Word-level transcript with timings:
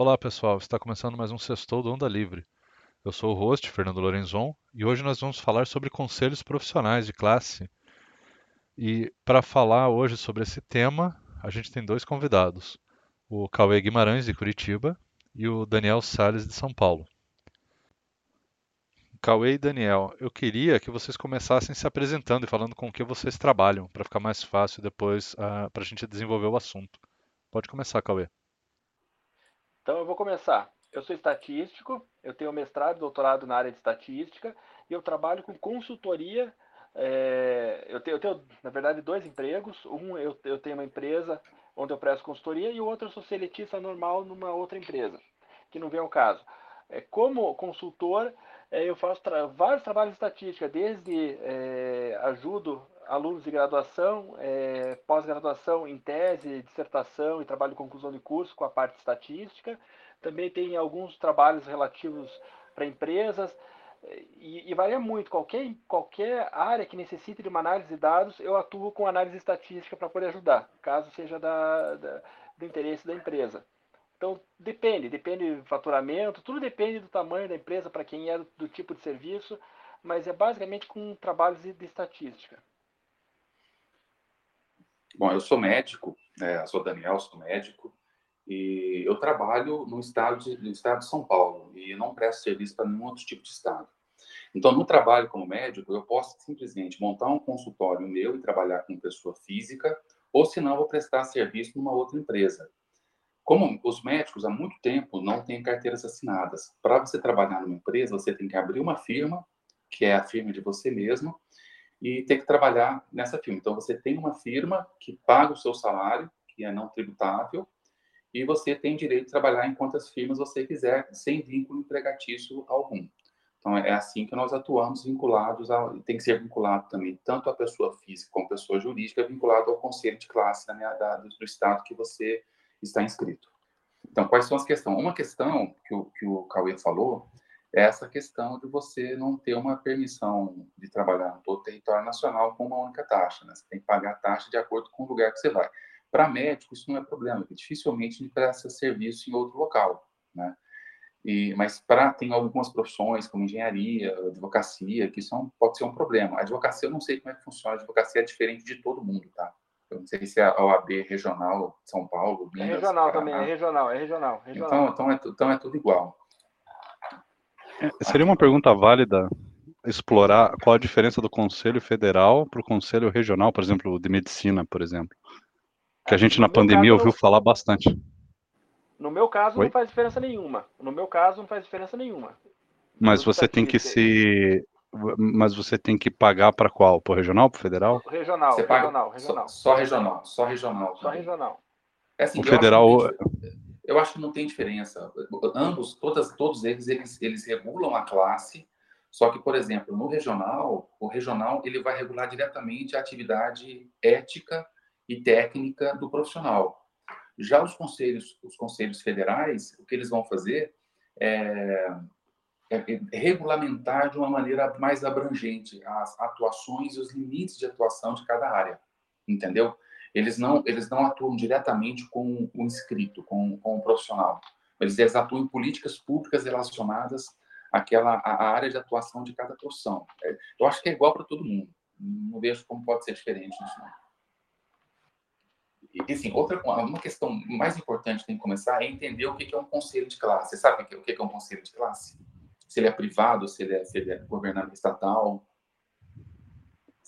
Olá 0.00 0.16
pessoal, 0.16 0.58
está 0.58 0.78
começando 0.78 1.16
mais 1.16 1.32
um 1.32 1.38
Sextou 1.38 1.82
do 1.82 1.92
Onda 1.92 2.06
Livre. 2.06 2.46
Eu 3.04 3.10
sou 3.10 3.34
o 3.34 3.36
host, 3.36 3.68
Fernando 3.68 3.98
Lorenzon, 3.98 4.54
e 4.72 4.84
hoje 4.84 5.02
nós 5.02 5.18
vamos 5.18 5.40
falar 5.40 5.66
sobre 5.66 5.90
conselhos 5.90 6.40
profissionais 6.40 7.04
de 7.04 7.12
classe. 7.12 7.68
E 8.78 9.12
para 9.24 9.42
falar 9.42 9.88
hoje 9.88 10.16
sobre 10.16 10.44
esse 10.44 10.60
tema, 10.60 11.20
a 11.42 11.50
gente 11.50 11.72
tem 11.72 11.84
dois 11.84 12.04
convidados, 12.04 12.78
o 13.28 13.48
Cauê 13.48 13.80
Guimarães, 13.80 14.26
de 14.26 14.34
Curitiba, 14.34 14.96
e 15.34 15.48
o 15.48 15.66
Daniel 15.66 16.00
Sales, 16.00 16.46
de 16.46 16.54
São 16.54 16.72
Paulo. 16.72 17.04
Cauê 19.20 19.54
e 19.54 19.58
Daniel, 19.58 20.14
eu 20.20 20.30
queria 20.30 20.78
que 20.78 20.92
vocês 20.92 21.16
começassem 21.16 21.74
se 21.74 21.88
apresentando 21.88 22.44
e 22.44 22.48
falando 22.48 22.76
com 22.76 22.86
o 22.86 22.92
que 22.92 23.02
vocês 23.02 23.36
trabalham, 23.36 23.88
para 23.88 24.04
ficar 24.04 24.20
mais 24.20 24.44
fácil 24.44 24.80
depois 24.80 25.34
uh, 25.34 25.68
para 25.72 25.82
a 25.82 25.84
gente 25.84 26.06
desenvolver 26.06 26.46
o 26.46 26.56
assunto. 26.56 27.00
Pode 27.50 27.66
começar, 27.66 28.00
Cauê. 28.00 28.28
Então 29.88 29.96
eu 29.96 30.04
vou 30.04 30.14
começar. 30.14 30.70
Eu 30.92 31.00
sou 31.00 31.16
estatístico, 31.16 32.06
eu 32.22 32.34
tenho 32.34 32.52
mestrado 32.52 32.98
e 32.98 33.00
doutorado 33.00 33.46
na 33.46 33.56
área 33.56 33.70
de 33.70 33.78
estatística 33.78 34.54
e 34.90 34.92
eu 34.92 35.00
trabalho 35.00 35.42
com 35.42 35.56
consultoria. 35.56 36.52
É, 36.94 37.86
eu, 37.88 37.98
tenho, 37.98 38.16
eu, 38.16 38.20
tenho, 38.20 38.44
na 38.62 38.68
verdade, 38.68 39.00
dois 39.00 39.24
empregos. 39.24 39.82
Um, 39.86 40.18
eu, 40.18 40.38
eu 40.44 40.58
tenho 40.58 40.76
uma 40.76 40.84
empresa 40.84 41.40
onde 41.74 41.90
eu 41.90 41.96
presto 41.96 42.22
consultoria 42.22 42.70
e 42.70 42.78
o 42.82 42.84
outro 42.84 43.08
eu 43.08 43.12
sou 43.12 43.22
seletista 43.22 43.80
normal 43.80 44.26
numa 44.26 44.52
outra 44.52 44.76
empresa, 44.76 45.18
que 45.70 45.78
não 45.78 45.88
vem 45.88 46.00
ao 46.00 46.08
caso. 46.10 46.44
É, 46.90 47.00
como 47.00 47.54
consultor, 47.54 48.30
é, 48.70 48.84
eu 48.84 48.94
faço 48.94 49.22
tra 49.22 49.46
vários 49.46 49.82
trabalhos 49.82 50.10
de 50.10 50.16
estatística, 50.16 50.68
desde 50.68 51.38
é, 51.40 52.20
ajudo 52.24 52.86
alunos 53.08 53.44
de 53.44 53.50
graduação, 53.50 54.36
é, 54.38 54.96
pós-graduação 55.06 55.88
em 55.88 55.98
tese, 55.98 56.62
dissertação 56.62 57.42
e 57.42 57.44
trabalho 57.44 57.72
de 57.72 57.78
conclusão 57.78 58.12
de 58.12 58.20
curso 58.20 58.54
com 58.54 58.64
a 58.64 58.70
parte 58.70 58.96
estatística. 58.98 59.78
Também 60.20 60.50
tem 60.50 60.76
alguns 60.76 61.16
trabalhos 61.16 61.66
relativos 61.66 62.30
para 62.74 62.86
empresas 62.86 63.54
e, 64.36 64.70
e, 64.70 64.74
varia 64.74 64.98
muito. 64.98 65.30
Qualquer, 65.30 65.74
qualquer 65.86 66.48
área 66.52 66.86
que 66.86 66.96
necessite 66.96 67.42
de 67.42 67.48
uma 67.48 67.60
análise 67.60 67.88
de 67.88 67.96
dados, 67.96 68.38
eu 68.40 68.56
atuo 68.56 68.92
com 68.92 69.06
análise 69.06 69.36
estatística 69.36 69.96
para 69.96 70.08
poder 70.08 70.26
ajudar, 70.26 70.70
caso 70.80 71.10
seja 71.12 71.38
da, 71.38 71.94
da, 71.96 72.22
do 72.56 72.64
interesse 72.64 73.06
da 73.06 73.14
empresa. 73.14 73.64
Então, 74.16 74.40
depende, 74.58 75.08
depende 75.08 75.56
do 75.56 75.64
faturamento, 75.64 76.42
tudo 76.42 76.58
depende 76.58 77.00
do 77.00 77.08
tamanho 77.08 77.48
da 77.48 77.54
empresa, 77.54 77.88
para 77.88 78.04
quem 78.04 78.30
é 78.30 78.38
do, 78.38 78.46
do, 78.56 78.68
tipo 78.68 78.94
de 78.94 79.00
serviço, 79.00 79.58
mas 80.02 80.26
é 80.26 80.32
basicamente 80.32 80.86
com 80.86 81.14
trabalhos 81.14 81.62
de, 81.62 81.72
de 81.72 81.84
estatística. 81.84 82.60
Bom, 85.18 85.32
eu 85.32 85.40
sou 85.40 85.58
médico, 85.58 86.16
né? 86.38 86.64
sou 86.68 86.80
Daniel, 86.80 87.18
sou 87.18 87.40
médico, 87.40 87.92
e 88.46 89.02
eu 89.04 89.16
trabalho 89.18 89.84
no 89.84 89.98
estado 89.98 90.38
de, 90.38 90.56
no 90.58 90.70
estado 90.70 91.00
de 91.00 91.08
São 91.08 91.24
Paulo 91.24 91.76
e 91.76 91.96
não 91.96 92.14
presto 92.14 92.44
serviço 92.44 92.76
para 92.76 92.88
nenhum 92.88 93.06
outro 93.06 93.26
tipo 93.26 93.42
de 93.42 93.48
estado. 93.48 93.88
Então, 94.54 94.70
no 94.70 94.84
trabalho 94.84 95.28
como 95.28 95.44
médico, 95.44 95.92
eu 95.92 96.02
posso 96.02 96.36
simplesmente 96.38 97.00
montar 97.00 97.26
um 97.26 97.40
consultório 97.40 98.06
meu 98.06 98.36
e 98.36 98.40
trabalhar 98.40 98.84
com 98.84 98.96
pessoa 98.96 99.34
física, 99.34 99.98
ou 100.32 100.46
se 100.46 100.60
não, 100.60 100.76
vou 100.76 100.86
prestar 100.86 101.24
serviço 101.24 101.76
numa 101.76 101.92
outra 101.92 102.16
empresa. 102.16 102.70
Como 103.42 103.80
os 103.82 104.04
médicos 104.04 104.44
há 104.44 104.50
muito 104.50 104.76
tempo 104.80 105.20
não 105.20 105.44
têm 105.44 105.64
carteiras 105.64 106.04
assinadas, 106.04 106.72
para 106.80 107.00
você 107.00 107.20
trabalhar 107.20 107.62
numa 107.62 107.74
empresa, 107.74 108.16
você 108.16 108.32
tem 108.32 108.46
que 108.46 108.56
abrir 108.56 108.78
uma 108.78 108.94
firma, 108.94 109.44
que 109.90 110.04
é 110.04 110.14
a 110.14 110.22
firma 110.22 110.52
de 110.52 110.60
você 110.60 110.92
mesmo, 110.92 111.34
e 112.00 112.22
ter 112.22 112.38
que 112.38 112.46
trabalhar 112.46 113.06
nessa 113.12 113.38
firma. 113.38 113.58
Então, 113.58 113.74
você 113.74 113.94
tem 113.94 114.16
uma 114.16 114.34
firma 114.34 114.86
que 115.00 115.18
paga 115.26 115.52
o 115.52 115.56
seu 115.56 115.74
salário, 115.74 116.30
que 116.46 116.64
é 116.64 116.72
não 116.72 116.88
tributável, 116.88 117.66
e 118.32 118.44
você 118.44 118.74
tem 118.74 118.96
direito 118.96 119.26
de 119.26 119.30
trabalhar 119.30 119.66
em 119.66 119.74
quantas 119.74 120.10
firmas 120.10 120.38
você 120.38 120.66
quiser, 120.66 121.08
sem 121.12 121.40
vínculo 121.40 121.80
empregatício 121.80 122.64
algum. 122.68 123.08
Então, 123.58 123.76
é 123.76 123.90
assim 123.90 124.24
que 124.26 124.36
nós 124.36 124.52
atuamos, 124.52 125.04
vinculados 125.04 125.70
ao. 125.70 125.98
Tem 126.00 126.16
que 126.16 126.22
ser 126.22 126.40
vinculado 126.40 126.88
também, 126.88 127.18
tanto 127.24 127.50
a 127.50 127.54
pessoa 127.54 127.92
física 127.98 128.30
como 128.32 128.46
a 128.46 128.50
pessoa 128.50 128.78
jurídica, 128.78 129.26
vinculado 129.26 129.70
ao 129.70 129.78
conselho 129.78 130.16
de 130.18 130.28
classe 130.28 130.66
da 130.66 131.16
do 131.16 131.44
estado 131.44 131.82
que 131.82 131.94
você 131.94 132.44
está 132.80 133.02
inscrito. 133.02 133.50
Então, 134.08 134.28
quais 134.28 134.46
são 134.46 134.56
as 134.56 134.64
questões? 134.64 134.98
Uma 134.98 135.12
questão 135.12 135.74
que 135.86 135.94
o, 135.94 136.04
que 136.04 136.26
o 136.26 136.44
Cauê 136.44 136.78
falou 136.78 137.28
essa 137.74 138.08
questão 138.08 138.58
de 138.58 138.66
você 138.66 139.14
não 139.16 139.36
ter 139.36 139.54
uma 139.54 139.76
permissão 139.76 140.66
de 140.76 140.90
trabalhar 140.90 141.34
no 141.34 141.42
todo 141.42 141.60
o 141.60 141.62
território 141.62 142.04
nacional 142.04 142.54
com 142.56 142.66
uma 142.66 142.78
única 142.78 143.04
taxa. 143.04 143.44
Né? 143.44 143.54
Você 143.54 143.64
tem 143.68 143.80
que 143.80 143.86
pagar 143.86 144.12
a 144.12 144.16
taxa 144.16 144.50
de 144.50 144.56
acordo 144.56 144.88
com 144.90 145.04
o 145.04 145.08
lugar 145.08 145.32
que 145.32 145.38
você 145.38 145.50
vai. 145.50 145.68
Para 146.10 146.28
médico, 146.28 146.74
isso 146.74 146.90
não 146.90 146.98
é 146.98 147.04
problema, 147.04 147.40
porque 147.40 147.54
dificilmente 147.54 148.22
ele 148.22 148.30
presta 148.30 148.70
serviço 148.70 149.28
em 149.28 149.34
outro 149.34 149.58
local. 149.58 150.08
Né? 150.34 150.56
E, 151.24 151.54
mas 151.56 151.78
para 151.78 152.12
tem 152.12 152.32
algumas 152.32 152.70
profissões, 152.70 153.26
como 153.26 153.44
engenharia, 153.44 154.16
advocacia, 154.28 155.10
que 155.10 155.20
são, 155.20 155.52
pode 155.58 155.76
ser 155.76 155.84
um 155.84 155.94
problema. 155.94 156.38
A 156.38 156.40
advocacia, 156.40 156.86
eu 156.86 156.92
não 156.92 157.00
sei 157.00 157.20
como 157.20 157.34
é 157.34 157.36
que 157.36 157.44
funciona, 157.44 157.76
a 157.76 157.78
advocacia 157.78 158.22
é 158.22 158.24
diferente 158.24 158.64
de 158.64 158.76
todo 158.76 159.04
mundo, 159.04 159.28
tá? 159.34 159.52
Eu 159.90 160.00
não 160.00 160.06
sei 160.06 160.26
se 160.26 160.40
é 160.40 160.44
a 160.44 160.62
OAB 160.62 160.90
regional, 161.08 161.78
São 161.84 162.06
Paulo, 162.06 162.50
Minas, 162.52 162.68
É 162.68 162.72
regional 162.74 163.12
Paraná. 163.12 163.12
também, 163.12 163.34
é 163.34 163.44
regional, 163.46 163.90
é 163.90 163.98
regional. 163.98 164.42
regional. 164.44 164.88
Então, 164.88 164.88
então, 164.88 165.10
é, 165.10 165.20
então 165.26 165.50
é 165.50 165.58
tudo 165.58 165.76
igual. 165.76 166.16
Seria 168.02 168.24
uma 168.24 168.36
pergunta 168.36 168.74
válida 168.74 169.28
explorar 169.86 170.54
qual 170.62 170.74
a 170.74 170.78
diferença 170.78 171.20
do 171.20 171.30
Conselho 171.30 171.80
Federal 171.80 172.46
para 172.46 172.60
o 172.60 172.64
Conselho 172.64 173.10
Regional, 173.10 173.52
por 173.52 173.62
exemplo, 173.62 173.98
de 173.98 174.08
Medicina, 174.08 174.64
por 174.64 174.82
exemplo, 174.82 175.16
que 176.06 176.14
a 176.14 176.18
gente 176.18 176.40
na 176.40 176.48
pandemia 176.48 176.92
ouviu 176.92 177.12
falar 177.12 177.40
bastante. 177.40 177.96
No 178.98 179.10
meu 179.10 179.28
caso, 179.28 179.58
Oi? 179.58 179.66
não 179.66 179.72
faz 179.72 179.88
diferença 179.88 180.18
nenhuma. 180.18 180.64
No 180.80 180.90
meu 180.90 181.06
caso, 181.06 181.40
não 181.40 181.46
faz 181.46 181.64
diferença 181.64 181.96
nenhuma. 181.96 182.36
Mas 183.00 183.22
você 183.22 183.46
tem 183.46 183.64
que 183.64 183.78
se. 183.78 184.64
Mas 185.16 185.54
você 185.54 185.78
tem 185.78 185.96
que 185.96 186.10
pagar 186.10 186.52
para 186.52 186.70
qual? 186.70 187.00
Para 187.00 187.12
o 187.12 187.14
regional, 187.14 187.48
para 187.48 187.58
o 187.58 187.62
federal? 187.62 188.02
Regional, 188.08 188.52
você 188.52 188.62
regional, 188.62 189.10
regional. 189.10 189.48
Só, 189.48 189.70
só, 189.70 189.76
regional, 189.76 190.24
só 190.24 190.44
regional. 190.44 190.96
Só 190.96 191.10
regional. 191.10 191.60
É 192.18 192.24
assim, 192.24 192.40
o 192.40 192.42
federal. 192.42 192.88
Eu 193.88 193.98
acho 193.98 194.12
que 194.12 194.20
não 194.20 194.30
tem 194.30 194.46
diferença. 194.46 195.10
Ambos, 195.54 195.94
todas, 195.94 196.30
todos 196.36 196.62
eles, 196.62 196.88
eles, 196.88 197.22
eles 197.22 197.46
regulam 197.46 197.96
a 197.96 198.02
classe, 198.02 198.68
só 199.10 199.30
que, 199.30 199.38
por 199.38 199.54
exemplo, 199.54 199.96
no 199.96 200.06
regional, 200.06 200.94
o 201.00 201.06
regional 201.06 201.62
ele 201.64 201.82
vai 201.82 201.96
regular 201.96 202.28
diretamente 202.28 202.94
a 202.94 203.00
atividade 203.00 203.90
ética 204.02 204.66
e 205.08 205.22
técnica 205.22 205.96
do 205.96 206.10
profissional. 206.10 206.86
Já 207.38 207.64
os 207.64 207.72
conselhos, 207.72 208.38
os 208.42 208.54
conselhos 208.56 209.00
federais, 209.00 209.74
o 209.78 209.86
que 209.86 209.94
eles 209.94 210.10
vão 210.10 210.22
fazer 210.22 210.74
é, 211.18 211.88
é 212.70 213.00
regulamentar 213.10 214.10
de 214.10 214.18
uma 214.18 214.28
maneira 214.28 214.78
mais 214.78 215.02
abrangente 215.02 215.82
as 215.86 216.20
atuações 216.20 216.94
e 216.94 217.00
os 217.00 217.10
limites 217.14 217.56
de 217.56 217.64
atuação 217.64 218.12
de 218.12 218.26
cada 218.26 218.50
área, 218.50 218.78
entendeu? 219.26 219.74
Eles 220.18 220.36
não, 220.36 220.62
eles 220.66 220.90
não 220.90 221.06
atuam 221.06 221.36
diretamente 221.36 222.08
com 222.10 222.50
o 222.52 222.64
inscrito, 222.64 223.22
com, 223.22 223.56
com 223.58 223.78
o 223.78 223.82
profissional. 223.82 224.40
Eles, 224.80 224.98
eles 224.98 225.14
atuam 225.14 225.42
em 225.42 225.48
políticas 225.48 225.96
públicas 225.96 226.44
relacionadas 226.44 227.26
àquela 227.72 228.14
à 228.14 228.48
área 228.48 228.68
de 228.68 228.76
atuação 228.76 229.22
de 229.22 229.32
cada 229.32 229.54
profissão. 229.54 230.06
É, 230.24 230.36
eu 230.58 230.66
acho 230.66 230.82
que 230.82 230.88
é 230.88 230.92
igual 230.92 231.12
para 231.12 231.24
todo 231.24 231.44
mundo. 231.44 231.70
Não 231.98 232.40
vejo 232.40 232.64
como 232.66 232.84
pode 232.84 233.04
ser 233.04 233.14
diferente 233.14 233.56
nisso. 233.60 233.74
Não. 233.78 234.08
E, 236.06 236.12
assim, 236.12 236.32
outra, 236.32 236.60
uma 236.62 237.00
questão 237.00 237.30
mais 237.46 237.76
importante 237.78 238.20
que 238.20 238.26
tem 238.26 238.36
que 238.36 238.42
começar 238.42 238.82
é 238.82 238.86
entender 238.86 239.26
o 239.26 239.36
que 239.36 239.54
é 239.54 239.58
um 239.58 239.64
conselho 239.64 240.06
de 240.06 240.18
classe. 240.18 240.50
Você 240.50 240.56
sabe 240.56 240.82
o 240.82 241.02
que 241.02 241.12
é 241.12 241.22
um 241.22 241.28
conselho 241.28 241.62
de 241.62 241.72
classe? 241.72 242.18
Se 242.66 242.80
ele 242.80 242.88
é 242.88 242.92
privado, 242.92 243.48
se 243.48 243.62
ele 243.62 243.74
é, 243.74 243.84
se 243.84 243.98
ele 243.98 244.12
é 244.12 244.18
governado 244.18 244.72
estatal, 244.72 245.44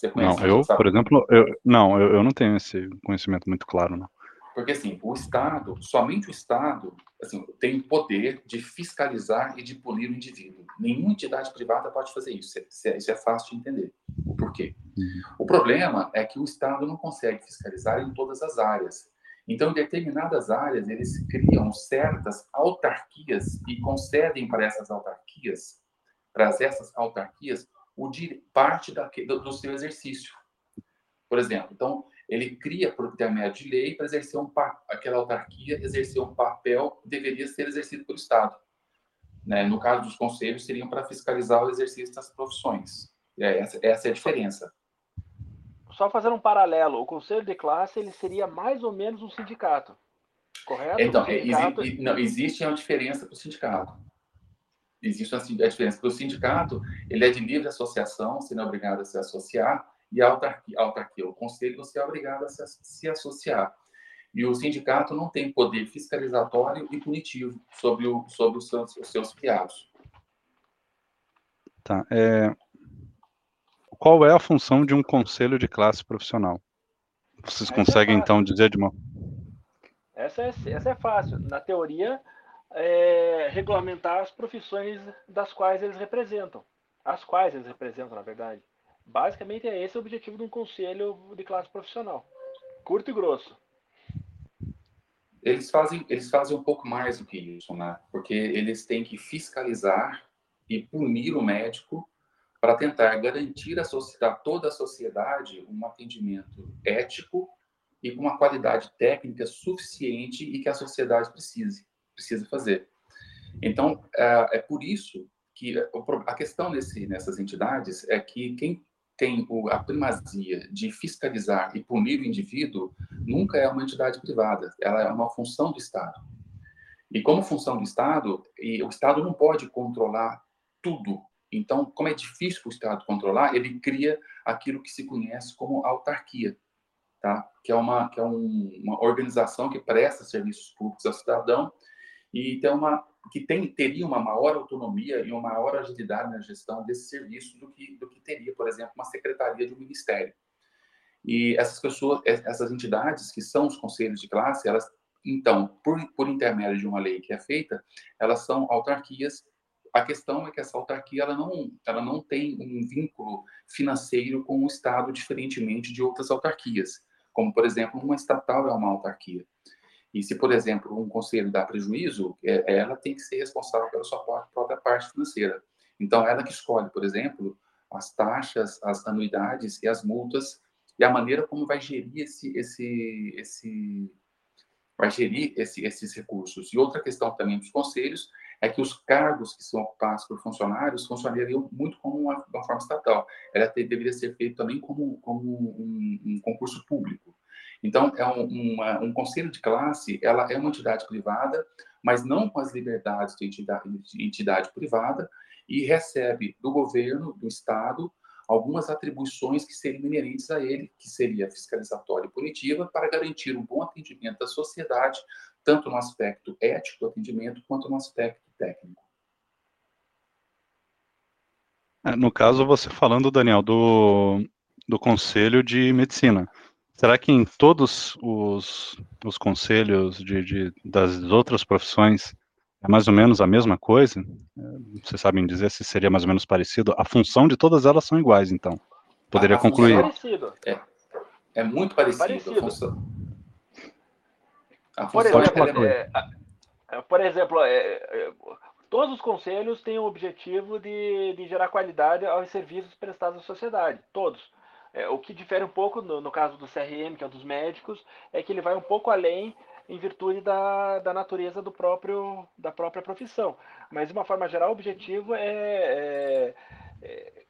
você 0.00 0.10
conhece? 0.10 0.40
Não, 0.40 0.46
eu, 0.46 0.64
sabe? 0.64 0.76
por 0.78 0.86
exemplo, 0.86 1.26
eu, 1.30 1.44
não, 1.64 2.00
eu, 2.00 2.14
eu 2.16 2.22
não 2.22 2.30
tenho 2.30 2.56
esse 2.56 2.88
conhecimento 3.04 3.48
muito 3.48 3.66
claro, 3.66 3.96
não. 3.96 4.08
Porque, 4.54 4.72
assim, 4.72 4.98
o 5.02 5.14
Estado, 5.14 5.76
somente 5.80 6.28
o 6.28 6.30
Estado, 6.30 6.94
assim, 7.22 7.46
tem 7.60 7.78
o 7.78 7.82
poder 7.84 8.42
de 8.46 8.60
fiscalizar 8.60 9.54
e 9.56 9.62
de 9.62 9.74
punir 9.74 10.10
o 10.10 10.14
indivíduo. 10.14 10.66
Nenhuma 10.78 11.12
entidade 11.12 11.52
privada 11.52 11.90
pode 11.90 12.12
fazer 12.12 12.32
isso. 12.32 12.58
Isso 12.58 12.88
é, 12.88 12.96
isso 12.96 13.10
é 13.10 13.16
fácil 13.16 13.50
de 13.50 13.60
entender. 13.60 13.92
O 14.26 14.34
porquê? 14.34 14.74
Uhum. 14.98 15.22
O 15.38 15.46
problema 15.46 16.10
é 16.14 16.24
que 16.24 16.38
o 16.38 16.44
Estado 16.44 16.86
não 16.86 16.96
consegue 16.96 17.44
fiscalizar 17.44 18.00
em 18.02 18.12
todas 18.12 18.42
as 18.42 18.58
áreas. 18.58 19.08
Então, 19.46 19.70
em 19.70 19.74
determinadas 19.74 20.50
áreas, 20.50 20.88
eles 20.88 21.26
criam 21.28 21.72
certas 21.72 22.46
autarquias 22.52 23.60
e 23.68 23.80
concedem 23.80 24.48
para 24.48 24.64
essas 24.64 24.90
autarquias, 24.90 25.80
para 26.32 26.48
essas 26.60 26.92
autarquias, 26.96 27.68
o 28.06 28.42
parte 28.52 28.92
da, 28.92 29.10
do, 29.26 29.40
do, 29.40 29.52
seu 29.52 29.72
exercício. 29.72 30.32
Por 31.28 31.38
exemplo, 31.38 31.68
então, 31.72 32.06
ele 32.28 32.56
cria 32.56 32.92
por 32.92 33.06
intermédio 33.06 33.64
de 33.64 33.70
lei 33.70 33.94
para 33.94 34.06
exercer 34.06 34.40
um 34.40 34.50
aquela 34.88 35.18
autarquia 35.18 35.78
exercer 35.82 36.22
um 36.22 36.34
papel 36.34 36.92
que 37.02 37.08
deveria 37.08 37.46
ser 37.46 37.68
exercido 37.68 38.04
pelo 38.04 38.18
Estado. 38.18 38.56
Né? 39.46 39.64
No 39.64 39.78
caso 39.78 40.02
dos 40.02 40.16
conselhos, 40.16 40.64
seriam 40.64 40.88
para 40.88 41.04
fiscalizar 41.04 41.62
o 41.64 41.70
exercício 41.70 42.14
das 42.14 42.30
profissões. 42.30 43.12
É, 43.38 43.58
essa, 43.58 43.78
essa 43.82 44.08
é 44.08 44.10
a 44.10 44.14
diferença. 44.14 44.72
Só 45.92 46.10
fazendo 46.10 46.36
um 46.36 46.40
paralelo, 46.40 47.00
o 47.00 47.06
conselho 47.06 47.44
de 47.44 47.54
classe 47.54 47.98
ele 47.98 48.12
seria 48.12 48.46
mais 48.46 48.82
ou 48.82 48.92
menos 48.92 49.22
um 49.22 49.30
sindicato. 49.30 49.96
correto? 50.64 51.00
Então, 51.00 51.24
sindicato... 51.24 51.80
existe, 51.82 52.02
não, 52.02 52.18
existe 52.18 52.64
uma 52.64 52.74
diferença 52.74 53.26
para 53.26 53.34
o 53.34 53.36
sindicato. 53.36 54.09
Existe 55.02 55.34
uma, 55.34 55.42
a 55.42 55.68
diferença, 55.68 55.96
porque 55.96 56.14
o 56.14 56.16
sindicato 56.16 56.82
ele 57.08 57.24
é 57.24 57.30
de 57.30 57.40
livre 57.40 57.68
associação, 57.68 58.40
você 58.40 58.54
não 58.54 58.64
é 58.64 58.66
obrigado 58.66 59.00
a 59.00 59.04
se 59.04 59.18
associar, 59.18 59.88
e 60.12 60.20
a 60.20 60.28
autarquia, 60.28 60.78
a 60.78 60.82
autarquia 60.82 61.26
o 61.26 61.32
conselho, 61.32 61.76
você 61.76 61.98
é 61.98 62.04
obrigado 62.04 62.44
a 62.44 62.48
se, 62.48 62.62
se 62.82 63.08
associar. 63.08 63.74
E 64.34 64.44
o 64.44 64.54
sindicato 64.54 65.14
não 65.14 65.28
tem 65.28 65.52
poder 65.52 65.86
fiscalizatório 65.86 66.88
e 66.90 66.98
punitivo 66.98 67.60
sobre, 67.72 68.06
o, 68.06 68.28
sobre 68.28 68.58
os, 68.58 68.68
seus, 68.68 68.96
os 68.96 69.08
seus 69.08 69.32
filiados. 69.32 69.90
Tá. 71.82 72.06
É... 72.10 72.54
Qual 73.98 74.24
é 74.24 74.32
a 74.32 74.38
função 74.38 74.86
de 74.86 74.94
um 74.94 75.02
conselho 75.02 75.58
de 75.58 75.68
classe 75.68 76.04
profissional? 76.04 76.60
Vocês 77.44 77.70
essa 77.70 77.72
é 77.72 77.76
conseguem, 77.76 78.16
é 78.16 78.18
então, 78.18 78.42
dizer 78.42 78.70
de 78.70 78.76
uma. 78.76 78.92
Essa 80.14 80.42
é, 80.42 80.54
essa 80.66 80.90
é 80.90 80.94
fácil. 80.94 81.38
Na 81.40 81.60
teoria, 81.60 82.20
é 82.72 83.48
regulamentar 83.50 84.20
as 84.20 84.30
profissões 84.30 85.00
das 85.28 85.52
quais 85.52 85.82
eles 85.82 85.96
representam. 85.96 86.64
As 87.04 87.24
quais 87.24 87.54
eles 87.54 87.66
representam, 87.66 88.14
na 88.14 88.22
verdade. 88.22 88.62
Basicamente, 89.04 89.66
é 89.66 89.82
esse 89.82 89.96
o 89.96 90.00
objetivo 90.00 90.36
de 90.36 90.44
um 90.44 90.48
conselho 90.48 91.34
de 91.36 91.42
classe 91.42 91.68
profissional. 91.68 92.28
Curto 92.84 93.10
e 93.10 93.14
grosso. 93.14 93.56
Eles 95.42 95.70
fazem, 95.70 96.04
eles 96.08 96.30
fazem 96.30 96.56
um 96.56 96.62
pouco 96.62 96.86
mais 96.86 97.18
do 97.18 97.24
que 97.24 97.38
isso, 97.38 97.74
né? 97.74 97.98
Porque 98.12 98.34
eles 98.34 98.84
têm 98.84 99.02
que 99.02 99.16
fiscalizar 99.16 100.24
e 100.68 100.82
punir 100.82 101.34
o 101.34 101.42
médico 101.42 102.08
para 102.60 102.76
tentar 102.76 103.16
garantir 103.16 103.80
a, 103.80 104.34
toda 104.34 104.68
a 104.68 104.70
sociedade 104.70 105.66
um 105.68 105.86
atendimento 105.86 106.70
ético 106.84 107.48
e 108.02 108.12
com 108.12 108.22
uma 108.22 108.36
qualidade 108.36 108.92
técnica 108.98 109.46
suficiente 109.46 110.44
e 110.44 110.60
que 110.60 110.68
a 110.68 110.74
sociedade 110.74 111.32
precise, 111.32 111.86
precisa 112.20 112.46
fazer. 112.46 112.88
Então, 113.62 114.04
é, 114.16 114.58
é 114.58 114.58
por 114.58 114.84
isso 114.84 115.26
que 115.54 115.74
a 116.26 116.34
questão 116.34 116.70
nesse, 116.70 117.06
nessas 117.06 117.38
entidades 117.38 118.08
é 118.08 118.18
que 118.20 118.54
quem 118.54 118.84
tem 119.18 119.46
a 119.70 119.78
primazia 119.78 120.66
de 120.72 120.90
fiscalizar 120.90 121.76
e 121.76 121.84
punir 121.84 122.20
o 122.20 122.24
indivíduo 122.24 122.94
nunca 123.26 123.58
é 123.58 123.68
uma 123.68 123.82
entidade 123.82 124.18
privada, 124.18 124.72
ela 124.80 125.02
é 125.02 125.12
uma 125.12 125.28
função 125.28 125.70
do 125.72 125.78
Estado. 125.78 126.18
E 127.10 127.20
como 127.20 127.42
função 127.42 127.76
do 127.76 127.82
Estado, 127.82 128.42
o 128.82 128.88
Estado 128.88 129.22
não 129.22 129.34
pode 129.34 129.68
controlar 129.68 130.40
tudo. 130.80 131.20
Então, 131.52 131.84
como 131.84 132.08
é 132.08 132.14
difícil 132.14 132.62
para 132.62 132.70
o 132.70 132.72
Estado 132.72 133.04
controlar, 133.04 133.54
ele 133.54 133.78
cria 133.80 134.18
aquilo 134.46 134.82
que 134.82 134.88
se 134.88 135.04
conhece 135.04 135.54
como 135.54 135.84
autarquia, 135.84 136.56
tá? 137.20 137.46
que 137.62 137.72
é, 137.72 137.74
uma, 137.74 138.08
que 138.08 138.20
é 138.20 138.24
um, 138.24 138.70
uma 138.82 139.04
organização 139.04 139.68
que 139.68 139.80
presta 139.80 140.24
serviços 140.24 140.72
públicos 140.78 141.04
ao 141.04 141.12
cidadão 141.12 141.70
e 142.32 142.60
tem 142.60 142.70
uma 142.70 143.04
que 143.30 143.40
tem, 143.40 143.66
teria 143.66 144.06
uma 144.06 144.18
maior 144.18 144.56
autonomia 144.56 145.20
e 145.20 145.30
uma 145.30 145.50
maior 145.50 145.76
agilidade 145.76 146.30
na 146.30 146.40
gestão 146.40 146.84
desse 146.84 147.08
serviço 147.08 147.58
do 147.58 147.70
que, 147.70 147.96
do 147.96 148.08
que 148.08 148.20
teria, 148.20 148.54
por 148.54 148.66
exemplo, 148.66 148.92
uma 148.96 149.04
secretaria 149.04 149.66
de 149.66 149.74
um 149.74 149.78
ministério. 149.78 150.32
E 151.24 151.54
essas 151.58 151.78
pessoas, 151.80 152.20
essas 152.24 152.72
entidades 152.72 153.30
que 153.30 153.42
são 153.42 153.66
os 153.66 153.76
conselhos 153.76 154.20
de 154.20 154.28
classe, 154.28 154.66
elas, 154.66 154.88
então, 155.24 155.78
por, 155.84 156.00
por 156.14 156.28
intermédio 156.28 156.78
de 156.78 156.86
uma 156.86 156.98
lei 156.98 157.20
que 157.20 157.32
é 157.32 157.38
feita, 157.38 157.84
elas 158.18 158.46
são 158.46 158.66
autarquias. 158.70 159.44
A 159.92 160.02
questão 160.02 160.46
é 160.46 160.50
que 160.50 160.60
essa 160.60 160.78
autarquia 160.78 161.22
ela 161.22 161.36
não, 161.36 161.70
ela 161.86 162.00
não 162.00 162.22
tem 162.22 162.56
um 162.60 162.86
vínculo 162.88 163.44
financeiro 163.68 164.44
com 164.44 164.64
o 164.64 164.66
Estado, 164.66 165.12
diferentemente 165.12 165.92
de 165.92 166.02
outras 166.02 166.30
autarquias, 166.30 167.02
como, 167.32 167.52
por 167.52 167.66
exemplo, 167.66 168.00
uma 168.00 168.14
estatal 168.14 168.68
é 168.68 168.72
uma 168.72 168.88
autarquia. 168.88 169.44
E 170.12 170.22
se, 170.22 170.34
por 170.34 170.52
exemplo, 170.52 171.00
um 171.00 171.08
conselho 171.08 171.50
dá 171.50 171.64
prejuízo, 171.64 172.36
é, 172.44 172.78
ela 172.78 172.96
tem 172.96 173.14
que 173.14 173.20
ser 173.20 173.36
responsável 173.36 173.88
pela 173.90 174.04
sua 174.04 174.18
própria 174.52 174.76
parte 174.76 175.10
financeira. 175.10 175.62
Então, 175.98 176.26
ela 176.26 176.42
que 176.42 176.50
escolhe, 176.50 176.90
por 176.90 177.04
exemplo, 177.04 177.56
as 177.92 178.12
taxas, 178.14 178.82
as 178.82 179.06
anuidades 179.06 179.82
e 179.82 179.88
as 179.88 180.04
multas 180.04 180.60
e 180.98 181.04
a 181.04 181.10
maneira 181.10 181.46
como 181.46 181.66
vai 181.66 181.80
gerir 181.80 182.24
esse, 182.24 182.56
esse, 182.56 183.34
esse 183.36 184.12
vai 184.98 185.10
gerir 185.10 185.54
esse, 185.56 185.82
esses 185.82 186.14
recursos. 186.14 186.72
E 186.72 186.78
outra 186.78 187.02
questão 187.02 187.34
também 187.34 187.58
dos 187.58 187.70
conselhos 187.70 188.28
é 188.60 188.68
que 188.68 188.82
os 188.82 188.92
cargos 188.92 189.56
que 189.56 189.64
são 189.64 189.80
ocupados 189.80 190.26
por 190.26 190.38
funcionários 190.42 191.06
funcionariam 191.06 191.68
muito 191.72 191.98
como 192.00 192.20
uma, 192.20 192.44
uma 192.52 192.64
forma 192.64 192.82
estatal. 192.82 193.26
Ela 193.54 193.66
deveria 193.68 194.12
ser 194.12 194.36
feito 194.36 194.56
também 194.56 194.78
como, 194.78 195.18
como 195.22 195.42
um, 195.80 196.20
um 196.22 196.40
concurso 196.42 196.84
público. 196.84 197.34
Então, 197.82 198.12
é 198.16 198.26
um, 198.26 198.74
uma, 198.74 199.00
um 199.00 199.12
conselho 199.12 199.50
de 199.50 199.60
classe, 199.60 200.20
ela 200.22 200.50
é 200.52 200.56
uma 200.56 200.68
entidade 200.68 201.06
privada, 201.06 201.66
mas 202.02 202.24
não 202.24 202.48
com 202.48 202.60
as 202.60 202.74
liberdades 202.74 203.34
de 203.36 203.46
entidade, 203.46 203.88
de 203.88 204.24
entidade 204.24 204.72
privada, 204.72 205.28
e 205.68 205.84
recebe 205.84 206.56
do 206.60 206.72
governo, 206.72 207.32
do 207.34 207.46
Estado, 207.46 208.12
algumas 208.48 208.90
atribuições 208.90 209.64
que 209.64 209.72
seriam 209.72 210.06
inerentes 210.06 210.50
a 210.50 210.60
ele, 210.60 210.92
que 210.98 211.08
seria 211.08 211.48
fiscalizatória 211.48 212.26
e 212.26 212.30
punitiva, 212.30 212.90
para 212.92 213.08
garantir 213.08 213.56
um 213.56 213.64
bom 213.64 213.82
atendimento 213.82 214.38
da 214.40 214.46
sociedade, 214.48 215.20
tanto 215.62 215.88
no 215.88 215.96
aspecto 215.96 216.56
ético 216.60 216.98
do 217.00 217.06
atendimento, 217.10 217.62
quanto 217.68 217.88
no 217.88 217.96
aspecto 217.96 218.42
técnico. 218.58 219.00
É, 222.04 222.16
no 222.16 222.32
caso, 222.32 222.66
você 222.66 222.90
falando, 222.90 223.30
Daniel, 223.30 223.62
do, 223.62 224.44
do 224.88 224.98
Conselho 224.98 225.62
de 225.62 225.92
Medicina. 225.92 226.48
Será 227.00 227.16
que 227.16 227.32
em 227.32 227.46
todos 227.46 228.14
os, 228.20 228.94
os 229.24 229.38
conselhos 229.38 230.18
de, 230.18 230.44
de, 230.44 230.72
das 230.84 231.22
outras 231.22 231.64
profissões 231.64 232.34
é 232.84 232.88
mais 232.88 233.08
ou 233.08 233.14
menos 233.14 233.40
a 233.40 233.46
mesma 233.46 233.78
coisa? 233.78 234.20
É, 234.20 234.62
vocês 235.02 235.18
sabem 235.18 235.46
dizer 235.46 235.70
se 235.70 235.82
seria 235.82 236.10
mais 236.10 236.24
ou 236.24 236.28
menos 236.28 236.44
parecido? 236.44 236.94
A 236.98 237.04
função 237.06 237.48
de 237.48 237.56
todas 237.56 237.86
elas 237.86 238.04
são 238.04 238.18
iguais, 238.18 238.52
então. 238.52 238.78
Poderia 239.30 239.56
a 239.56 239.58
concluir. 239.58 239.98
É, 239.98 240.02
parecido. 240.02 240.52
É, 240.66 240.78
é 241.54 241.64
muito 241.64 241.94
parecido. 241.94 242.18
parecido. 242.18 242.58
A 242.58 242.62
função. 242.64 243.02
A 244.98 245.08
função 245.08 245.32
por 245.32 245.62
exemplo, 245.62 245.84
é, 245.86 246.10
é, 246.90 247.00
por 247.00 247.20
exemplo 247.22 247.60
é, 247.62 248.30
todos 248.90 249.14
os 249.14 249.22
conselhos 249.22 249.80
têm 249.80 249.98
o 249.98 250.04
objetivo 250.04 250.78
de, 250.78 251.32
de 251.34 251.48
gerar 251.48 251.68
qualidade 251.68 252.26
aos 252.26 252.50
serviços 252.50 252.94
prestados 252.96 253.40
à 253.40 253.42
sociedade. 253.44 254.00
Todos. 254.12 254.38
É, 254.92 255.08
o 255.08 255.18
que 255.18 255.32
difere 255.32 255.64
um 255.64 255.68
pouco 255.68 256.02
no, 256.02 256.20
no, 256.20 256.30
caso 256.30 256.56
do 256.56 256.66
CRM, 256.66 257.16
que 257.16 257.22
é 257.22 257.26
o 257.26 257.30
dos 257.30 257.44
médicos, 257.44 258.04
é 258.32 258.42
que 258.42 258.52
ele 258.52 258.60
vai 258.60 258.74
um 258.74 258.80
pouco 258.80 259.10
além 259.10 259.54
em 259.88 259.98
virtude 259.98 260.40
da, 260.40 260.98
da 261.00 261.12
natureza 261.12 261.62
do 261.62 261.70
próprio, 261.72 262.46
da 262.56 262.70
própria 262.70 263.02
profissão. 263.02 263.56
Mas, 263.90 264.08
de 264.08 264.12
uma 264.12 264.24
forma 264.24 264.48
geral, 264.48 264.68
o 264.68 264.72
objetivo 264.72 265.34
é, 265.34 265.44
é, 265.44 266.54
é, 267.02 267.44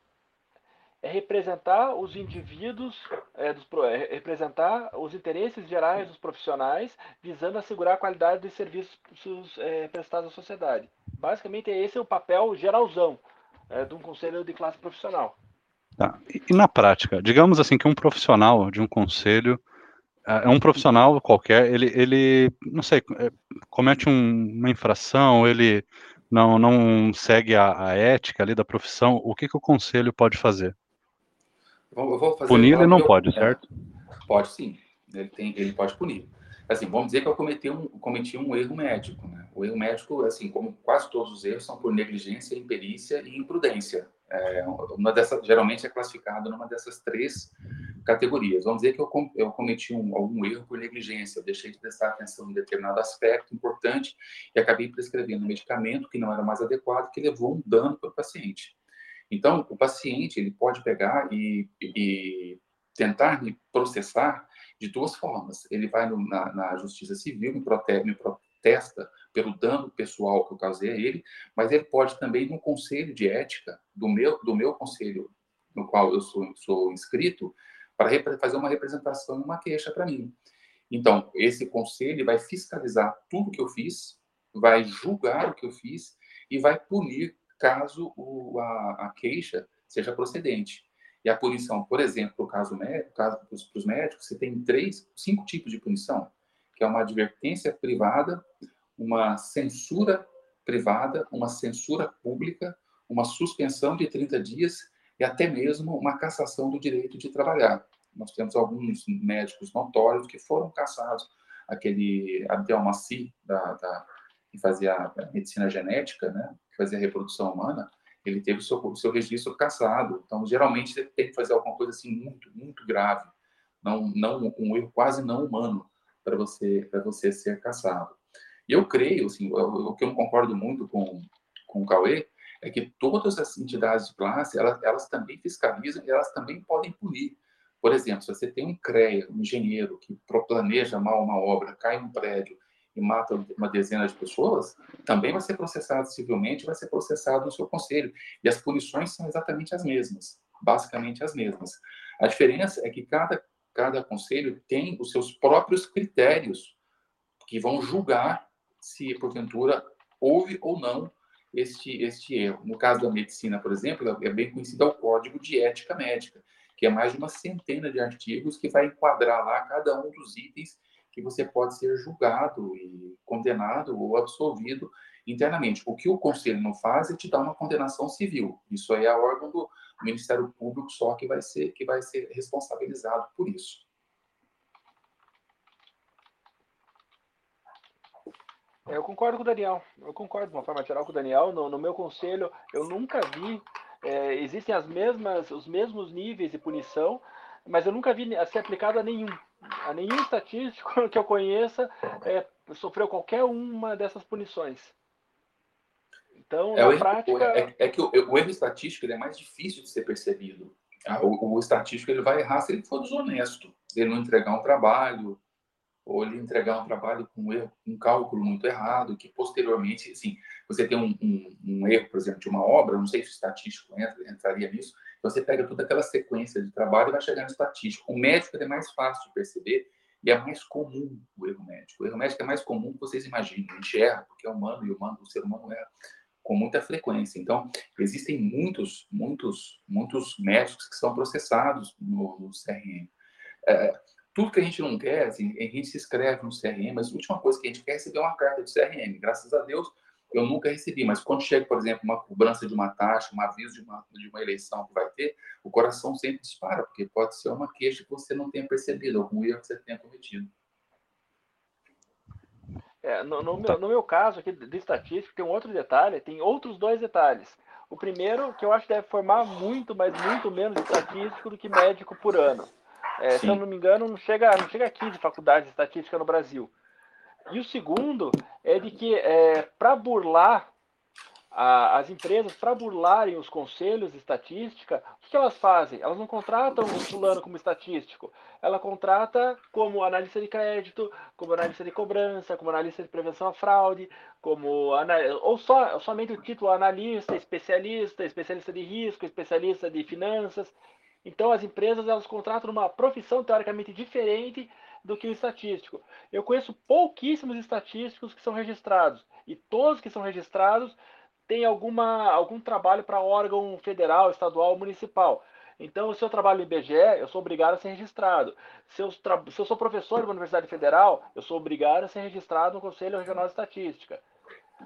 é 1.03 1.09
representar 1.09 1.95
os 1.95 2.17
indivíduos, 2.17 2.99
é, 3.35 3.53
dos, 3.53 3.67
é 3.85 4.15
representar 4.15 4.91
os 4.99 5.15
interesses 5.15 5.67
gerais 5.69 6.09
dos 6.09 6.19
profissionais, 6.19 6.97
visando 7.23 7.59
assegurar 7.59 7.95
a 7.95 7.99
qualidade 7.99 8.43
dos 8.43 8.53
serviços 8.53 8.99
prestados 9.93 10.31
à 10.31 10.35
sociedade. 10.35 10.89
Basicamente, 11.19 11.71
esse 11.71 11.97
é 11.97 12.01
o 12.01 12.07
papel 12.07 12.55
geralzão 12.55 13.19
de 13.87 13.95
um 13.95 14.01
conselho 14.01 14.45
de 14.45 14.53
classe 14.53 14.79
profissional. 14.79 15.37
Tá. 15.97 16.19
E, 16.49 16.55
na 16.55 16.67
prática, 16.67 17.23
digamos 17.23 17.61
assim 17.61 17.77
que 17.77 17.87
um 17.87 17.95
profissional 17.95 18.71
de 18.71 18.81
um 18.81 18.87
conselho 18.87 19.61
é, 20.27 20.45
é 20.45 20.49
um 20.49 20.61
profissional 20.61 21.21
qualquer, 21.21 21.73
ele, 21.73 21.91
ele 21.95 22.53
não 22.65 22.83
sei, 22.83 23.03
é, 23.19 23.31
comete 23.69 24.09
um, 24.09 24.53
uma 24.53 24.71
infração, 24.71 25.47
ele 25.47 25.85
não, 26.31 26.59
não 26.59 27.13
segue 27.13 27.55
a, 27.55 27.89
a, 27.89 27.95
ética 27.95 28.43
ali 28.43 28.55
da 28.55 28.65
profissão, 28.65 29.21
o 29.25 29.35
que, 29.35 29.49
que 29.49 29.57
o 29.57 29.61
conselho 29.61 30.13
pode 30.13 30.39
fazer? 30.39 30.77
Eu 31.95 32.37
fazer 32.37 32.47
punir 32.47 32.75
ele 32.75 32.87
não 32.87 33.03
pode, 33.03 33.33
certo? 33.33 33.69
Pode 34.27 34.49
sim, 34.49 34.79
ele, 35.13 35.29
tem, 35.29 35.55
ele 35.57 35.73
pode 35.73 35.95
punir. 35.97 36.29
Assim, 36.69 36.87
vamos 36.87 37.07
dizer 37.07 37.23
que 37.23 37.27
eu 37.27 37.35
cometi 37.35 37.69
um, 37.69 37.89
cometi 37.99 38.39
um 38.39 38.55
erro 38.55 38.77
médico. 38.77 39.27
Né? 39.27 39.49
O 39.53 39.65
erro 39.65 39.77
médico, 39.77 40.23
assim, 40.25 40.49
como 40.49 40.79
quase 40.85 41.11
todos 41.11 41.33
os 41.33 41.45
erros, 41.45 41.65
são 41.65 41.77
por 41.77 41.93
negligência, 41.93 42.57
imperícia 42.57 43.21
e 43.27 43.37
imprudência. 43.37 44.07
É, 44.33 44.65
uma 44.67 45.13
dessas, 45.13 45.45
geralmente 45.45 45.85
é 45.85 45.89
classificado 45.89 46.49
numa 46.49 46.67
dessas 46.67 47.01
três 47.01 47.51
categorias. 48.05 48.65
Vamos 48.65 48.83
dizer 48.83 48.95
que 48.95 49.01
eu, 49.01 49.11
eu 49.37 49.51
cometi 49.51 49.95
um, 49.95 50.17
algum 50.17 50.45
erro 50.45 50.65
por 50.67 50.79
negligência, 50.79 51.41
eu 51.41 51.45
deixei 51.45 51.71
de 51.71 51.79
prestar 51.79 52.11
atenção 52.11 52.51
em 52.51 52.55
determinado 52.55 53.01
aspecto 53.01 53.55
importante 53.55 54.17
e 54.55 54.61
acabei 54.61 54.89
prescrevendo 54.89 55.45
um 55.45 55.49
medicamento 55.49 56.09
que 56.09 56.19
não 56.19 56.33
era 56.33 56.43
mais 56.43 56.61
adequado, 56.61 57.11
que 57.11 57.21
levou 57.21 57.57
um 57.57 57.63
dano 57.67 57.99
para 57.99 58.11
o 58.11 58.15
paciente. 58.15 58.77
Então, 59.31 59.67
o 59.69 59.77
paciente 59.77 60.41
ele 60.41 60.51
pode 60.51 60.83
pegar 60.83 61.29
e, 61.33 61.69
e 61.81 62.59
tentar 62.95 63.43
me 63.43 63.59
processar 63.73 64.47
de 64.79 64.89
duas 64.89 65.15
formas. 65.15 65.67
Ele 65.71 65.87
vai 65.87 66.09
no, 66.09 66.17
na, 66.27 66.53
na, 66.53 66.77
justiça 66.77 67.15
civil, 67.15 67.53
me, 67.53 67.63
protege, 67.63 68.05
me 68.05 68.15
protesta 68.15 69.09
pelo 69.33 69.57
dano 69.57 69.91
pessoal 69.91 70.47
que 70.47 70.55
eu 70.55 70.59
causei 70.59 70.91
a 70.91 70.97
ele, 70.97 71.23
mas 71.55 71.71
ele 71.71 71.85
pode 71.85 72.19
também, 72.19 72.49
no 72.49 72.59
conselho 72.59 73.15
de 73.15 73.29
ética 73.29 73.79
do 74.01 74.09
meu, 74.09 74.39
do 74.43 74.57
meu 74.57 74.73
conselho, 74.73 75.31
no 75.77 75.87
qual 75.87 76.13
eu 76.13 76.21
sou, 76.21 76.51
sou 76.57 76.91
inscrito, 76.91 77.55
para 77.97 78.39
fazer 78.39 78.57
uma 78.57 78.71
representação 78.71 79.37
uma 79.43 79.59
queixa 79.59 79.93
para 79.93 80.07
mim. 80.07 80.35
Então, 80.91 81.31
esse 81.35 81.67
conselho 81.67 82.25
vai 82.25 82.39
fiscalizar 82.39 83.15
tudo 83.29 83.51
que 83.51 83.61
eu 83.61 83.69
fiz, 83.69 84.19
vai 84.53 84.83
julgar 84.85 85.51
o 85.51 85.55
que 85.55 85.67
eu 85.67 85.71
fiz 85.71 86.17
e 86.51 86.59
vai 86.59 86.81
punir 86.81 87.37
caso 87.59 88.13
o, 88.17 88.59
a, 88.59 89.07
a, 89.07 89.13
queixa 89.15 89.69
seja 89.87 90.13
procedente. 90.13 90.83
E 91.23 91.29
a 91.29 91.37
punição, 91.37 91.85
por 91.85 92.01
exemplo, 92.01 92.35
no 92.39 92.49
caso 92.49 92.75
médico, 92.75 93.15
caso 93.15 93.39
para 93.39 93.55
os 93.55 93.85
médicos, 93.85 94.27
você 94.27 94.39
tem 94.39 94.63
três, 94.65 95.07
cinco 95.15 95.45
tipos 95.45 95.71
de 95.71 95.79
punição, 95.79 96.29
que 96.75 96.83
é 96.83 96.87
uma 96.87 97.03
advertência 97.03 97.71
privada, 97.71 98.43
uma 98.97 99.37
censura 99.37 100.27
privada, 100.65 101.29
uma 101.31 101.49
censura 101.49 102.09
pública, 102.23 102.77
uma 103.11 103.25
suspensão 103.25 103.97
de 103.97 104.07
30 104.07 104.41
dias 104.41 104.79
e 105.19 105.25
até 105.25 105.49
mesmo 105.49 105.97
uma 105.97 106.17
cassação 106.17 106.71
do 106.71 106.79
direito 106.79 107.19
de 107.19 107.29
trabalhar. 107.29 107.85
Nós 108.15 108.33
temos 108.33 108.57
alguns 108.57 109.05
médicos 109.07 109.73
notórios 109.75 110.27
que 110.27 110.39
foram 110.39 110.71
cassados. 110.71 111.29
Aquele 111.69 112.47
Abdelmaci, 112.49 113.35
da, 113.45 113.75
da, 113.75 114.07
que 114.51 114.59
fazia 114.59 115.13
medicina 115.33 115.69
genética, 115.69 116.31
né, 116.31 116.55
que 116.71 116.77
fazia 116.77 116.99
reprodução 116.99 117.53
humana, 117.53 117.91
ele 118.25 118.41
teve 118.41 118.59
o 118.59 118.63
seu, 118.63 118.97
seu 118.97 119.13
registro 119.13 119.57
cassado. 119.57 120.23
Então, 120.25 120.47
geralmente, 120.47 120.93
você 120.93 121.05
tem 121.05 121.29
que 121.29 121.35
fazer 121.35 121.53
alguma 121.53 121.77
coisa 121.77 121.91
assim 121.91 122.11
muito, 122.11 122.51
muito 122.55 122.87
grave, 122.87 123.29
não, 123.83 124.09
não 124.15 124.55
um 124.59 124.77
erro 124.77 124.91
quase 124.93 125.25
não 125.25 125.45
humano 125.47 125.87
para 126.25 126.37
você, 126.37 126.87
para 126.91 127.03
você 127.03 127.33
ser 127.33 127.61
cassado. 127.61 128.15
E 128.69 128.73
eu 128.73 128.87
creio, 128.87 129.27
assim, 129.27 129.51
o 129.53 129.95
que 129.95 130.05
eu 130.05 130.09
não 130.09 130.15
concordo 130.15 130.55
muito 130.55 130.87
com, 130.87 131.23
com 131.67 131.83
o 131.83 131.87
Cauê, 131.87 132.29
é 132.63 132.71
que 132.71 132.93
todas 132.99 133.39
as 133.39 133.57
entidades 133.57 134.09
de 134.09 134.15
classe, 134.15 134.59
elas, 134.59 134.83
elas 134.83 135.09
também 135.09 135.39
fiscalizam 135.39 136.05
e 136.05 136.11
elas 136.11 136.33
também 136.33 136.63
podem 136.63 136.93
punir. 136.93 137.37
Por 137.81 137.93
exemplo, 137.93 138.23
se 138.23 138.29
você 138.29 138.51
tem 138.51 138.67
um 138.67 138.77
CREA, 138.77 139.27
um 139.31 139.41
engenheiro 139.41 139.99
que 139.99 140.19
planeja 140.47 141.01
mal 141.01 141.25
uma 141.25 141.39
obra, 141.39 141.75
cai 141.75 141.99
um 141.99 142.11
prédio 142.11 142.57
e 142.95 143.01
mata 143.01 143.35
uma 143.57 143.69
dezena 143.69 144.07
de 144.07 144.15
pessoas, 144.15 144.77
também 145.07 145.33
vai 145.33 145.41
ser 145.41 145.57
processado 145.57 146.07
civilmente, 146.09 146.67
vai 146.67 146.75
ser 146.75 146.89
processado 146.89 147.47
no 147.47 147.53
seu 147.53 147.67
conselho. 147.67 148.13
E 148.45 148.49
as 148.49 148.61
punições 148.61 149.15
são 149.15 149.27
exatamente 149.27 149.75
as 149.75 149.83
mesmas, 149.83 150.39
basicamente 150.63 151.25
as 151.25 151.35
mesmas. 151.35 151.73
A 152.21 152.27
diferença 152.27 152.87
é 152.87 152.91
que 152.91 153.03
cada, 153.07 153.43
cada 153.73 154.05
conselho 154.05 154.63
tem 154.69 154.99
os 155.01 155.11
seus 155.11 155.33
próprios 155.33 155.87
critérios 155.87 156.77
que 157.47 157.59
vão 157.59 157.81
julgar 157.81 158.47
se, 158.81 159.15
porventura, 159.15 159.83
houve 160.21 160.59
ou 160.61 160.79
não 160.79 161.11
este, 161.53 162.03
este 162.03 162.35
erro. 162.35 162.63
No 162.65 162.79
caso 162.79 163.01
da 163.01 163.11
medicina, 163.11 163.59
por 163.59 163.73
exemplo, 163.73 164.09
é 164.23 164.31
bem 164.31 164.51
conhecido 164.51 164.87
o 164.87 164.95
Código 164.95 165.41
de 165.41 165.61
Ética 165.61 165.95
Médica, 165.95 166.43
que 166.77 166.87
é 166.87 166.91
mais 166.91 167.13
de 167.13 167.19
uma 167.19 167.29
centena 167.29 167.91
de 167.91 168.01
artigos 168.01 168.57
que 168.57 168.69
vai 168.69 168.87
enquadrar 168.87 169.45
lá 169.45 169.61
cada 169.63 170.01
um 170.01 170.11
dos 170.11 170.37
itens 170.37 170.79
que 171.13 171.21
você 171.21 171.45
pode 171.45 171.77
ser 171.77 171.97
julgado 171.97 172.75
e 172.77 173.19
condenado 173.25 173.99
ou 173.99 174.17
absolvido 174.17 174.91
internamente. 175.27 175.83
O 175.85 175.95
que 175.95 176.09
o 176.09 176.19
conselho 176.19 176.61
não 176.61 176.75
faz 176.75 177.11
é 177.11 177.17
te 177.17 177.29
dar 177.29 177.41
uma 177.41 177.55
condenação 177.55 178.09
civil. 178.09 178.59
Isso 178.71 178.95
aí 178.95 179.07
é 179.07 179.13
órgão 179.13 179.51
do 179.51 179.69
Ministério 180.03 180.55
Público 180.57 180.89
só 180.91 181.15
que 181.15 181.27
vai 181.27 181.43
ser 181.43 181.73
que 181.73 181.85
vai 181.85 182.01
ser 182.01 182.31
responsabilizado 182.33 183.27
por 183.37 183.49
isso. 183.49 183.90
Eu 188.89 189.03
concordo 189.03 189.37
com 189.37 189.43
o 189.43 189.47
Daniel. 189.47 189.83
Eu 190.01 190.13
concordo 190.13 190.51
de 190.51 190.57
uma 190.57 190.63
forma 190.63 190.83
geral 190.85 191.05
com 191.05 191.13
o 191.13 191.15
Daniel. 191.15 191.53
No, 191.53 191.69
no 191.69 191.79
meu 191.79 191.95
conselho, 191.95 192.51
eu 192.73 192.85
nunca 192.85 193.21
vi. 193.21 193.61
É, 194.03 194.35
existem 194.35 194.75
as 194.75 194.87
mesmas, 194.87 195.51
os 195.51 195.67
mesmos 195.67 196.11
níveis 196.13 196.51
de 196.51 196.59
punição, 196.59 197.21
mas 197.67 197.85
eu 197.85 197.93
nunca 197.93 198.15
vi 198.15 198.31
ser 198.47 198.61
aplicado 198.61 198.99
a 198.99 199.03
nenhum. 199.03 199.29
A 199.87 199.93
nenhum 199.93 200.17
estatístico 200.17 201.09
que 201.11 201.19
eu 201.19 201.25
conheça 201.25 201.91
é, 202.25 202.47
sofreu 202.75 203.07
qualquer 203.07 203.45
uma 203.45 203.95
dessas 203.95 204.25
punições. 204.25 204.81
Então, 206.35 206.77
é, 206.77 206.85
na 206.85 206.99
prática. 206.99 207.45
É, 207.45 207.75
é 207.79 207.89
que 207.89 208.01
o, 208.01 208.11
o, 208.11 208.39
erro 208.39 208.51
estatístico 208.51 209.07
é 209.07 209.17
mais 209.17 209.39
difícil 209.39 209.83
de 209.83 209.89
ser 209.91 210.03
percebido. 210.03 210.75
Ah, 211.07 211.21
o, 211.23 211.55
o 211.55 211.59
estatístico 211.59 212.11
ele 212.11 212.23
vai 212.23 212.41
errar 212.41 212.61
se 212.63 212.73
ele 212.73 212.83
for 212.83 213.01
desonesto, 213.01 213.73
ele 213.95 214.11
não 214.11 214.19
entregar 214.19 214.59
um 214.59 214.63
trabalho, 214.63 215.41
ou 216.05 216.25
ele 216.25 216.37
entregar 216.37 216.83
um 216.83 216.87
trabalho 216.87 217.29
com 217.35 217.43
um, 217.43 217.53
erro, 217.53 217.71
um 217.87 217.99
cálculo 217.99 218.45
muito 218.45 218.67
errado, 218.67 219.17
que 219.17 219.29
posteriormente, 219.29 220.11
assim, 220.11 220.37
você 220.69 220.87
tem 220.87 220.97
um, 220.97 221.17
um, 221.23 221.57
um, 221.65 221.89
erro, 221.89 222.09
por 222.09 222.19
exemplo, 222.19 222.41
de 222.41 222.49
uma 222.49 222.63
obra, 222.63 222.97
não 222.97 223.07
sei 223.07 223.23
se 223.23 223.29
o 223.29 223.33
estatístico 223.33 223.95
entra, 224.01 224.31
entraria 224.31 224.71
nisso, 224.71 224.93
você 225.23 225.43
pega 225.43 225.67
toda 225.67 225.83
aquela 225.83 226.03
sequência 226.03 226.63
de 226.63 226.71
trabalho 226.73 227.11
e 227.11 227.13
vai 227.13 227.21
chegar 227.21 227.43
no 227.43 227.51
estatístico. 227.51 228.13
O 228.13 228.19
médico 228.19 228.57
é 228.57 228.67
mais 228.67 228.91
fácil 228.93 229.29
de 229.29 229.35
perceber 229.35 229.87
e 230.23 230.31
é 230.31 230.39
mais 230.39 230.65
comum 230.65 231.21
o 231.37 231.47
erro 231.47 231.65
médico. 231.65 232.03
O 232.03 232.07
erro 232.07 232.17
médico 232.17 232.43
é 232.43 232.47
mais 232.47 232.63
comum 232.63 232.93
que 232.93 233.01
vocês 233.01 233.27
imaginem. 233.27 233.67
A 233.71 233.75
gente 233.75 234.03
erra 234.03 234.23
porque 234.23 234.47
é 234.47 234.51
humano 234.51 234.87
e 234.87 234.91
humano, 234.91 235.19
o 235.21 235.27
ser 235.27 235.45
humano 235.45 235.73
erra 235.73 235.89
com 236.43 236.57
muita 236.57 236.81
frequência. 236.81 237.39
Então, 237.39 237.71
existem 237.99 238.39
muitos, 238.39 239.07
muitos, 239.11 239.81
muitos 239.87 240.37
médicos 240.39 240.89
que 240.89 240.97
são 240.97 241.15
processados 241.15 241.95
no, 242.01 242.39
no 242.39 242.51
CRM. 242.51 243.09
É, 243.69 243.93
tudo 244.33 244.51
que 244.53 244.61
a 244.61 244.63
gente 244.63 244.81
não 244.81 244.99
quer, 244.99 245.27
assim, 245.27 245.57
a 245.59 245.63
gente 245.63 245.87
se 245.87 245.97
inscreve 245.97 246.43
no 246.43 246.51
CRM, 246.51 246.95
mas 246.95 247.09
a 247.09 247.15
última 247.15 247.39
coisa 247.39 247.61
que 247.61 247.67
a 247.67 247.73
gente 247.73 247.85
quer 247.85 247.93
é 247.93 247.95
receber 247.95 248.21
uma 248.21 248.37
carta 248.37 248.63
de 248.63 248.73
CRM. 248.73 249.19
Graças 249.19 249.53
a 249.53 249.63
Deus, 249.63 249.91
eu 250.33 250.47
nunca 250.47 250.71
recebi, 250.71 251.05
mas 251.05 251.21
quando 251.21 251.43
chega, 251.43 251.67
por 251.67 251.79
exemplo, 251.79 252.03
uma 252.05 252.21
cobrança 252.21 252.67
de 252.67 252.73
uma 252.73 252.89
taxa, 252.91 253.35
um 253.35 253.41
aviso 253.41 253.75
de 253.75 253.81
uma, 253.83 254.05
de 254.13 254.29
uma 254.29 254.41
eleição 254.41 254.87
que 254.87 254.95
vai 254.95 255.09
ter, 255.11 255.37
o 255.65 255.71
coração 255.71 256.15
sempre 256.15 256.41
dispara, 256.41 256.85
porque 256.85 257.09
pode 257.13 257.37
ser 257.37 257.51
uma 257.51 257.71
queixa 257.73 258.05
que 258.05 258.11
você 258.11 258.35
não 258.35 258.51
tenha 258.51 258.67
percebido, 258.67 259.21
algum 259.21 259.45
erro 259.45 259.61
que 259.61 259.67
você 259.67 259.77
tenha 259.79 259.99
cometido. 259.99 260.49
É, 263.03 263.23
no, 263.23 263.43
no, 263.43 263.57
meu, 263.57 263.79
no 263.81 263.89
meu 263.89 264.03
caso 264.03 264.39
aqui 264.39 264.53
de 264.53 264.77
estatística, 264.77 265.35
tem 265.35 265.45
um 265.45 265.49
outro 265.49 265.73
detalhe, 265.73 266.21
tem 266.21 266.41
outros 266.41 266.79
dois 266.79 267.01
detalhes. 267.01 267.49
O 267.89 267.97
primeiro, 267.97 268.55
que 268.55 268.65
eu 268.65 268.73
acho 268.73 268.87
que 268.87 268.95
deve 268.95 269.09
formar 269.09 269.45
muito, 269.45 269.97
mas 269.97 270.15
muito 270.23 270.51
menos 270.51 270.81
estatístico 270.81 271.51
do 271.51 271.59
que 271.59 271.69
médico 271.69 272.15
por 272.15 272.37
ano. 272.37 272.69
É, 273.21 273.39
se 273.39 273.47
eu 273.47 273.55
não 273.55 273.67
me 273.67 273.77
engano, 273.77 274.09
não 274.09 274.17
chega, 274.17 274.51
não 274.57 274.69
chega 274.69 274.87
a 274.87 274.91
15 274.91 275.19
faculdades 275.19 275.65
de 275.65 275.71
estatística 275.71 276.19
no 276.19 276.25
Brasil. 276.25 276.71
E 277.51 277.59
o 277.59 277.65
segundo 277.65 278.31
é 278.65 278.79
de 278.79 278.91
que, 278.91 279.15
é, 279.15 279.63
para 279.79 279.97
burlar 279.97 280.71
a, 281.51 281.99
as 281.99 282.09
empresas, 282.09 282.53
para 282.53 282.75
burlarem 282.75 283.37
os 283.37 283.49
conselhos 283.49 284.13
de 284.13 284.19
estatística, 284.19 285.03
o 285.17 285.21
que, 285.21 285.31
que, 285.31 285.37
elas 285.37 285.57
fazem? 285.57 286.01
Elas 286.01 286.17
não 286.17 286.27
contratam 286.27 286.85
o 286.85 287.01
fulano 287.01 287.43
como 287.43 287.57
estatístico, 287.57 288.33
ela 288.63 288.79
contrata 288.79 289.59
como 289.73 290.05
analista 290.05 290.41
de 290.41 290.47
crédito, 290.47 291.11
como 291.37 291.53
analista 291.53 291.83
de 291.83 291.91
cobrança, 291.91 292.57
como 292.57 292.71
analista 292.71 293.03
de 293.03 293.09
prevenção 293.09 293.49
à 293.49 293.53
fraude, 293.53 294.09
como 294.41 294.93
ou 295.43 295.59
só 295.59 295.99
somente 295.99 296.33
o 296.33 296.41
título 296.41 296.71
analista, 296.71 297.35
especialista, 297.35 298.25
especialista 298.25 298.73
de 298.73 298.83
risco, 298.83 299.25
especialista 299.25 299.91
de 299.91 300.05
finanças. 300.05 300.73
Então, 301.25 301.53
as 301.53 301.63
empresas 301.63 302.09
elas 302.09 302.27
contratam 302.27 302.71
uma 302.71 302.89
profissão 302.89 303.45
teoricamente 303.45 303.93
diferente 303.93 304.71
do 305.05 305.17
que 305.17 305.29
o 305.29 305.33
estatístico. 305.33 306.03
Eu 306.33 306.43
conheço 306.43 306.73
pouquíssimos 306.87 307.57
estatísticos 307.57 308.35
que 308.35 308.43
são 308.43 308.53
registrados 308.53 309.25
e 309.47 309.55
todos 309.57 310.01
que 310.01 310.11
são 310.11 310.23
registrados 310.23 310.97
têm 311.47 311.65
alguma, 311.65 312.31
algum 312.31 312.61
trabalho 312.61 313.03
para 313.03 313.21
órgão 313.21 313.79
federal, 313.83 314.31
estadual, 314.31 314.79
municipal. 314.79 315.45
Então, 315.81 316.13
se 316.13 316.23
eu 316.23 316.29
trabalho 316.29 316.59
no 316.59 316.65
IBGE, 316.65 316.93
eu 317.19 317.27
sou 317.27 317.41
obrigado 317.41 317.75
a 317.75 317.79
ser 317.79 317.89
registrado. 317.89 318.55
Se 318.89 319.03
eu, 319.03 319.11
se 319.11 319.59
eu 319.59 319.65
sou 319.65 319.77
professor 319.77 320.19
de 320.19 320.27
uma 320.27 320.33
universidade 320.33 320.67
federal, 320.67 321.25
eu 321.35 321.41
sou 321.41 321.57
obrigado 321.57 322.05
a 322.05 322.09
ser 322.09 322.21
registrado 322.21 322.75
no 322.75 322.81
Conselho 322.81 323.19
Regional 323.19 323.47
de 323.47 323.53
Estatística. 323.53 324.21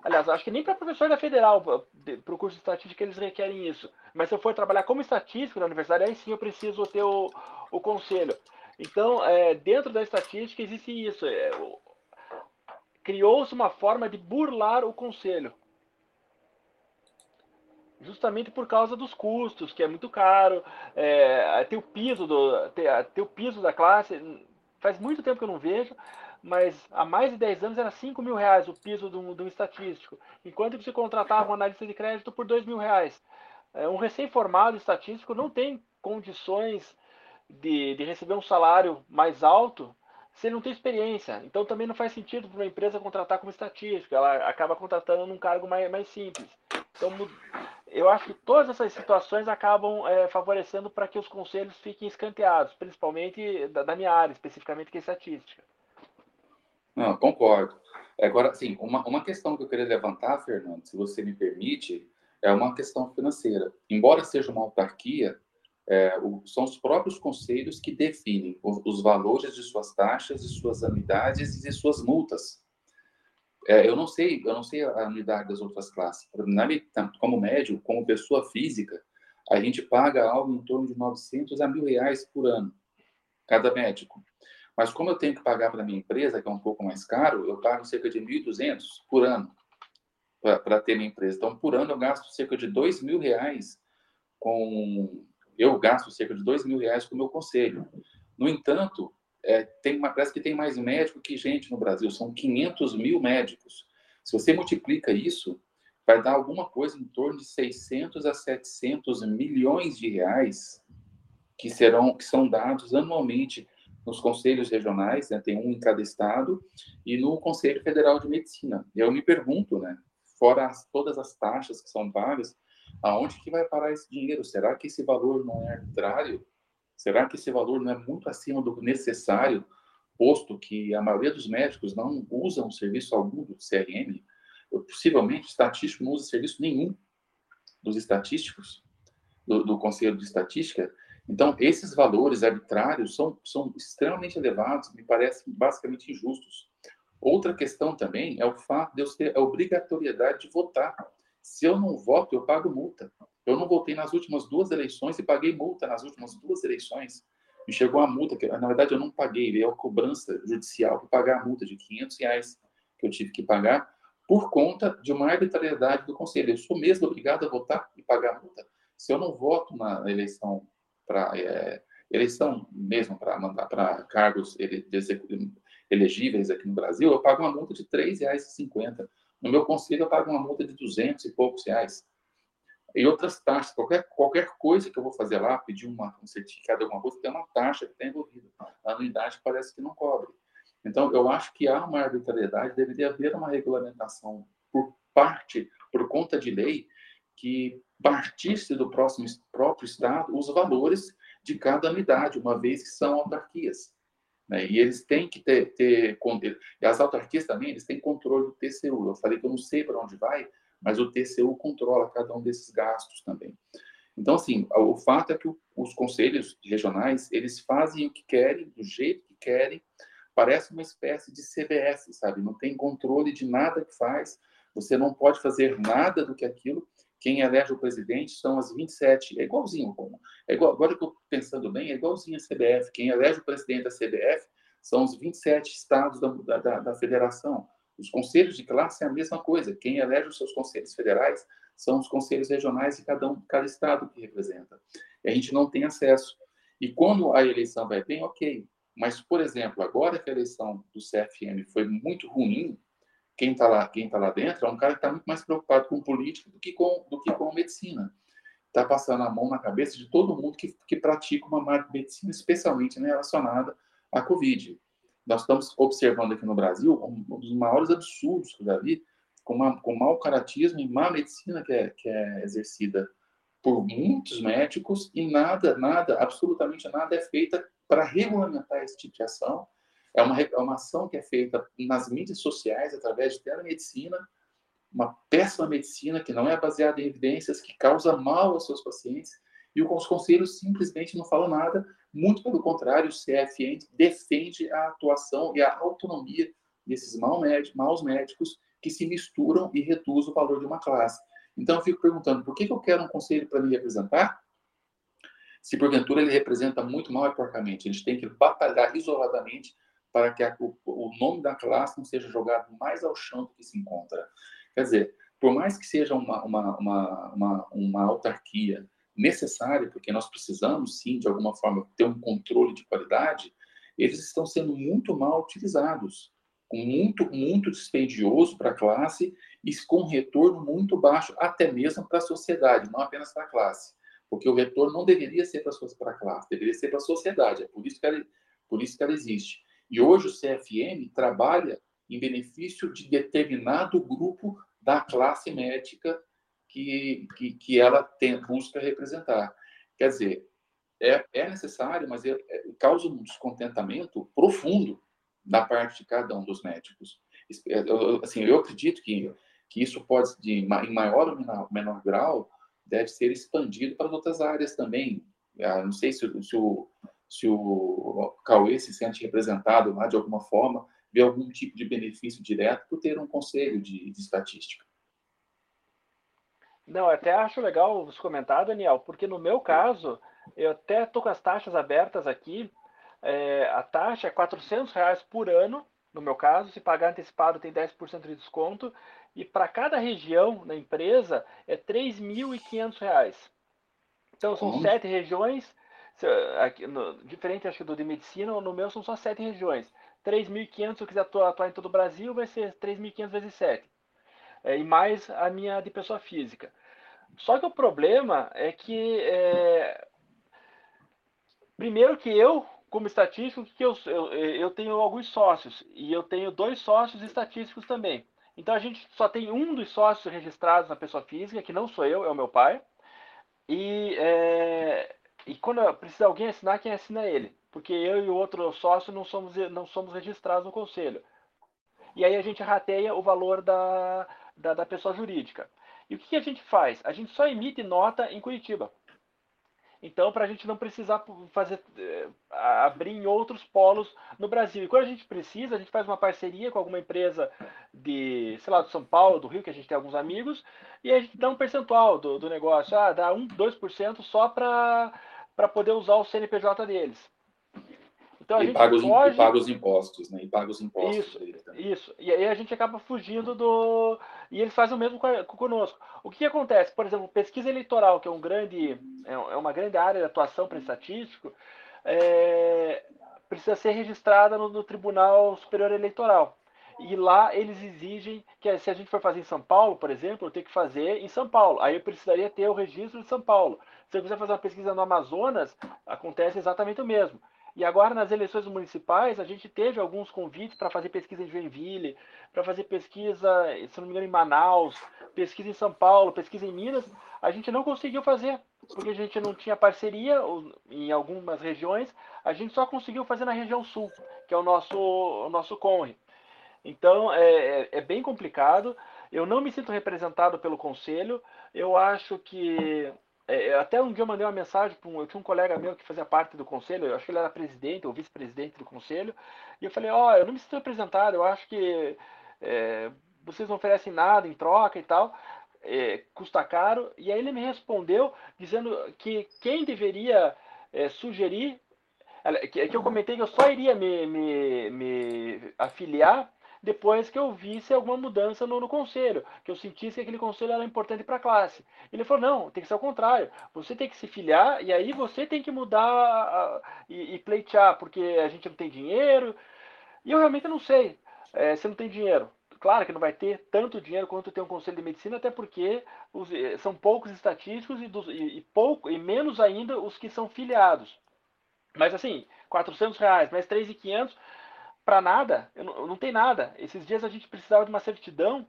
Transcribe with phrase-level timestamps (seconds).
[0.02, 3.66] Aliás, acho que nem para professor da federal, para o curso de estatística, eles requerem
[3.66, 3.90] isso.
[4.12, 7.30] Mas se eu for trabalhar como estatístico na universidade, aí sim eu preciso ter o,
[7.70, 8.36] o conselho.
[8.78, 11.24] Então, é, dentro da estatística existe isso.
[11.26, 11.50] É,
[13.02, 15.52] Criou-se uma forma de burlar o conselho.
[18.00, 20.62] Justamente por causa dos custos, que é muito caro.
[20.94, 24.20] É, ter o piso do ter, ter o piso da classe
[24.80, 25.96] faz muito tempo que eu não vejo
[26.44, 29.42] mas há mais de 10 anos era 5 mil reais o piso de um, de
[29.42, 33.18] um estatístico, enquanto que se contratava um analista de crédito por 2 mil reais.
[33.72, 36.94] É, um recém-formado estatístico não tem condições
[37.48, 39.96] de, de receber um salário mais alto
[40.34, 41.40] se ele não tem experiência.
[41.46, 45.38] Então também não faz sentido para uma empresa contratar como estatístico, ela acaba contratando num
[45.38, 46.46] cargo mais, mais simples.
[46.94, 47.10] Então
[47.86, 52.74] eu acho que todas essas situações acabam é, favorecendo para que os conselhos fiquem escanteados,
[52.74, 55.64] principalmente da, da minha área, especificamente que é estatística.
[56.94, 57.74] Não, concordo.
[58.20, 62.08] Agora, sim, uma, uma questão que eu queria levantar, Fernando, se você me permite,
[62.42, 63.72] é uma questão financeira.
[63.90, 65.36] Embora seja uma autarquia,
[65.88, 70.48] é, o, são os próprios conselhos que definem os, os, valores de suas taxas, de
[70.48, 72.62] suas anuidades e de suas multas.
[73.66, 76.28] É, eu não sei, eu não sei a anuidade das outras classes.
[76.46, 76.68] Na,
[77.18, 79.02] como médio, como pessoa física,
[79.50, 82.72] a gente paga algo em torno de 900 a mil reais por ano,
[83.46, 84.22] cada médico.
[84.76, 87.48] Mas como eu tenho que pagar para minha empresa, que é um pouco mais caro,
[87.48, 89.54] eu pago cerca de 1.200 por ano
[90.42, 91.36] para ter minha empresa.
[91.36, 93.78] Então, por ano eu gasto cerca de 2 mil reais
[94.38, 95.24] com...
[95.56, 97.88] Eu gasto cerca de 2 mil reais com o meu conselho.
[98.36, 99.14] No entanto,
[99.44, 102.10] é, tem uma, parece que tem mais médico que gente no Brasil.
[102.10, 103.86] São 500 mil médicos.
[104.24, 105.60] Se você multiplica isso,
[106.06, 110.82] vai dar alguma coisa em torno de 600 a 700 milhões de reais
[111.56, 113.68] que serão que são dados anualmente
[114.06, 116.62] nos conselhos regionais, né, tem um em cada estado,
[117.04, 118.86] e no Conselho Federal de Medicina.
[118.94, 119.96] Eu me pergunto, né,
[120.38, 122.56] fora as, todas as taxas que são pagas,
[123.02, 124.44] aonde que vai parar esse dinheiro?
[124.44, 126.46] Será que esse valor não é arbitrário?
[126.96, 129.64] Será que esse valor não é muito acima do necessário,
[130.16, 134.22] posto que a maioria dos médicos não usam serviço algum do CRM?
[134.70, 136.96] Eu, possivelmente, o estatístico não usa serviço nenhum
[137.82, 138.82] dos estatísticos,
[139.46, 140.90] do, do Conselho de Estatística,
[141.28, 146.68] então, esses valores arbitrários são, são extremamente elevados, me parecem basicamente injustos.
[147.20, 150.94] Outra questão também é o fato de eu ter a obrigatoriedade de votar.
[151.42, 153.10] Se eu não voto, eu pago multa.
[153.46, 157.24] Eu não votei nas últimas duas eleições e paguei multa nas últimas duas eleições.
[157.66, 161.08] Me chegou a multa, que na verdade eu não paguei, veio a cobrança judicial para
[161.08, 162.60] pagar a multa de 500 reais
[162.98, 163.88] que eu tive que pagar
[164.28, 166.50] por conta de uma arbitrariedade do conselho.
[166.50, 168.66] Eu sou mesmo obrigado a votar e pagar a multa.
[168.96, 170.66] Se eu não voto na eleição
[171.06, 174.86] para é, eleição mesmo, para mandar para cargos ele,
[175.90, 179.08] elegíveis aqui no Brasil, eu pago uma multa de R$ 3,50.
[179.40, 182.06] No meu conselho, eu pago uma multa de 200 e poucos reais.
[182.94, 186.84] E outras taxas, qualquer, qualquer coisa que eu vou fazer lá, pedir uma, um certificado,
[186.84, 188.48] alguma coisa, tem uma taxa que está envolvida.
[188.58, 190.28] A anuidade parece que não cobre.
[190.84, 196.38] Então, eu acho que há uma arbitrariedade, deveria haver uma regulamentação por parte, por conta
[196.38, 196.86] de lei,
[197.36, 203.14] que partisse do próximo, próprio Estado os valores de cada unidade, uma vez que são
[203.14, 203.94] autarquias.
[204.46, 204.66] Né?
[204.66, 206.18] E eles têm que ter, ter,
[206.82, 209.08] as autarquias também, eles têm controle do TCU.
[209.08, 210.46] Eu falei que eu não sei para onde vai,
[210.82, 213.56] mas o TCU controla cada um desses gastos também.
[214.14, 218.84] Então, assim, o fato é que os conselhos regionais, eles fazem o que querem, do
[218.84, 219.82] jeito que querem,
[220.34, 222.42] parece uma espécie de CBS, sabe?
[222.42, 224.38] Não tem controle de nada que faz,
[224.74, 226.86] você não pode fazer nada do que aquilo,
[227.24, 229.40] quem elege o presidente são as 27.
[229.40, 229.96] É igualzinho.
[230.46, 232.92] É igual, agora que eu estou pensando bem, é igualzinho a CBF.
[232.92, 234.46] Quem elege o presidente da CBF
[234.82, 237.66] são os 27 estados da, da, da federação.
[237.96, 239.74] Os conselhos de classe é a mesma coisa.
[239.74, 244.06] Quem elege os seus conselhos federais são os conselhos regionais de cada um, cada estado
[244.10, 244.78] que representa.
[245.24, 246.36] E a gente não tem acesso.
[246.78, 248.68] E quando a eleição vai bem, ok.
[248.94, 252.78] Mas, por exemplo, agora que a eleição do CFM foi muito ruim,
[253.36, 255.88] quem está lá, quem tá lá dentro é um cara que está muito mais preocupado
[255.88, 258.12] com política do que com, do que com medicina.
[258.68, 262.98] Está passando a mão na cabeça de todo mundo que, que pratica uma medicina, especialmente
[263.00, 263.76] né, relacionada
[264.12, 264.78] à Covid.
[265.26, 269.02] Nós estamos observando aqui no Brasil um, dos maiores absurdos que eu já vi,
[269.42, 273.08] com, uma, com mau caratismo e má medicina que é, que é exercida
[273.62, 279.22] por muitos médicos e nada, nada, absolutamente nada é feita para regulamentar esse tipo de
[279.22, 279.66] ação
[280.16, 284.16] é uma reclamação que é feita nas mídias sociais, através de telemedicina,
[284.92, 289.32] uma péssima medicina que não é baseada em evidências, que causa mal aos seus pacientes,
[289.74, 295.52] e os conselhos simplesmente não falam nada, muito pelo contrário, o CFN defende a atuação
[295.56, 296.48] e a autonomia
[296.86, 301.20] desses maus médicos que se misturam e reduzem o valor de uma classe.
[301.56, 304.40] Então, eu fico perguntando, por que eu quero um conselho para me representar?
[305.60, 309.74] Se porventura ele representa muito mal e porcamente, eles têm que batalhar isoladamente
[310.14, 313.52] para que a, o, o, nome da classe não seja jogado mais ao chão do
[313.52, 314.24] que se encontra.
[314.72, 320.30] Quer dizer, por mais que seja uma, uma, uma, uma, uma autarquia necessária, porque nós
[320.30, 323.52] precisamos, sim, de alguma forma, ter um controle de qualidade,
[323.98, 326.32] eles estão sendo muito mal utilizados,
[326.72, 332.22] muito, muito dispendioso para a classe e com retorno muito baixo, até mesmo para a
[332.22, 333.94] sociedade, não apenas para a classe.
[334.30, 337.64] Porque o retorno não deveria ser para a classe, deveria ser para a sociedade.
[337.64, 338.24] É por isso que ela,
[338.68, 339.64] por isso que ela existe.
[339.90, 346.20] E hoje o CFM trabalha em benefício de determinado grupo da classe médica
[346.68, 349.54] que, que, que ela tem, busca representar.
[349.96, 350.46] Quer dizer,
[351.00, 355.00] é, é necessário, mas é, é, causa um descontentamento profundo
[355.44, 357.20] da parte de cada um dos médicos.
[357.66, 359.32] Eu, assim, eu acredito que,
[359.68, 362.50] que isso pode, de, em maior ou menor, menor grau,
[362.86, 365.24] deve ser expandido para outras áreas também.
[365.60, 366.90] Ah, não sei se, se, o,
[367.28, 372.42] se o Cauê se sente representado lá de alguma forma, vê algum tipo de benefício
[372.42, 374.84] direto por ter um conselho de, de estatística.
[376.86, 380.20] Não, até acho legal você comentar, Daniel, porque no meu caso,
[380.56, 382.70] eu até estou com as taxas abertas aqui.
[383.22, 386.70] É, a taxa é 400 reais por ano, no meu caso.
[386.72, 388.92] Se pagar antecipado, tem 10% de desconto.
[389.34, 393.50] E para cada região da empresa, é 3.500 reais.
[394.36, 395.74] Então, são sete regiões.
[396.60, 399.92] Aqui, no, diferente, acho que do de medicina, no meu são só sete regiões.
[400.24, 403.90] 3.500, se eu quiser atuar, atuar, em todo o Brasil, vai ser 3.500 vezes 7.
[404.62, 406.72] É, e mais a minha de pessoa física.
[407.36, 410.06] Só que o problema é que é,
[411.76, 416.52] Primeiro que eu, como estatístico, que eu, eu, eu tenho alguns sócios e eu tenho
[416.52, 418.24] dois sócios estatísticos também.
[418.56, 422.06] Então a gente só tem um dos sócios registrados na pessoa física, que não sou
[422.06, 422.80] eu, é o meu pai.
[423.68, 425.16] E, é,
[425.46, 427.56] e quando precisa alguém assinar, quem assina é ele.
[427.70, 431.22] Porque eu e o outro sócio não somos, não somos registrados no conselho.
[432.16, 434.26] E aí a gente rateia o valor da,
[434.56, 435.68] da, da pessoa jurídica.
[436.08, 437.00] E o que, que a gente faz?
[437.04, 438.90] A gente só emite nota em Curitiba.
[440.06, 444.84] Então, para a gente não precisar fazer eh, abrir em outros polos no Brasil.
[444.84, 447.50] E quando a gente precisa, a gente faz uma parceria com alguma empresa
[447.92, 450.62] de, sei lá, de São Paulo, do Rio, que a gente tem alguns amigos,
[451.02, 452.94] e a gente dá um percentual do, do negócio.
[452.98, 455.10] Ah, dá 1, 2% só para
[455.68, 457.30] poder usar o CNPJ deles.
[458.44, 459.34] Então, e, paga os, foge...
[459.34, 460.40] e paga os impostos, né?
[460.42, 461.92] E paga os impostos isso, dele também.
[461.92, 462.14] Isso.
[462.18, 464.18] E aí a gente acaba fugindo do.
[464.50, 465.98] E eles fazem o mesmo conosco.
[466.22, 466.94] O que, que acontece?
[466.94, 470.68] Por exemplo, pesquisa eleitoral, que é um grande, é, é uma grande área de atuação
[470.68, 471.52] para estatístico,
[472.04, 473.02] é...
[473.48, 476.58] precisa ser registrada no, no Tribunal Superior Eleitoral.
[477.00, 480.46] E lá eles exigem que se a gente for fazer em São Paulo, por exemplo,
[480.46, 481.80] eu tenho que fazer em São Paulo.
[481.80, 483.78] Aí eu precisaria ter o registro de São Paulo.
[484.08, 485.76] Se eu quiser fazer uma pesquisa no Amazonas,
[486.06, 487.40] acontece exatamente o mesmo.
[487.76, 492.16] E agora, nas eleições municipais, a gente teve alguns convites para fazer pesquisa em Joinville,
[492.52, 494.96] para fazer pesquisa, se não me engano, em Manaus,
[495.34, 497.04] pesquisa em São Paulo, pesquisa em Minas.
[497.42, 498.60] A gente não conseguiu fazer,
[498.94, 500.40] porque a gente não tinha parceria
[500.88, 502.14] em algumas regiões.
[502.44, 504.08] A gente só conseguiu fazer na região sul,
[504.46, 506.16] que é o nosso, o nosso CONRE.
[506.84, 508.96] Então, é, é, é bem complicado.
[509.32, 511.42] Eu não me sinto representado pelo conselho.
[511.72, 513.12] Eu acho que
[513.46, 515.20] é, até um dia eu mandei uma mensagem para um.
[515.20, 517.50] Eu tinha um colega meu que fazia parte do conselho, eu acho que ele era
[517.50, 519.34] presidente ou vice-presidente do conselho,
[519.80, 522.16] e eu falei: Ó, oh, eu não me sinto representado, eu acho que
[522.60, 523.10] é,
[523.42, 525.36] vocês não oferecem nada em troca e tal,
[525.82, 527.12] é, custa caro.
[527.18, 530.56] E aí ele me respondeu dizendo que quem deveria
[530.92, 531.80] é, sugerir.
[532.70, 536.53] Que eu comentei que eu só iria me, me, me afiliar
[536.84, 540.72] depois que eu visse alguma mudança no, no, conselho, que eu sentisse que aquele conselho
[540.72, 541.84] era importante para a classe.
[542.12, 543.50] Ele falou: não, tem que ser o contrário.
[543.72, 547.96] Você tem que se filiar e aí você tem que mudar a, e, e, pleitear,
[547.98, 549.56] porque a gente não tem dinheiro.
[550.24, 551.18] E eu realmente não sei
[551.54, 552.50] é, se não tem dinheiro.
[552.78, 556.04] Claro que não vai ter tanto dinheiro quanto tem um conselho de medicina, até porque
[556.34, 560.28] os, eh, são poucos estatísticos e, dos, e, e, pouco e menos ainda os que
[560.28, 561.18] são filiados.
[561.96, 564.36] Mas assim, 400 reais mais 3.500
[565.04, 566.74] para nada, não, não tem nada.
[566.78, 568.66] Esses dias a gente precisava de uma certidão,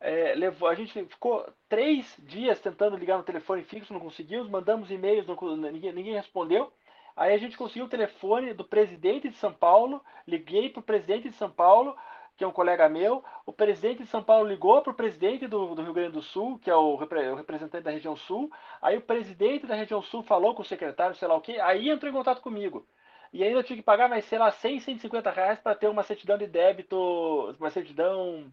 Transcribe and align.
é, 0.00 0.34
levou, 0.34 0.68
a 0.68 0.74
gente 0.74 1.04
ficou 1.06 1.46
três 1.68 2.16
dias 2.18 2.60
tentando 2.60 2.96
ligar 2.96 3.16
no 3.16 3.24
telefone 3.24 3.62
fixo, 3.62 3.92
não 3.92 4.00
conseguimos, 4.00 4.48
mandamos 4.48 4.90
e-mails, 4.90 5.26
ninguém, 5.72 5.92
ninguém 5.92 6.14
respondeu. 6.14 6.72
Aí 7.16 7.34
a 7.34 7.38
gente 7.38 7.56
conseguiu 7.56 7.84
o 7.84 7.90
telefone 7.90 8.54
do 8.54 8.64
presidente 8.64 9.28
de 9.28 9.36
São 9.36 9.52
Paulo, 9.52 10.02
liguei 10.26 10.70
para 10.70 10.80
o 10.80 10.82
presidente 10.82 11.28
de 11.28 11.36
São 11.36 11.50
Paulo, 11.50 11.96
que 12.36 12.42
é 12.42 12.46
um 12.46 12.52
colega 12.52 12.88
meu. 12.88 13.22
O 13.44 13.52
presidente 13.52 14.02
de 14.02 14.08
São 14.08 14.22
Paulo 14.22 14.48
ligou 14.48 14.80
para 14.82 14.92
o 14.92 14.96
presidente 14.96 15.46
do, 15.46 15.74
do, 15.74 15.82
Rio 15.82 15.92
Grande 15.92 16.12
do 16.12 16.22
Sul, 16.22 16.58
que 16.58 16.70
é 16.70 16.74
o, 16.74 16.94
o, 16.94 17.34
representante 17.34 17.84
da 17.84 17.90
região 17.90 18.16
sul. 18.16 18.50
Aí 18.80 18.96
o 18.96 19.02
presidente 19.02 19.66
da 19.66 19.74
região 19.74 20.02
sul 20.02 20.22
falou 20.22 20.54
com 20.54 20.62
o 20.62 20.64
secretário, 20.64 21.14
sei 21.14 21.28
lá 21.28 21.36
o 21.36 21.40
quê, 21.40 21.60
aí 21.60 21.90
entrou 21.90 22.10
em 22.10 22.14
contato 22.14 22.40
comigo. 22.40 22.86
E 23.32 23.42
ainda 23.42 23.62
tinha 23.62 23.76
que 23.76 23.82
pagar 23.82 24.08
mais, 24.08 24.24
sei 24.26 24.38
lá, 24.38 24.50
100, 24.50 24.80
150 24.80 25.30
reais 25.30 25.58
para 25.58 25.74
ter 25.74 25.88
uma 25.88 26.02
certidão 26.02 26.36
de 26.36 26.46
débito, 26.46 26.96
uma 27.58 27.70
certidão 27.70 28.52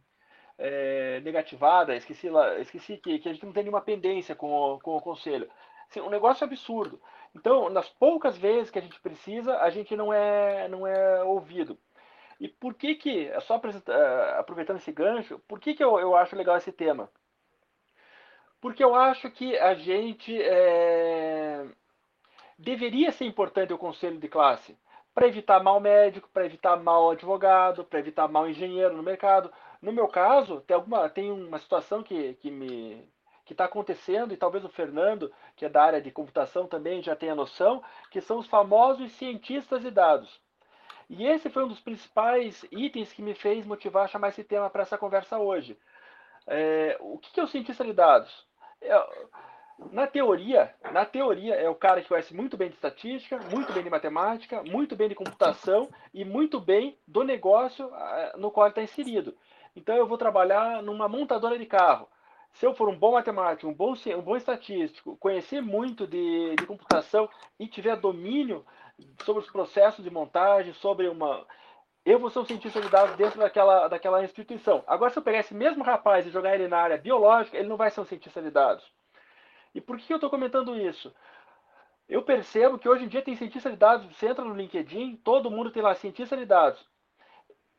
é, 0.58 1.20
negativada. 1.22 1.96
Esqueci, 1.96 2.30
lá, 2.30 2.58
esqueci 2.60 2.98
que, 2.98 3.20
que 3.20 3.30
a 3.30 3.34
gente 3.34 3.46
não 3.46 3.52
tem 3.54 3.64
nenhuma 3.64 3.82
pendência 3.82 4.36
com 4.36 4.52
o, 4.52 4.80
com 4.80 4.96
o 4.96 5.02
conselho. 5.02 5.50
Assim, 5.90 6.00
um 6.02 6.10
negócio 6.10 6.46
absurdo. 6.46 7.02
Então, 7.36 7.70
nas 7.70 7.90
poucas 7.90 8.38
vezes 8.38 8.72
que 8.72 8.80
a 8.80 8.82
gente 8.82 9.00
precisa, 9.02 9.58
a 9.60 9.70
gente 9.70 9.96
não 9.96 10.14
é, 10.14 10.68
não 10.70 10.88
é 10.88 11.24
ouvido. 11.24 11.78
E 12.40 12.48
por 12.48 12.74
que 12.74 12.96
que, 12.96 13.28
é 13.28 13.40
só 13.42 13.62
aproveitando 14.38 14.78
esse 14.78 14.92
gancho, 14.92 15.40
por 15.48 15.60
que 15.60 15.74
que 15.74 15.84
eu, 15.84 16.00
eu 16.00 16.16
acho 16.16 16.36
legal 16.36 16.56
esse 16.58 16.72
tema? 16.72 17.10
Porque 18.62 18.84
eu 18.84 18.96
acho 18.96 19.30
que 19.32 19.58
a 19.58 19.74
gente 19.74 20.42
é, 20.42 21.29
deveria 22.60 23.12
ser 23.12 23.26
importante 23.26 23.74
o 23.74 23.78
conselho 23.78 24.20
de 24.20 24.28
classe 24.28 24.78
para 25.14 25.28
evitar 25.28 25.64
mal 25.64 25.80
médico, 25.80 26.30
para 26.32 26.46
evitar 26.46 26.78
mal 26.78 27.12
advogado, 27.12 27.84
para 27.86 28.00
evitar 28.00 28.28
mal 28.28 28.48
engenheiro 28.48 28.96
no 28.96 29.02
mercado. 29.02 29.52
No 29.82 29.92
meu 29.92 30.08
caso, 30.08 30.62
tem 30.62 30.76
alguma 30.76 31.10
tem 31.10 31.32
uma 31.32 31.58
situação 31.58 32.04
que, 32.04 32.34
que 32.36 32.52
me 32.52 33.10
que 33.46 33.54
está 33.54 33.66
acontecendo 33.66 34.32
e 34.32 34.38
talvez 34.38 34.64
o 34.64 34.70
Fernando, 34.70 35.34
que 35.56 35.66
é 35.66 35.70
da 35.70 35.82
área 35.84 36.00
de 36.00 36.12
computação 36.12 36.68
também 36.68 37.02
já 37.02 37.16
tenha 37.16 37.34
noção, 37.34 37.84
que 38.12 38.22
são 38.22 38.38
os 38.38 38.46
famosos 38.46 39.12
cientistas 39.14 39.82
de 39.82 39.90
dados. 39.90 40.40
E 41.10 41.26
esse 41.26 41.50
foi 41.50 41.64
um 41.64 41.68
dos 41.68 41.80
principais 41.80 42.64
itens 42.72 43.12
que 43.12 43.24
me 43.24 43.34
fez 43.34 43.66
motivar 43.66 44.06
a 44.06 44.08
chamar 44.08 44.30
esse 44.30 44.44
tema 44.44 44.70
para 44.70 44.84
essa 44.84 45.00
conversa 45.00 45.40
hoje. 45.40 45.76
É, 46.46 46.96
o 47.00 47.18
que 47.18 47.40
é 47.40 47.44
o 47.44 47.48
cientista 47.48 47.84
de 47.84 47.94
dados? 47.94 48.46
É, 48.80 48.94
Na 49.92 50.06
teoria, 50.06 50.74
na 50.92 51.06
teoria 51.06 51.56
é 51.56 51.68
o 51.70 51.74
cara 51.74 52.02
que 52.02 52.08
conhece 52.08 52.34
muito 52.34 52.56
bem 52.56 52.70
de 52.70 52.76
estatística, 52.76 53.40
muito 53.50 53.74
bem 53.74 53.82
de 53.82 53.90
matemática, 53.90 54.62
muito 54.64 54.96
bem 54.96 55.10
de 55.10 55.16
computação 55.16 55.90
e 56.14 56.24
muito 56.24 56.60
bem 56.60 56.98
do 57.08 57.24
negócio 57.24 57.90
ah, 57.94 58.34
no 58.38 58.52
qual 58.52 58.68
ele 58.68 58.72
está 58.72 58.84
inserido. 58.84 59.36
Então 59.76 59.96
eu 59.96 60.06
vou 60.06 60.18
trabalhar 60.18 60.84
numa 60.84 61.08
montadora 61.08 61.58
de 61.58 61.66
carro. 61.66 62.08
Se 62.54 62.66
eu 62.66 62.74
for 62.74 62.90
um 62.90 62.98
bom 62.98 63.14
matemático, 63.14 63.68
um 63.68 63.74
bom, 63.74 63.94
um 63.94 64.22
bom 64.22 64.36
estatístico, 64.36 65.16
conhecer 65.18 65.62
muito 65.62 66.06
de, 66.06 66.56
de 66.56 66.66
computação 66.66 67.30
e 67.60 67.68
tiver 67.68 67.96
domínio 67.96 68.66
sobre 69.24 69.44
os 69.44 69.50
processos 69.50 70.04
de 70.04 70.12
montagem, 70.12 70.74
sobre 70.74 71.08
uma. 71.08 71.46
Eu 72.06 72.20
vou 72.20 72.30
ser 72.30 72.40
um 72.40 72.46
cientista 72.46 72.82
de 72.82 72.90
dados 72.90 73.16
dentro 73.16 73.40
daquela, 73.40 73.88
daquela 73.88 74.24
instituição. 74.24 74.84
Agora, 74.88 75.12
se 75.12 75.18
eu 75.18 75.24
pegar 75.24 75.40
esse 75.40 75.54
mesmo 75.54 75.84
rapaz 75.84 76.26
e 76.26 76.32
jogar 76.32 76.56
ele 76.56 76.68
na 76.68 76.78
área 76.80 76.98
biológica, 76.98 77.58
ele 77.58 77.70
não 77.70 77.78
vai 77.78 77.90
ser 77.92 78.02
um 78.02 78.06
cientista 78.06 78.42
de 78.42 78.52
dados. 78.52 78.84
E 79.74 79.82
por 79.82 79.98
que 79.98 80.12
eu 80.12 80.18
estou 80.18 80.30
comentando 80.30 80.76
isso? 80.76 81.14
Eu 82.08 82.24
percebo 82.24 82.80
que 82.80 82.90
hoje 82.90 83.06
em 83.06 83.08
dia 83.08 83.22
tem 83.22 83.36
cientista 83.36 83.70
de 83.70 83.78
dados, 83.78 84.06
você 84.08 84.28
entra 84.28 84.44
no 84.44 84.56
LinkedIn, 84.56 85.18
todo 85.18 85.52
mundo 85.52 85.72
tem 85.72 85.84
lá 85.84 85.94
cientista 85.94 86.36
de 86.36 86.46
dados. 86.46 86.84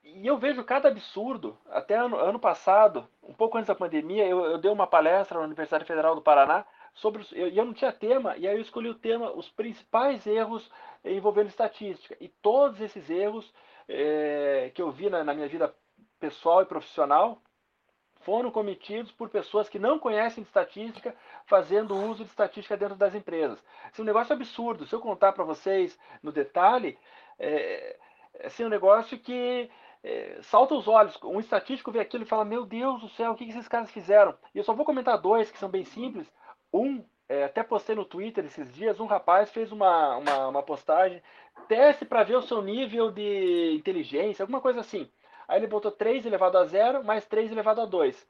E 0.04 0.26
eu 0.26 0.38
vejo 0.38 0.64
cada 0.64 0.88
absurdo. 0.88 1.58
Até 1.68 1.96
ano, 1.96 2.16
ano 2.16 2.38
passado, 2.38 3.08
um 3.22 3.34
pouco 3.34 3.58
antes 3.58 3.68
da 3.68 3.74
pandemia, 3.74 4.26
eu, 4.26 4.44
eu, 4.44 4.58
dei 4.58 4.70
uma 4.70 4.86
palestra 4.86 5.38
na 5.38 5.44
Universidade 5.44 5.84
Federal 5.84 6.14
do 6.14 6.22
Paraná 6.22 6.64
sobre. 6.94 7.26
E 7.32 7.40
eu, 7.40 7.48
eu, 7.48 7.64
não 7.64 7.74
tinha 7.74 7.92
tema, 7.92 8.36
e 8.36 8.46
aí 8.46 8.56
eu 8.56 8.60
escolhi 8.60 8.88
o 8.88 8.94
tema 8.94 9.32
os 9.32 9.48
principais 9.50 10.26
erros 10.26 10.70
envolvendo 11.04 11.48
estatística. 11.48 12.16
E 12.20 12.28
todos 12.28 12.80
esses 12.80 13.10
erros 13.10 13.52
é, 13.88 14.70
que 14.74 14.80
eu 14.80 14.90
vi 14.90 15.10
na, 15.10 15.24
na 15.24 15.34
minha 15.34 15.48
vida 15.48 15.74
pessoal 16.20 16.62
e 16.62 16.66
profissional 16.66 17.42
foram 18.20 18.50
cometidos 18.50 19.10
por 19.12 19.28
pessoas 19.28 19.68
que 19.68 19.78
não 19.78 19.98
conhecem 19.98 20.42
de 20.42 20.48
estatística, 20.48 21.14
fazendo 21.46 21.96
uso 21.96 22.24
de 22.24 22.30
estatística 22.30 22.76
dentro 22.76 22.96
das 22.96 23.14
empresas. 23.14 23.58
Esse 23.90 24.00
é 24.00 24.02
um 24.02 24.06
negócio 24.06 24.32
absurdo. 24.32 24.86
Se 24.86 24.94
eu 24.94 25.00
contar 25.00 25.32
para 25.32 25.44
vocês 25.44 25.98
no 26.22 26.30
detalhe, 26.30 26.98
é, 27.38 27.96
é 28.34 28.46
assim, 28.46 28.64
um 28.64 28.68
negócio 28.68 29.18
que 29.18 29.70
é, 30.02 30.38
salta 30.42 30.74
os 30.74 30.86
olhos. 30.86 31.18
Um 31.22 31.40
estatístico 31.40 31.92
vê 31.92 32.00
aquilo 32.00 32.24
e 32.24 32.26
fala: 32.26 32.44
Meu 32.44 32.64
Deus 32.64 33.00
do 33.00 33.08
céu, 33.08 33.32
o 33.32 33.34
que, 33.34 33.44
que 33.44 33.52
esses 33.52 33.68
caras 33.68 33.90
fizeram? 33.90 34.34
E 34.54 34.58
eu 34.58 34.64
só 34.64 34.74
vou 34.74 34.84
comentar 34.84 35.18
dois 35.18 35.50
que 35.50 35.58
são 35.58 35.68
bem 35.68 35.84
simples. 35.84 36.30
Um, 36.72 37.04
é, 37.28 37.44
até 37.44 37.62
postei 37.62 37.94
no 37.94 38.04
Twitter 38.04 38.44
esses 38.44 38.72
dias: 38.74 39.00
um 39.00 39.06
rapaz 39.06 39.50
fez 39.50 39.72
uma, 39.72 40.16
uma, 40.16 40.48
uma 40.48 40.62
postagem, 40.62 41.22
teste 41.68 42.04
para 42.04 42.24
ver 42.24 42.36
o 42.36 42.42
seu 42.42 42.60
nível 42.60 43.10
de 43.10 43.74
inteligência, 43.74 44.42
alguma 44.42 44.60
coisa 44.60 44.80
assim. 44.80 45.10
Aí 45.50 45.58
ele 45.58 45.66
botou 45.66 45.90
3 45.90 46.24
elevado 46.24 46.56
a 46.58 46.64
0 46.64 47.02
mais 47.02 47.26
3 47.26 47.50
elevado 47.50 47.80
a 47.80 47.84
2. 47.84 48.28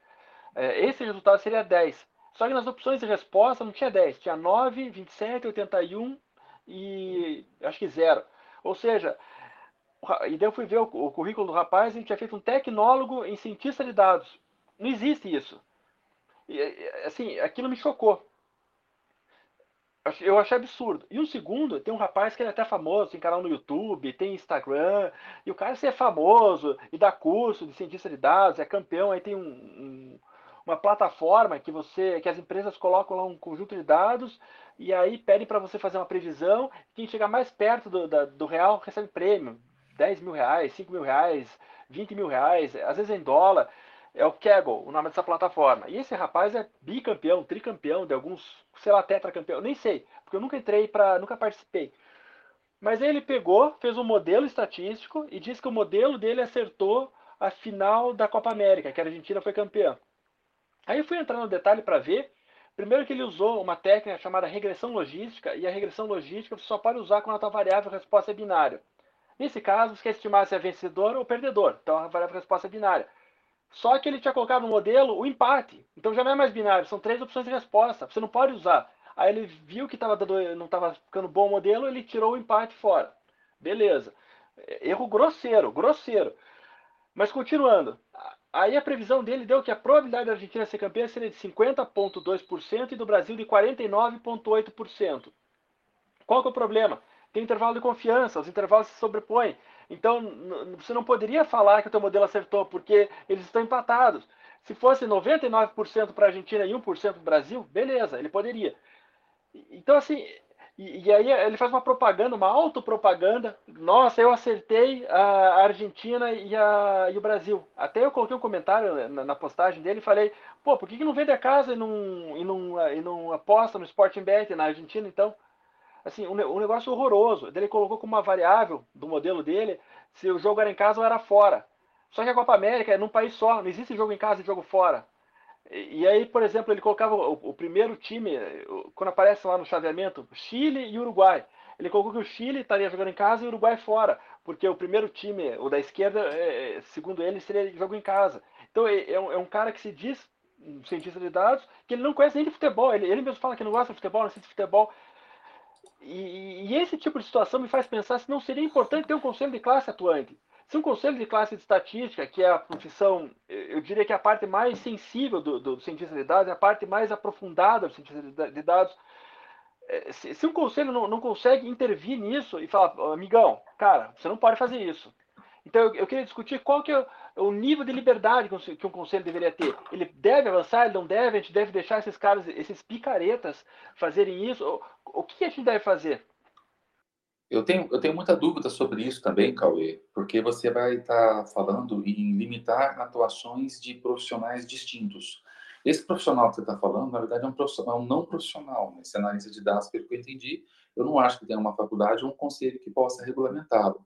É, 0.57 0.87
esse 0.87 1.05
resultado 1.05 1.39
seria 1.39 1.63
10. 1.63 2.09
Só 2.33 2.49
que 2.49 2.55
nas 2.55 2.67
opções 2.67 2.99
de 2.99 3.05
resposta 3.05 3.63
não 3.63 3.73
tinha 3.73 3.91
10, 3.91 4.19
tinha 4.21 4.35
9, 4.35 4.89
27, 4.89 5.47
81 5.47 6.19
e 6.67 7.45
acho 7.63 7.79
que 7.79 7.87
0. 7.87 8.25
Ou 8.65 8.75
seja, 8.75 9.19
e 10.29 10.39
daí 10.39 10.49
eu 10.49 10.53
fui 10.53 10.65
ver 10.65 10.79
o, 10.79 10.85
o 10.85 11.13
currículo 11.13 11.49
do 11.49 11.53
rapaz, 11.53 11.95
ele 11.95 12.07
tinha 12.07 12.17
feito 12.17 12.35
um 12.35 12.41
tecnólogo 12.41 13.23
em 13.27 13.37
cientista 13.37 13.85
de 13.85 13.93
dados. 13.93 14.41
Não 14.79 14.89
existe 14.89 15.31
isso. 15.31 15.61
E, 16.49 16.59
assim, 17.05 17.39
aquilo 17.39 17.69
me 17.69 17.77
chocou. 17.77 18.27
Eu 20.21 20.39
achei 20.39 20.57
absurdo. 20.57 21.07
E 21.11 21.19
o 21.19 21.27
segundo, 21.27 21.81
tem 21.81 21.93
um 21.93 21.97
rapaz 21.97 22.37
que 22.37 22.43
é 22.43 22.49
até 22.49 22.65
famoso, 22.65 23.11
tem 23.11 23.21
canal 23.21 23.43
no 23.43 23.49
YouTube, 23.49 24.13
tem 24.13 24.35
Instagram, 24.35 25.11
e 25.45 25.51
o 25.51 25.55
cara 25.55 25.73
assim, 25.73 25.87
é 25.87 25.93
famoso, 25.93 26.77
e 26.93 26.99
dá 26.99 27.13
curso 27.13 27.67
de 27.67 27.75
cientista 27.75 28.09
de 28.09 28.17
dados, 28.17 28.59
é 28.59 28.65
campeão, 28.65 29.13
aí 29.13 29.21
tem 29.21 29.35
um, 29.35 29.41
um, 29.41 30.19
uma 30.67 30.77
plataforma 30.77 31.59
que 31.59 31.71
você, 31.71 32.21
que 32.21 32.29
as 32.29 32.39
empresas 32.39 32.77
colocam 32.77 33.17
lá 33.17 33.25
um 33.25 33.37
conjunto 33.37 33.75
de 33.75 33.83
dados, 33.83 34.41
e 34.79 34.93
aí 34.95 35.19
pedem 35.19 35.47
para 35.47 35.59
você 35.59 35.79
fazer 35.79 35.99
uma 35.99 36.07
previsão, 36.07 36.71
quem 36.95 37.07
chegar 37.07 37.29
mais 37.29 37.51
perto 37.51 37.91
do, 37.91 38.09
da, 38.09 38.25
do 38.25 38.47
real 38.47 38.83
recebe 38.85 39.09
prêmio, 39.09 39.61
10 39.97 40.21
mil 40.21 40.33
reais, 40.33 40.73
5 40.73 40.91
mil 40.91 41.03
reais, 41.03 41.59
20 41.91 42.15
mil 42.15 42.27
reais, 42.27 42.75
às 42.77 42.97
vezes 42.97 43.11
em 43.11 43.23
dólar. 43.23 43.69
É 44.15 44.27
o 44.27 44.33
Kaggle, 44.33 44.83
o 44.87 44.91
nome 44.91 45.09
dessa 45.09 45.23
plataforma. 45.23 45.89
E 45.89 45.97
esse 45.97 46.15
rapaz 46.15 46.55
é 46.55 46.69
bicampeão, 46.81 47.45
tricampeão 47.45 48.07
de 48.07 48.13
alguns, 48.13 48.43
sei 48.79 48.93
lá, 48.93 49.03
tetracampeão, 49.03 49.61
nem 49.61 49.75
sei, 49.75 50.07
porque 50.25 50.37
eu 50.37 50.41
nunca 50.41 50.57
entrei 50.57 50.89
para, 50.89 51.19
nunca 51.19 51.37
participei. 51.37 51.93
Mas 52.81 53.01
ele 53.01 53.21
pegou, 53.21 53.77
fez 53.81 53.97
um 53.99 54.05
modelo 54.05 54.47
estatístico 54.47 55.27
e 55.31 55.39
disse 55.39 55.61
que 55.61 55.69
o 55.69 55.73
modelo 55.73 56.19
dele 56.19 56.41
acertou 56.41 57.13
a 57.39 57.51
final 57.51 58.13
da 58.13 58.27
Copa 58.27 58.51
América, 58.51 58.91
que 58.91 59.01
a 59.01 59.05
Argentina 59.05 59.41
foi 59.41 59.53
campeã. 59.53 59.99
Aí 60.87 60.99
eu 60.99 61.05
fui 61.05 61.19
entrar 61.19 61.39
no 61.39 61.49
detalhe 61.49 61.83
para 61.83 61.99
ver. 61.99 62.33
Primeiro 62.75 63.05
que 63.05 63.13
ele 63.13 63.23
usou 63.23 63.63
uma 63.63 63.77
técnica 63.77 64.19
chamada 64.19 64.47
regressão 64.47 64.93
logística, 64.93 65.55
e 65.55 65.67
a 65.67 65.71
regressão 65.71 66.07
logística 66.07 66.57
você 66.57 66.65
só 66.65 66.79
pode 66.79 66.99
usar 66.99 67.21
quando 67.21 67.37
a 67.37 67.39
tua 67.39 67.51
variável 67.51 67.91
resposta 67.91 68.31
é 68.31 68.35
binária. 68.35 68.83
Nesse 69.39 69.61
caso, 69.61 69.97
você 69.97 70.03
quer 70.03 70.11
estimar 70.11 70.47
se 70.47 70.55
é 70.55 70.59
vencedor 70.59 71.17
ou 71.17 71.25
perdedor. 71.25 71.79
Então, 71.83 71.97
a 71.97 72.09
variável 72.09 72.35
resposta 72.35 72.67
é 72.67 72.71
binária. 72.71 73.07
Só 73.71 73.99
que 73.99 74.09
ele 74.09 74.21
tinha 74.21 74.35
colocado 74.35 74.63
no 74.63 74.69
modelo 74.69 75.17
o 75.17 75.25
empate. 75.25 75.85
Então, 75.97 76.13
já 76.13 76.25
não 76.25 76.33
é 76.33 76.35
mais 76.35 76.53
binário. 76.53 76.87
São 76.87 76.99
três 76.99 77.23
opções 77.23 77.45
de 77.45 77.53
resposta. 77.53 78.07
Você 78.07 78.21
não 78.21 78.29
pode 78.29 78.53
usar. 78.53 78.91
Aí 79.17 79.31
ele 79.31 79.47
viu 79.47 79.89
que 79.89 79.97
tava 79.97 80.17
dando, 80.17 80.57
não 80.57 80.67
estava 80.67 80.95
ficando 80.95 81.29
bom 81.29 81.47
o 81.47 81.51
modelo, 81.51 81.87
ele 81.87 82.03
tirou 82.03 82.33
o 82.33 82.37
empate 82.37 82.75
fora. 82.75 83.15
Beleza. 83.61 84.13
Erro 84.81 85.07
grosseiro, 85.07 85.71
grosseiro. 85.71 86.35
Mas 87.15 87.31
continuando. 87.31 87.99
Aí 88.53 88.77
a 88.77 88.83
previsão 88.83 89.23
dele 89.23 89.45
deu 89.45 89.63
que 89.63 89.71
a 89.71 89.77
probabilidade 89.77 90.27
da 90.27 90.33
Argentina 90.33 90.67
ser 90.67 90.79
campeã 90.79 91.07
seria 91.07 91.31
de 91.31 91.37
50,2% 91.37 92.93
e 92.93 92.97
do 92.97 93.07
Brasil 93.07 93.37
de 93.37 93.45
49,8%. 93.45 95.33
Qual 96.27 96.43
que 96.43 96.49
é 96.49 96.51
o 96.51 96.55
problema? 96.55 97.01
tem 97.33 97.43
intervalo 97.43 97.75
de 97.75 97.81
confiança, 97.81 98.41
os 98.41 98.49
intervalos 98.49 98.89
se 98.89 98.99
sobrepõem. 98.99 99.57
Então, 99.91 100.23
você 100.79 100.95
não 100.95 101.03
poderia 101.03 101.45
falar 101.45 101.83
que 101.83 101.89
o 101.89 101.91
teu 101.91 102.01
modelo 102.01 102.25
acertou, 102.25 102.65
porque 102.65 103.11
eles 103.29 103.45
estão 103.45 103.61
empatados. 103.61 104.27
Se 104.63 104.75
fosse 104.75 105.05
99% 105.05 106.13
para 106.13 106.27
a 106.27 106.29
Argentina 106.29 106.65
e 106.65 106.73
1% 106.73 107.13
para 107.13 107.21
o 107.21 107.25
Brasil, 107.25 107.63
beleza, 107.65 108.19
ele 108.19 108.29
poderia. 108.29 108.75
Então, 109.53 109.97
assim, 109.97 110.25
e, 110.79 111.07
e, 111.07 111.13
aí 111.13 111.31
ele 111.31 111.57
faz 111.57 111.73
uma 111.73 111.81
propaganda, 111.81 112.37
uma 112.37 112.47
autopropaganda. 112.47 113.59
Nossa, 113.67 114.21
eu 114.21 114.31
acertei 114.31 115.07
a 115.09 115.57
Argentina 115.65 116.33
e, 116.33 116.55
a, 116.55 117.11
e 117.13 117.19
o 117.19 117.21
Brasil. 117.21 117.67
Até 117.77 118.05
eu 118.05 118.11
coloquei 118.11 118.37
um 118.37 118.41
comentário 118.41 119.09
na, 119.09 119.25
na 119.25 119.35
postagem 119.35 119.83
dele 119.83 119.99
e 119.99 120.03
falei, 120.03 120.33
pô, 120.63 120.77
por 120.79 120.89
que, 120.89 120.97
que 120.97 121.05
não 121.05 121.13
vende 121.13 121.33
a 121.33 121.39
casa 121.39 121.73
e 121.73 121.77
não, 121.77 122.37
e 122.37 122.45
não, 122.45 122.89
e 122.93 123.01
não 123.01 123.33
aposta 123.33 123.79
no 123.79 123.85
Sporting 123.85 124.23
Bet 124.23 124.55
na 124.55 124.65
Argentina, 124.65 125.09
então? 125.09 125.35
Assim, 126.05 126.27
um, 126.27 126.33
um 126.33 126.61
negócio 126.61 126.93
horroroso. 126.93 127.51
Ele 127.55 127.69
colocou 127.69 127.99
como 127.99 128.15
uma 128.15 128.23
variável 128.23 128.85
do 128.95 129.09
modelo 129.09 129.43
dele 129.43 129.79
se 130.15 130.31
o 130.31 130.39
jogo 130.39 130.61
era 130.61 130.71
em 130.71 130.75
casa 130.75 131.01
ou 131.01 131.07
era 131.07 131.19
fora. 131.19 131.67
Só 132.11 132.25
que 132.25 132.31
a 132.31 132.35
Copa 132.35 132.55
América 132.55 132.93
é 132.93 132.99
num 132.99 133.09
país 133.09 133.35
só, 133.35 133.63
não 133.63 133.69
existe 133.69 133.97
jogo 133.97 134.13
em 134.13 134.19
casa 134.19 134.41
e 134.41 134.45
jogo 134.45 134.63
fora. 134.63 135.07
E, 135.71 136.01
e 136.01 136.07
aí, 136.07 136.27
por 136.27 136.43
exemplo, 136.43 136.73
ele 136.73 136.81
colocava 136.81 137.15
o, 137.15 137.51
o, 137.51 137.55
primeiro 137.55 137.97
time, 137.97 138.33
quando 138.95 139.11
aparece 139.11 139.47
lá 139.47 139.57
no 139.57 139.65
chaveamento, 139.65 140.27
Chile 140.33 140.91
e 140.91 140.99
Uruguai. 140.99 141.45
Ele 141.79 141.89
colocou 141.89 142.13
que 142.13 142.19
o 142.19 142.25
Chile 142.25 142.61
estaria 142.61 142.91
jogando 142.91 143.09
em 143.09 143.15
casa 143.15 143.43
e 143.43 143.47
o 143.47 143.49
Uruguai 143.49 143.77
fora, 143.79 144.19
porque 144.45 144.69
o 144.69 144.75
primeiro 144.75 145.09
time, 145.09 145.57
o 145.59 145.71
da 145.71 145.79
esquerda, 145.79 146.21
é, 146.21 146.77
é 146.77 146.81
segundo 146.83 147.23
ele, 147.23 147.41
seria 147.41 147.73
jogo 147.73 147.95
em 147.95 148.01
casa. 148.01 148.43
Então 148.71 148.87
é, 148.87 149.11
é, 149.11 149.21
um, 149.21 149.33
é 149.33 149.37
um 149.39 149.47
cara 149.47 149.73
que 149.73 149.81
se 149.81 149.91
diz 149.91 150.29
um 150.63 150.85
cientista 150.85 151.19
de 151.19 151.31
dados, 151.31 151.67
que 151.87 151.95
ele 151.95 152.03
não 152.03 152.13
conhece 152.13 152.37
nem 152.37 152.45
de 152.45 152.51
futebol. 152.51 152.95
Ele, 152.95 153.07
ele 153.07 153.23
mesmo 153.23 153.41
fala 153.41 153.57
que 153.57 153.65
não 153.65 153.71
gosta 153.71 153.93
de 153.93 153.99
futebol, 153.99 154.23
não 154.23 154.29
assiste 154.29 154.47
futebol. 154.47 154.93
E, 156.01 156.67
e, 156.67 156.77
esse 156.77 156.97
tipo 156.97 157.19
de 157.19 157.27
situação 157.27 157.61
me 157.61 157.69
faz 157.69 157.87
pensar 157.87 158.19
se 158.19 158.31
não 158.31 158.41
seria 158.41 158.65
importante 158.65 159.07
ter 159.07 159.15
um 159.15 159.21
conselho 159.21 159.53
de 159.53 159.61
classe 159.61 159.91
atuante. 159.91 160.39
Se 160.67 160.77
um 160.77 160.83
conselho 160.83 161.19
de 161.19 161.27
classe 161.27 161.57
de 161.57 161.61
estatística, 161.61 162.27
que 162.27 162.43
é 162.43 162.51
a 162.51 162.59
profissão, 162.59 163.31
eu 163.49 163.81
diria 163.81 164.05
que 164.05 164.13
é 164.13 164.17
a 164.17 164.21
parte 164.21 164.47
mais 164.47 164.79
sensível 164.79 165.41
do, 165.41 165.59
do, 165.59 165.81
cientista 165.81 166.15
de 166.15 166.25
dados, 166.25 166.49
é 166.49 166.53
a 166.53 166.57
parte 166.57 166.87
mais 166.87 167.11
aprofundada 167.11 167.89
do 167.89 167.95
cientista 167.95 168.51
de 168.51 168.63
dados, 168.63 168.97
é, 169.89 170.13
se, 170.13 170.33
se 170.33 170.47
um 170.47 170.53
conselho 170.53 170.93
não, 170.93 171.09
não, 171.09 171.21
consegue 171.21 171.69
intervir 171.69 172.17
nisso 172.17 172.61
e 172.61 172.69
falar, 172.69 172.95
amigão, 173.13 173.61
cara, 173.77 174.13
você 174.17 174.29
não 174.29 174.37
pode 174.37 174.57
fazer 174.57 174.79
isso. 174.79 175.13
Então 175.67 175.95
eu, 175.95 176.07
queria 176.07 176.25
discutir 176.25 176.61
qual 176.61 176.83
que 176.83 176.93
é 176.93 177.07
o 177.37 177.53
nível 177.53 177.85
de 177.85 177.93
liberdade 177.93 178.49
que 178.49 178.87
um 178.87 178.91
conselho 178.91 179.25
deveria 179.25 179.53
ter. 179.53 179.77
Ele 179.93 180.07
deve 180.15 180.49
avançar, 180.49 180.85
ele 180.85 180.95
não 180.95 181.07
deve, 181.07 181.39
a 181.39 181.41
gente 181.41 181.53
deve 181.53 181.73
deixar 181.73 181.99
esses 181.99 182.17
caras, 182.17 182.47
esses 182.49 182.83
picaretas 182.83 183.65
fazerem 183.95 184.51
isso. 184.51 184.65
O, 184.65 185.21
o 185.21 185.23
que 185.23 185.45
a 185.45 185.49
gente 185.49 185.63
deve 185.63 185.81
fazer? 185.81 186.25
Eu 187.51 187.65
tenho, 187.65 187.89
eu 187.91 188.01
tenho 188.01 188.15
muita 188.15 188.37
dúvida 188.37 188.71
sobre 188.71 189.03
isso 189.03 189.21
também, 189.21 189.55
Cauê, 189.55 190.01
porque 190.15 190.41
você 190.41 190.71
vai 190.71 190.95
estar 190.95 191.47
falando 191.47 192.01
em 192.07 192.37
limitar 192.39 193.01
atuações 193.01 193.81
de 193.81 193.95
profissionais 193.95 194.65
distintos. 194.65 195.43
Esse 195.85 196.07
profissional 196.07 196.51
que 196.51 196.57
você 196.57 196.61
está 196.61 196.79
falando, 196.79 197.11
na 197.11 197.19
verdade, 197.19 197.45
é 197.45 197.49
um, 197.49 197.53
profissional, 197.53 198.01
é 198.01 198.07
não 198.07 198.25
profissional. 198.25 198.93
Né? 198.95 199.01
Esse 199.03 199.17
analista 199.19 199.51
de 199.51 199.65
dados, 199.65 199.89
pelo 199.89 200.07
que 200.07 200.15
eu 200.15 200.21
entendi, 200.21 200.63
eu 200.95 201.05
não 201.05 201.19
acho 201.19 201.41
que 201.41 201.47
tenha 201.47 201.59
uma 201.59 201.75
faculdade 201.75 202.25
ou 202.25 202.31
um 202.31 202.37
conselho 202.37 202.79
que 202.79 202.91
possa 202.91 203.25
regulamentá-lo 203.25 204.01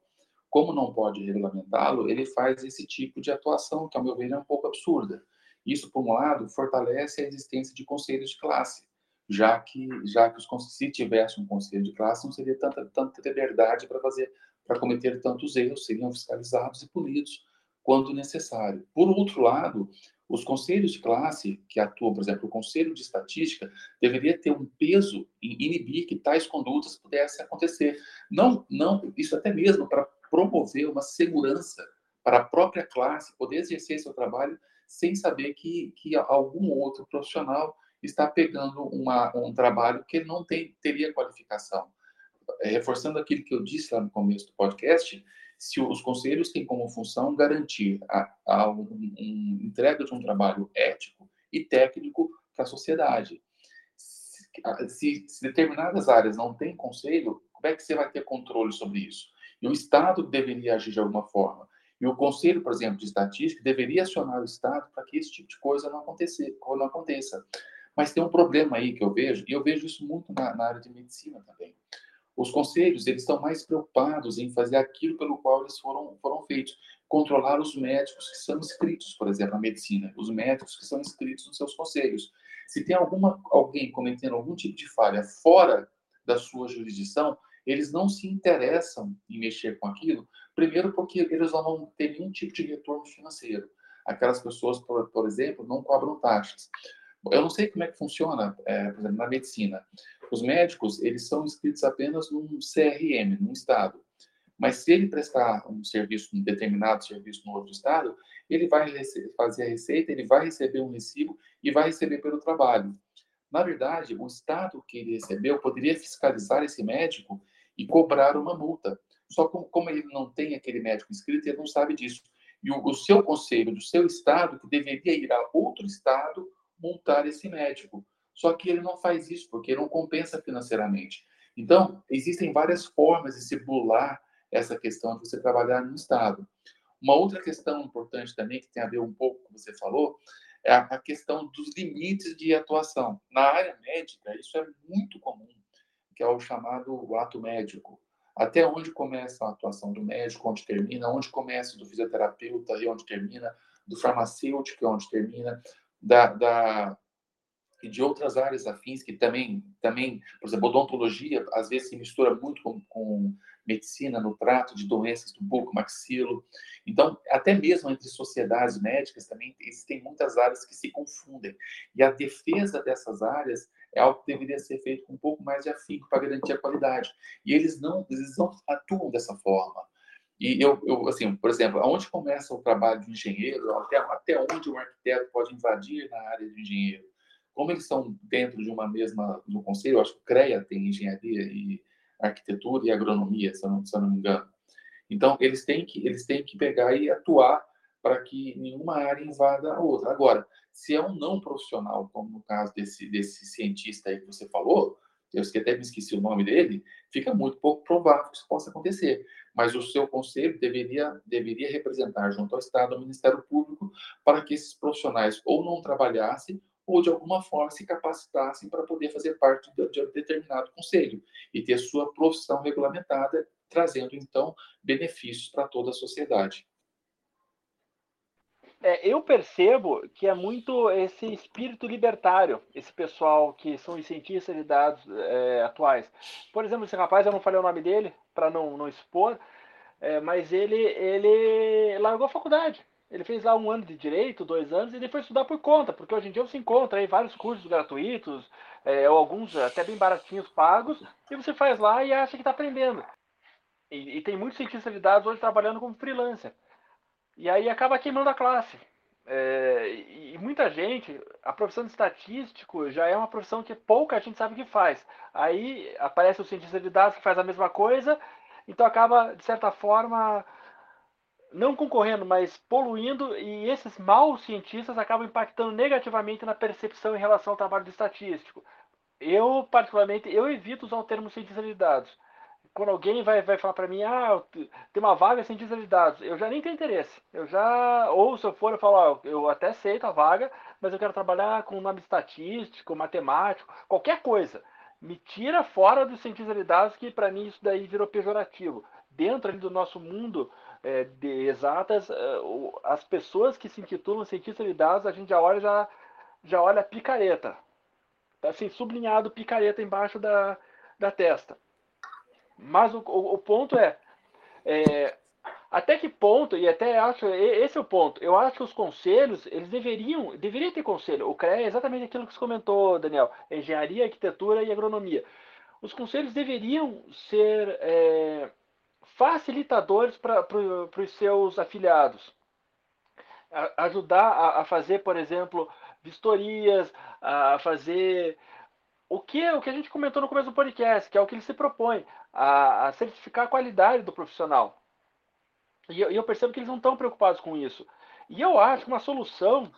como 0.54 0.72
não 0.72 0.92
pode 0.92 1.20
regulamentá-lo, 1.20 2.08
ele 2.08 2.24
faz 2.26 2.62
esse 2.62 2.86
tipo 2.86 3.20
de 3.20 3.32
atuação, 3.32 3.88
que, 3.88 3.98
ao 3.98 4.04
meu 4.04 4.14
ver, 4.14 4.30
é 4.30 4.38
um 4.38 4.44
pouco 4.44 4.68
absurda. 4.68 5.20
Isso, 5.66 5.90
por 5.90 6.04
um 6.04 6.12
lado, 6.12 6.48
fortalece 6.48 7.22
a 7.22 7.26
existência 7.26 7.74
de 7.74 7.84
conselhos 7.84 8.30
de 8.30 8.38
classe, 8.38 8.84
já 9.28 9.58
que 9.58 9.88
já 10.04 10.30
que 10.30 10.38
os, 10.38 10.76
se 10.76 10.92
tivesse 10.92 11.40
um 11.40 11.46
conselho 11.46 11.82
de 11.82 11.92
classe 11.92 12.24
não 12.24 12.30
seria 12.30 12.56
tanta 12.56 12.84
tanta 12.94 13.20
liberdade 13.28 13.88
para 13.88 13.98
fazer 13.98 14.30
para 14.64 14.78
cometer 14.78 15.20
tantos 15.20 15.56
erros, 15.56 15.86
seriam 15.86 16.12
fiscalizados 16.12 16.84
e 16.84 16.88
punidos 16.88 17.44
quando 17.82 18.14
necessário. 18.14 18.86
Por 18.94 19.08
outro 19.08 19.40
lado, 19.40 19.90
os 20.28 20.44
conselhos 20.44 20.92
de 20.92 21.00
classe 21.00 21.62
que 21.68 21.80
atuam, 21.80 22.14
por 22.14 22.22
exemplo, 22.22 22.46
o 22.46 22.50
Conselho 22.50 22.94
de 22.94 23.02
Estatística, 23.02 23.70
deveria 24.00 24.40
ter 24.40 24.52
um 24.52 24.66
peso 24.78 25.28
em 25.42 25.52
inibir 25.60 26.06
que 26.06 26.16
tais 26.16 26.46
condutas 26.46 26.96
pudessem 26.96 27.44
acontecer. 27.44 27.98
Não, 28.30 28.64
não, 28.70 29.12
isso 29.16 29.36
até 29.36 29.52
mesmo 29.52 29.88
para 29.88 30.08
promover 30.34 30.90
uma 30.90 31.00
segurança 31.00 31.88
para 32.24 32.38
a 32.38 32.44
própria 32.44 32.84
classe 32.84 33.32
poder 33.38 33.58
exercer 33.58 34.00
seu 34.00 34.12
trabalho 34.12 34.58
sem 34.88 35.14
saber 35.14 35.54
que, 35.54 35.92
que 35.94 36.16
algum 36.16 36.72
outro 36.72 37.06
profissional 37.06 37.76
está 38.02 38.26
pegando 38.26 38.82
uma, 38.88 39.32
um 39.36 39.54
trabalho 39.54 40.04
que 40.08 40.16
ele 40.16 40.26
não 40.26 40.44
tem, 40.44 40.76
teria 40.82 41.14
qualificação. 41.14 41.88
É, 42.62 42.68
reforçando 42.68 43.16
aquilo 43.20 43.44
que 43.44 43.54
eu 43.54 43.62
disse 43.62 43.94
lá 43.94 44.00
no 44.00 44.10
começo 44.10 44.48
do 44.48 44.52
podcast, 44.54 45.24
se 45.56 45.80
os 45.80 46.02
conselhos 46.02 46.50
têm 46.50 46.66
como 46.66 46.88
função 46.88 47.36
garantir 47.36 48.00
a, 48.10 48.34
a 48.44 48.68
um, 48.68 48.82
um, 48.82 49.58
entrega 49.62 50.04
de 50.04 50.12
um 50.12 50.20
trabalho 50.20 50.68
ético 50.74 51.30
e 51.52 51.64
técnico 51.64 52.28
para 52.56 52.64
a 52.64 52.66
sociedade. 52.66 53.40
Se, 54.88 55.28
se, 55.28 55.42
determinadas 55.42 56.08
áreas 56.08 56.36
não 56.36 56.52
têm 56.52 56.74
conselho, 56.74 57.40
como 57.52 57.68
é 57.68 57.76
que 57.76 57.84
você 57.84 57.94
vai 57.94 58.10
ter 58.10 58.24
controle 58.24 58.72
sobre 58.72 58.98
isso? 58.98 59.32
E 59.64 59.66
o 59.66 59.72
Estado 59.72 60.22
deveria 60.22 60.74
agir 60.74 60.92
de 60.92 61.00
alguma 61.00 61.22
forma. 61.22 61.66
E 61.98 62.06
o 62.06 62.14
Conselho, 62.14 62.60
por 62.60 62.70
exemplo, 62.70 62.98
de 62.98 63.06
Estatística 63.06 63.64
deveria 63.64 64.02
acionar 64.02 64.42
o 64.42 64.44
Estado 64.44 64.90
para 64.94 65.02
que 65.04 65.16
esse 65.16 65.32
tipo 65.32 65.48
de 65.48 65.58
coisa 65.58 65.88
não, 65.88 66.00
acontecer, 66.00 66.54
não 66.60 66.84
aconteça. 66.84 67.42
Mas 67.96 68.12
tem 68.12 68.22
um 68.22 68.28
problema 68.28 68.76
aí 68.76 68.92
que 68.92 69.02
eu 69.02 69.10
vejo, 69.10 69.42
e 69.48 69.52
eu 69.52 69.62
vejo 69.62 69.86
isso 69.86 70.06
muito 70.06 70.30
na, 70.34 70.54
na 70.54 70.66
área 70.66 70.80
de 70.82 70.90
medicina 70.90 71.42
também. 71.46 71.74
Os 72.36 72.50
conselhos, 72.50 73.06
eles 73.06 73.22
estão 73.22 73.40
mais 73.40 73.64
preocupados 73.64 74.36
em 74.36 74.50
fazer 74.50 74.76
aquilo 74.76 75.16
pelo 75.16 75.38
qual 75.38 75.62
eles 75.62 75.78
foram, 75.78 76.14
foram 76.20 76.42
feitos. 76.42 76.76
Controlar 77.08 77.58
os 77.58 77.74
médicos 77.74 78.28
que 78.32 78.36
são 78.44 78.58
inscritos, 78.58 79.14
por 79.14 79.28
exemplo, 79.28 79.54
na 79.54 79.60
medicina. 79.60 80.12
Os 80.14 80.28
médicos 80.28 80.76
que 80.76 80.84
são 80.84 81.00
inscritos 81.00 81.46
nos 81.46 81.56
seus 81.56 81.74
conselhos. 81.74 82.30
Se 82.68 82.84
tem 82.84 82.94
alguma, 82.94 83.40
alguém 83.46 83.90
cometendo 83.90 84.34
algum 84.34 84.54
tipo 84.54 84.76
de 84.76 84.86
falha 84.90 85.24
fora 85.24 85.88
da 86.26 86.36
sua 86.38 86.68
jurisdição, 86.68 87.38
eles 87.66 87.92
não 87.92 88.08
se 88.08 88.26
interessam 88.28 89.16
em 89.28 89.38
mexer 89.38 89.78
com 89.78 89.86
aquilo, 89.86 90.28
primeiro 90.54 90.92
porque 90.92 91.20
eles 91.20 91.52
não 91.52 91.62
vão 91.62 91.92
ter 91.96 92.12
nenhum 92.12 92.30
tipo 92.30 92.52
de 92.52 92.62
retorno 92.62 93.04
financeiro. 93.06 93.68
Aquelas 94.06 94.42
pessoas, 94.42 94.78
por, 94.80 95.08
por 95.10 95.26
exemplo, 95.26 95.66
não 95.66 95.82
cobram 95.82 96.20
taxas. 96.20 96.68
Eu 97.30 97.40
não 97.40 97.48
sei 97.48 97.68
como 97.68 97.84
é 97.84 97.88
que 97.88 97.96
funciona, 97.96 98.54
é, 98.66 98.90
por 98.90 99.00
exemplo, 99.00 99.16
na 99.16 99.28
medicina. 99.28 99.84
Os 100.30 100.42
médicos, 100.42 101.02
eles 101.02 101.26
são 101.26 101.44
inscritos 101.44 101.82
apenas 101.82 102.30
num 102.30 102.46
CRM, 102.58 103.38
num 103.40 103.52
estado. 103.52 103.98
Mas 104.58 104.76
se 104.76 104.92
ele 104.92 105.08
prestar 105.08 105.66
um 105.70 105.82
serviço, 105.82 106.36
um 106.36 106.42
determinado 106.42 107.04
serviço 107.04 107.42
no 107.46 107.54
outro 107.54 107.72
estado, 107.72 108.14
ele 108.48 108.68
vai 108.68 108.92
fazer 109.36 109.64
a 109.64 109.68
receita, 109.68 110.12
ele 110.12 110.26
vai 110.26 110.44
receber 110.44 110.80
um 110.80 110.90
recibo 110.90 111.38
e 111.62 111.70
vai 111.70 111.86
receber 111.86 112.18
pelo 112.18 112.38
trabalho. 112.38 112.96
Na 113.50 113.62
verdade, 113.62 114.16
o 114.16 114.26
estado 114.26 114.84
que 114.86 114.98
ele 114.98 115.12
recebeu 115.12 115.58
poderia 115.60 115.94
fiscalizar 115.94 116.62
esse 116.62 116.82
médico 116.82 117.40
e 117.76 117.86
cobrar 117.86 118.36
uma 118.36 118.56
multa. 118.56 118.98
Só 119.30 119.48
que, 119.48 119.58
como 119.70 119.90
ele 119.90 120.04
não 120.04 120.30
tem 120.30 120.54
aquele 120.54 120.80
médico 120.80 121.12
inscrito, 121.12 121.48
ele 121.48 121.58
não 121.58 121.66
sabe 121.66 121.94
disso. 121.94 122.22
E 122.62 122.70
o, 122.70 122.84
o 122.84 122.94
seu 122.94 123.22
conselho 123.22 123.74
do 123.74 123.80
seu 123.80 124.06
estado, 124.06 124.58
que 124.58 124.68
deveria 124.68 125.14
ir 125.14 125.32
a 125.32 125.50
outro 125.52 125.86
estado 125.86 126.48
multar 126.78 127.26
esse 127.26 127.48
médico. 127.48 128.06
Só 128.34 128.52
que 128.52 128.68
ele 128.68 128.80
não 128.80 128.96
faz 128.98 129.30
isso 129.30 129.48
porque 129.50 129.76
não 129.76 129.88
compensa 129.88 130.40
financeiramente. 130.42 131.24
Então, 131.56 132.02
existem 132.10 132.52
várias 132.52 132.84
formas 132.84 133.36
de 133.36 133.44
se 133.44 133.56
bular 133.56 134.20
essa 134.50 134.78
questão 134.78 135.18
de 135.18 135.28
você 135.28 135.40
trabalhar 135.40 135.82
no 135.82 135.94
Estado. 135.94 136.46
Uma 137.00 137.14
outra 137.14 137.40
questão 137.42 137.82
importante 137.82 138.34
também, 138.34 138.60
que 138.60 138.68
tem 138.68 138.82
a 138.82 138.88
ver 138.88 139.00
um 139.00 139.12
pouco 139.12 139.40
com 139.40 139.50
o 139.50 139.54
que 139.54 139.60
você 139.60 139.76
falou, 139.76 140.16
é 140.64 140.74
a 140.74 140.98
questão 140.98 141.46
dos 141.48 141.76
limites 141.76 142.36
de 142.36 142.54
atuação. 142.54 143.20
Na 143.30 143.42
área 143.42 143.78
médica, 143.82 144.34
isso 144.38 144.56
é 144.56 144.66
muito 144.88 145.20
comum, 145.20 145.48
que 146.14 146.22
é 146.22 146.26
o 146.26 146.40
chamado 146.40 147.14
ato 147.16 147.40
médico. 147.40 148.00
Até 148.36 148.66
onde 148.66 148.90
começa 148.90 149.44
a 149.44 149.50
atuação 149.50 149.92
do 149.92 150.02
médico, 150.02 150.48
onde 150.48 150.64
termina, 150.64 151.08
onde 151.08 151.28
começa 151.28 151.76
do 151.76 151.86
fisioterapeuta 151.86 152.72
e 152.74 152.88
onde 152.88 153.04
termina, 153.06 153.54
do 153.86 153.96
farmacêutico 154.00 154.84
e 154.84 154.86
onde 154.86 155.08
termina, 155.08 155.62
da, 156.00 156.26
da, 156.26 156.98
e 157.84 157.88
de 157.88 158.02
outras 158.02 158.36
áreas 158.38 158.66
afins 158.66 159.02
que 159.02 159.12
também, 159.12 159.62
também, 159.80 160.20
por 160.40 160.48
exemplo, 160.48 160.68
odontologia, 160.70 161.44
às 161.52 161.68
vezes 161.68 161.90
se 161.90 161.96
mistura 161.96 162.34
muito 162.34 162.62
com, 162.62 162.80
com 162.88 163.34
medicina 163.66 164.18
no 164.18 164.34
trato 164.36 164.74
de 164.74 164.88
doenças 164.88 165.32
do 165.32 165.42
buco, 165.42 165.74
maxilo. 165.74 166.44
Então, 166.86 167.18
até 167.30 167.54
mesmo 167.54 167.90
entre 167.90 168.08
sociedades 168.08 168.80
médicas 168.80 169.26
também 169.26 169.54
existem 169.60 170.02
muitas 170.02 170.38
áreas 170.38 170.64
que 170.64 170.74
se 170.74 170.90
confundem. 170.90 171.54
E 171.94 172.02
a 172.02 172.10
defesa 172.10 172.82
dessas 172.82 173.22
áreas 173.22 173.68
é 173.94 174.00
algo 174.00 174.20
que 174.20 174.32
deveria 174.32 174.58
ser 174.58 174.78
feito 174.78 175.04
com 175.06 175.14
um 175.14 175.18
pouco 175.18 175.42
mais 175.42 175.64
de 175.64 175.70
afinco 175.70 176.08
para 176.08 176.20
garantir 176.20 176.52
a 176.52 176.58
qualidade. 176.58 177.10
E 177.44 177.52
eles 177.52 177.80
não, 177.80 178.06
eles 178.10 178.36
não 178.36 178.50
atuam 178.68 179.10
dessa 179.10 179.34
forma. 179.36 179.82
E 180.38 180.60
eu, 180.60 180.80
eu, 180.84 181.08
assim, 181.08 181.34
por 181.36 181.48
exemplo, 181.48 181.80
aonde 181.80 182.10
começa 182.10 182.52
o 182.52 182.62
trabalho 182.62 183.00
de 183.00 183.10
engenheiro, 183.10 183.72
até, 183.78 183.96
até 183.96 184.40
onde 184.40 184.68
um 184.68 184.78
arquiteto 184.78 185.30
pode 185.32 185.54
invadir 185.54 186.10
na 186.10 186.18
área 186.30 186.48
de 186.48 186.60
engenheiro? 186.60 187.04
Como 187.54 187.70
eles 187.70 187.86
são 187.86 188.18
dentro 188.22 188.58
de 188.62 188.68
uma 188.68 188.88
mesma, 188.90 189.40
no 189.46 189.62
conselho, 189.62 190.00
acho 190.00 190.12
que 190.14 190.20
o 190.20 190.24
CREA 190.24 190.64
tem 190.64 190.88
engenharia 190.88 191.42
e 191.42 191.80
arquitetura 192.20 192.86
e 192.86 192.90
agronomia, 192.90 193.54
se 193.54 193.64
eu 193.64 193.70
não, 193.70 193.86
se 193.86 193.96
eu 193.96 194.00
não 194.00 194.10
me 194.10 194.18
engano. 194.18 194.46
Então, 195.08 195.36
eles 195.40 195.64
têm 195.64 195.86
que, 195.86 196.04
eles 196.04 196.26
têm 196.26 196.42
que 196.42 196.58
pegar 196.58 196.96
e 196.96 197.10
atuar 197.10 197.64
para 198.04 198.20
que 198.20 198.54
nenhuma 198.58 198.96
área 198.96 199.24
invada 199.24 199.72
a 199.72 199.80
outra. 199.80 200.10
Agora, 200.10 200.46
se 200.70 200.94
é 200.94 201.00
um 201.00 201.14
não 201.14 201.40
profissional, 201.40 202.10
como 202.12 202.28
no 202.28 202.42
caso 202.42 202.70
desse, 202.74 203.08
desse 203.10 203.46
cientista 203.46 204.10
aí 204.10 204.20
que 204.20 204.26
você 204.26 204.46
falou, 204.50 204.98
eu 205.32 205.40
até 205.40 205.74
me 205.74 205.80
esqueci 205.80 206.14
o 206.14 206.20
nome 206.20 206.44
dele, 206.44 206.84
fica 207.10 207.32
muito 207.32 207.56
pouco 207.56 207.82
provável 207.82 208.30
que 208.30 208.36
isso 208.36 208.46
possa 208.46 208.68
acontecer. 208.68 209.24
Mas 209.54 209.74
o 209.74 209.80
seu 209.80 210.06
conselho 210.06 210.60
deveria, 210.60 211.18
deveria 211.24 211.72
representar 211.72 212.30
junto 212.30 212.54
ao 212.54 212.58
Estado, 212.58 212.94
ao 212.94 213.00
Ministério 213.00 213.42
Público, 213.48 213.90
para 214.22 214.42
que 214.42 214.52
esses 214.52 214.74
profissionais 214.74 215.40
ou 215.42 215.64
não 215.64 215.80
trabalhassem 215.80 216.60
ou 216.86 217.00
de 217.00 217.08
alguma 217.08 217.42
forma 217.42 217.70
se 217.70 217.86
capacitassem 217.86 218.68
para 218.68 218.82
poder 218.82 219.08
fazer 219.08 219.38
parte 219.38 219.74
de, 219.74 219.88
de 219.88 220.02
um 220.02 220.12
determinado 220.12 220.70
conselho 220.72 221.22
e 221.54 221.62
ter 221.62 221.78
sua 221.78 222.12
profissão 222.12 222.60
regulamentada, 222.60 223.48
trazendo 223.70 224.14
então 224.14 224.54
benefícios 224.82 225.48
para 225.48 225.66
toda 225.66 225.88
a 225.88 225.94
sociedade. 225.94 226.66
É, 228.86 229.08
eu 229.08 229.22
percebo 229.22 230.06
que 230.10 230.26
é 230.26 230.34
muito 230.34 230.90
esse 230.90 231.24
espírito 231.32 231.86
libertário, 231.86 232.60
esse 232.74 232.92
pessoal 232.92 233.54
que 233.54 233.78
são 233.78 233.94
os 233.94 234.04
cientistas 234.04 234.54
de 234.54 234.62
dados 234.62 235.02
é, 235.08 235.62
atuais. 235.62 236.06
Por 236.52 236.66
exemplo, 236.66 236.84
esse 236.84 236.94
rapaz, 236.94 237.24
eu 237.24 237.32
não 237.32 237.40
falei 237.40 237.58
o 237.58 237.62
nome 237.62 237.80
dele 237.80 238.12
para 238.34 238.50
não, 238.50 238.76
não 238.76 238.86
expor, 238.86 239.38
é, 240.02 240.20
mas 240.20 240.52
ele, 240.52 240.76
ele 240.76 241.98
largou 241.98 242.26
a 242.26 242.28
faculdade. 242.28 242.84
Ele 243.10 243.24
fez 243.24 243.42
lá 243.42 243.56
um 243.56 243.70
ano 243.70 243.86
de 243.86 243.96
direito, 243.96 244.44
dois 244.44 244.70
anos, 244.70 244.92
e 244.92 245.00
depois 245.00 245.24
estudar 245.24 245.46
por 245.46 245.58
conta, 245.60 245.90
porque 245.90 246.14
hoje 246.14 246.28
em 246.28 246.32
dia 246.32 246.42
você 246.42 246.58
encontra 246.58 246.98
aí 246.98 247.06
vários 247.06 247.34
cursos 247.36 247.66
gratuitos, 247.66 248.50
é, 248.84 249.08
ou 249.08 249.16
alguns 249.16 249.56
até 249.56 249.82
bem 249.82 249.96
baratinhos 249.96 250.50
pagos, 250.50 251.02
e 251.30 251.36
você 251.36 251.54
faz 251.54 251.78
lá 251.78 252.04
e 252.04 252.12
acha 252.12 252.32
que 252.32 252.42
está 252.42 252.50
aprendendo. 252.50 253.02
E, 253.90 254.18
e, 254.18 254.20
tem 254.20 254.36
muitos 254.36 254.58
cientistas 254.58 254.92
de 254.92 255.00
dados 255.00 255.26
hoje 255.26 255.40
trabalhando 255.40 255.80
como 255.80 255.94
freelancer. 255.94 256.52
E 257.36 257.48
aí 257.50 257.68
acaba 257.68 257.98
queimando 257.98 258.30
a 258.30 258.34
classe. 258.34 258.78
É, 259.26 259.88
e 260.34 260.38
muita 260.38 260.70
gente, 260.70 261.18
a 261.42 261.52
profissão 261.52 261.84
de 261.84 261.90
estatístico 261.90 262.90
já 262.90 263.06
é 263.06 263.16
uma 263.16 263.28
profissão 263.28 263.62
que 263.62 263.74
pouca 263.74 264.20
gente 264.20 264.36
sabe 264.36 264.54
o 264.54 264.56
que 264.56 264.70
faz. 264.70 265.04
Aí 265.32 265.94
aparece 265.98 266.40
o 266.40 266.44
cientista 266.44 266.78
de 266.78 266.90
dados 266.90 267.16
que 267.16 267.22
faz 267.22 267.38
a 267.38 267.44
mesma 267.44 267.70
coisa, 267.70 268.18
então 268.68 268.84
acaba, 268.84 269.34
de 269.34 269.44
certa 269.44 269.70
forma, 269.70 270.44
não 271.52 271.74
concorrendo, 271.74 272.26
mas 272.26 272.56
poluindo, 272.68 273.36
e 273.36 273.70
esses 273.70 273.98
maus 273.98 274.44
cientistas 274.44 274.98
acabam 274.98 275.26
impactando 275.26 275.72
negativamente 275.72 276.44
na 276.44 276.54
percepção 276.54 277.16
em 277.16 277.18
relação 277.18 277.52
ao 277.52 277.56
trabalho 277.56 277.84
do 277.84 277.90
estatístico. 277.90 278.62
Eu, 279.18 279.66
particularmente, 279.70 280.28
eu 280.32 280.50
evito 280.50 280.84
usar 280.86 280.96
o 280.96 281.04
termo 281.04 281.30
cientista 281.30 281.62
de 281.62 281.74
dados 281.74 282.10
quando 282.74 282.88
alguém 282.90 283.22
vai, 283.22 283.40
vai 283.40 283.56
falar 283.56 283.72
para 283.72 283.86
mim, 283.88 284.02
ah, 284.02 284.42
tem 284.52 284.68
uma 284.96 285.14
vaga 285.14 285.44
cientista 285.44 285.76
de 285.76 285.86
dados, 285.86 286.20
eu 286.20 286.36
já 286.36 286.48
nem 286.48 286.60
tenho 286.60 286.74
interesse. 286.74 287.22
Eu 287.32 287.46
já, 287.46 288.10
ou 288.10 288.36
se 288.36 288.44
eu 288.44 288.52
for, 288.52 288.72
eu 288.72 288.78
falo, 288.78 288.96
ó, 288.96 289.18
eu 289.24 289.48
até 289.48 289.68
aceito 289.68 290.04
a 290.04 290.10
vaga, 290.10 290.50
mas 290.80 290.92
eu 290.92 290.98
quero 290.98 291.12
trabalhar 291.12 291.62
com 291.62 291.80
nome 291.80 292.00
estatístico, 292.00 292.96
matemático, 292.96 293.72
qualquer 293.88 294.20
coisa. 294.22 294.62
Me 295.00 295.16
tira 295.16 295.62
fora 295.62 296.04
do 296.04 296.16
cientista 296.16 296.54
de 296.54 296.64
dados, 296.64 296.96
que 296.96 297.10
para 297.10 297.30
mim 297.30 297.46
isso 297.46 297.58
daí 297.62 297.86
virou 297.86 298.06
pejorativo. 298.06 298.84
Dentro 299.10 299.50
ali 299.50 299.58
do 299.58 299.70
nosso 299.70 300.00
mundo 300.00 300.50
é, 300.82 301.04
de 301.04 301.46
exatas, 301.46 302.10
é, 302.10 302.14
as 302.84 303.04
pessoas 303.04 303.56
que 303.56 303.68
se 303.68 303.80
intitulam 303.80 304.24
cientista 304.24 304.64
de 304.64 304.74
dados, 304.74 305.06
a 305.06 305.12
gente 305.12 305.28
já 305.28 305.40
olha, 305.40 305.60
já, 305.60 305.88
já 306.42 306.60
olha 306.60 306.82
picareta 306.82 307.56
Tá 308.44 308.50
assim, 308.50 308.68
sublinhado, 308.68 309.30
picareta 309.30 309.80
embaixo 309.80 310.18
da, 310.18 310.58
da 310.98 311.10
testa. 311.10 311.56
Mas 312.58 312.94
o, 312.94 312.98
o, 312.98 313.34
o 313.34 313.38
ponto 313.38 313.76
é, 313.76 313.96
é, 314.64 315.16
até 315.70 315.98
que 315.98 316.08
ponto, 316.08 316.56
e 316.56 316.68
até 316.68 316.98
acho, 316.98 317.26
esse 317.26 317.76
é 317.76 317.80
o 317.80 317.84
ponto, 317.84 318.22
eu 318.22 318.36
acho 318.36 318.56
que 318.56 318.62
os 318.62 318.72
conselhos, 318.72 319.44
eles 319.46 319.68
deveriam, 319.68 320.36
deveriam 320.36 320.70
ter 320.70 320.84
conselho. 320.84 321.28
O 321.28 321.34
CREA 321.34 321.62
é 321.62 321.66
exatamente 321.66 322.04
aquilo 322.04 322.26
que 322.26 322.32
você 322.32 322.38
comentou, 322.38 322.98
Daniel, 322.98 323.30
engenharia, 323.50 324.04
arquitetura 324.04 324.62
e 324.62 324.70
agronomia. 324.70 325.24
Os 325.82 325.92
conselhos 325.92 326.32
deveriam 326.32 327.02
ser 327.28 327.76
é, 327.80 328.50
facilitadores 329.16 330.16
para 330.16 330.46
os 330.96 331.12
seus 331.14 331.58
afiliados. 331.58 332.32
A, 333.50 333.84
ajudar 333.84 334.28
a, 334.28 334.60
a, 334.60 334.64
fazer, 334.64 335.00
por 335.00 335.16
exemplo, 335.16 335.68
vistorias, 336.02 336.92
a 337.20 337.58
fazer 337.58 338.38
o 339.08 339.20
que, 339.20 339.50
o 339.50 339.60
que 339.60 339.70
a 339.70 339.72
gente 339.72 339.90
comentou 339.90 340.22
no 340.22 340.28
começo 340.28 340.50
do 340.50 340.54
podcast, 340.54 341.10
que 341.10 341.18
é 341.18 341.20
o 341.20 341.26
que 341.26 341.34
ele 341.34 341.42
se 341.42 341.52
propõe, 341.52 342.06
a, 342.34 342.88
a 342.88 342.92
certificar 342.92 343.44
a 343.44 343.48
qualidade 343.48 344.02
do 344.02 344.12
profissional. 344.12 344.82
E 345.88 346.00
eu, 346.00 346.10
eu 346.10 346.22
percebo 346.24 346.52
que 346.52 346.58
eles 346.58 346.68
não 346.68 346.76
estão 346.76 346.96
preocupados 346.96 347.40
com 347.40 347.56
isso. 347.56 347.86
E 348.28 348.40
eu 348.40 348.58
acho 348.58 348.84
que 348.84 348.90
uma 348.90 348.98
solução, 348.98 349.70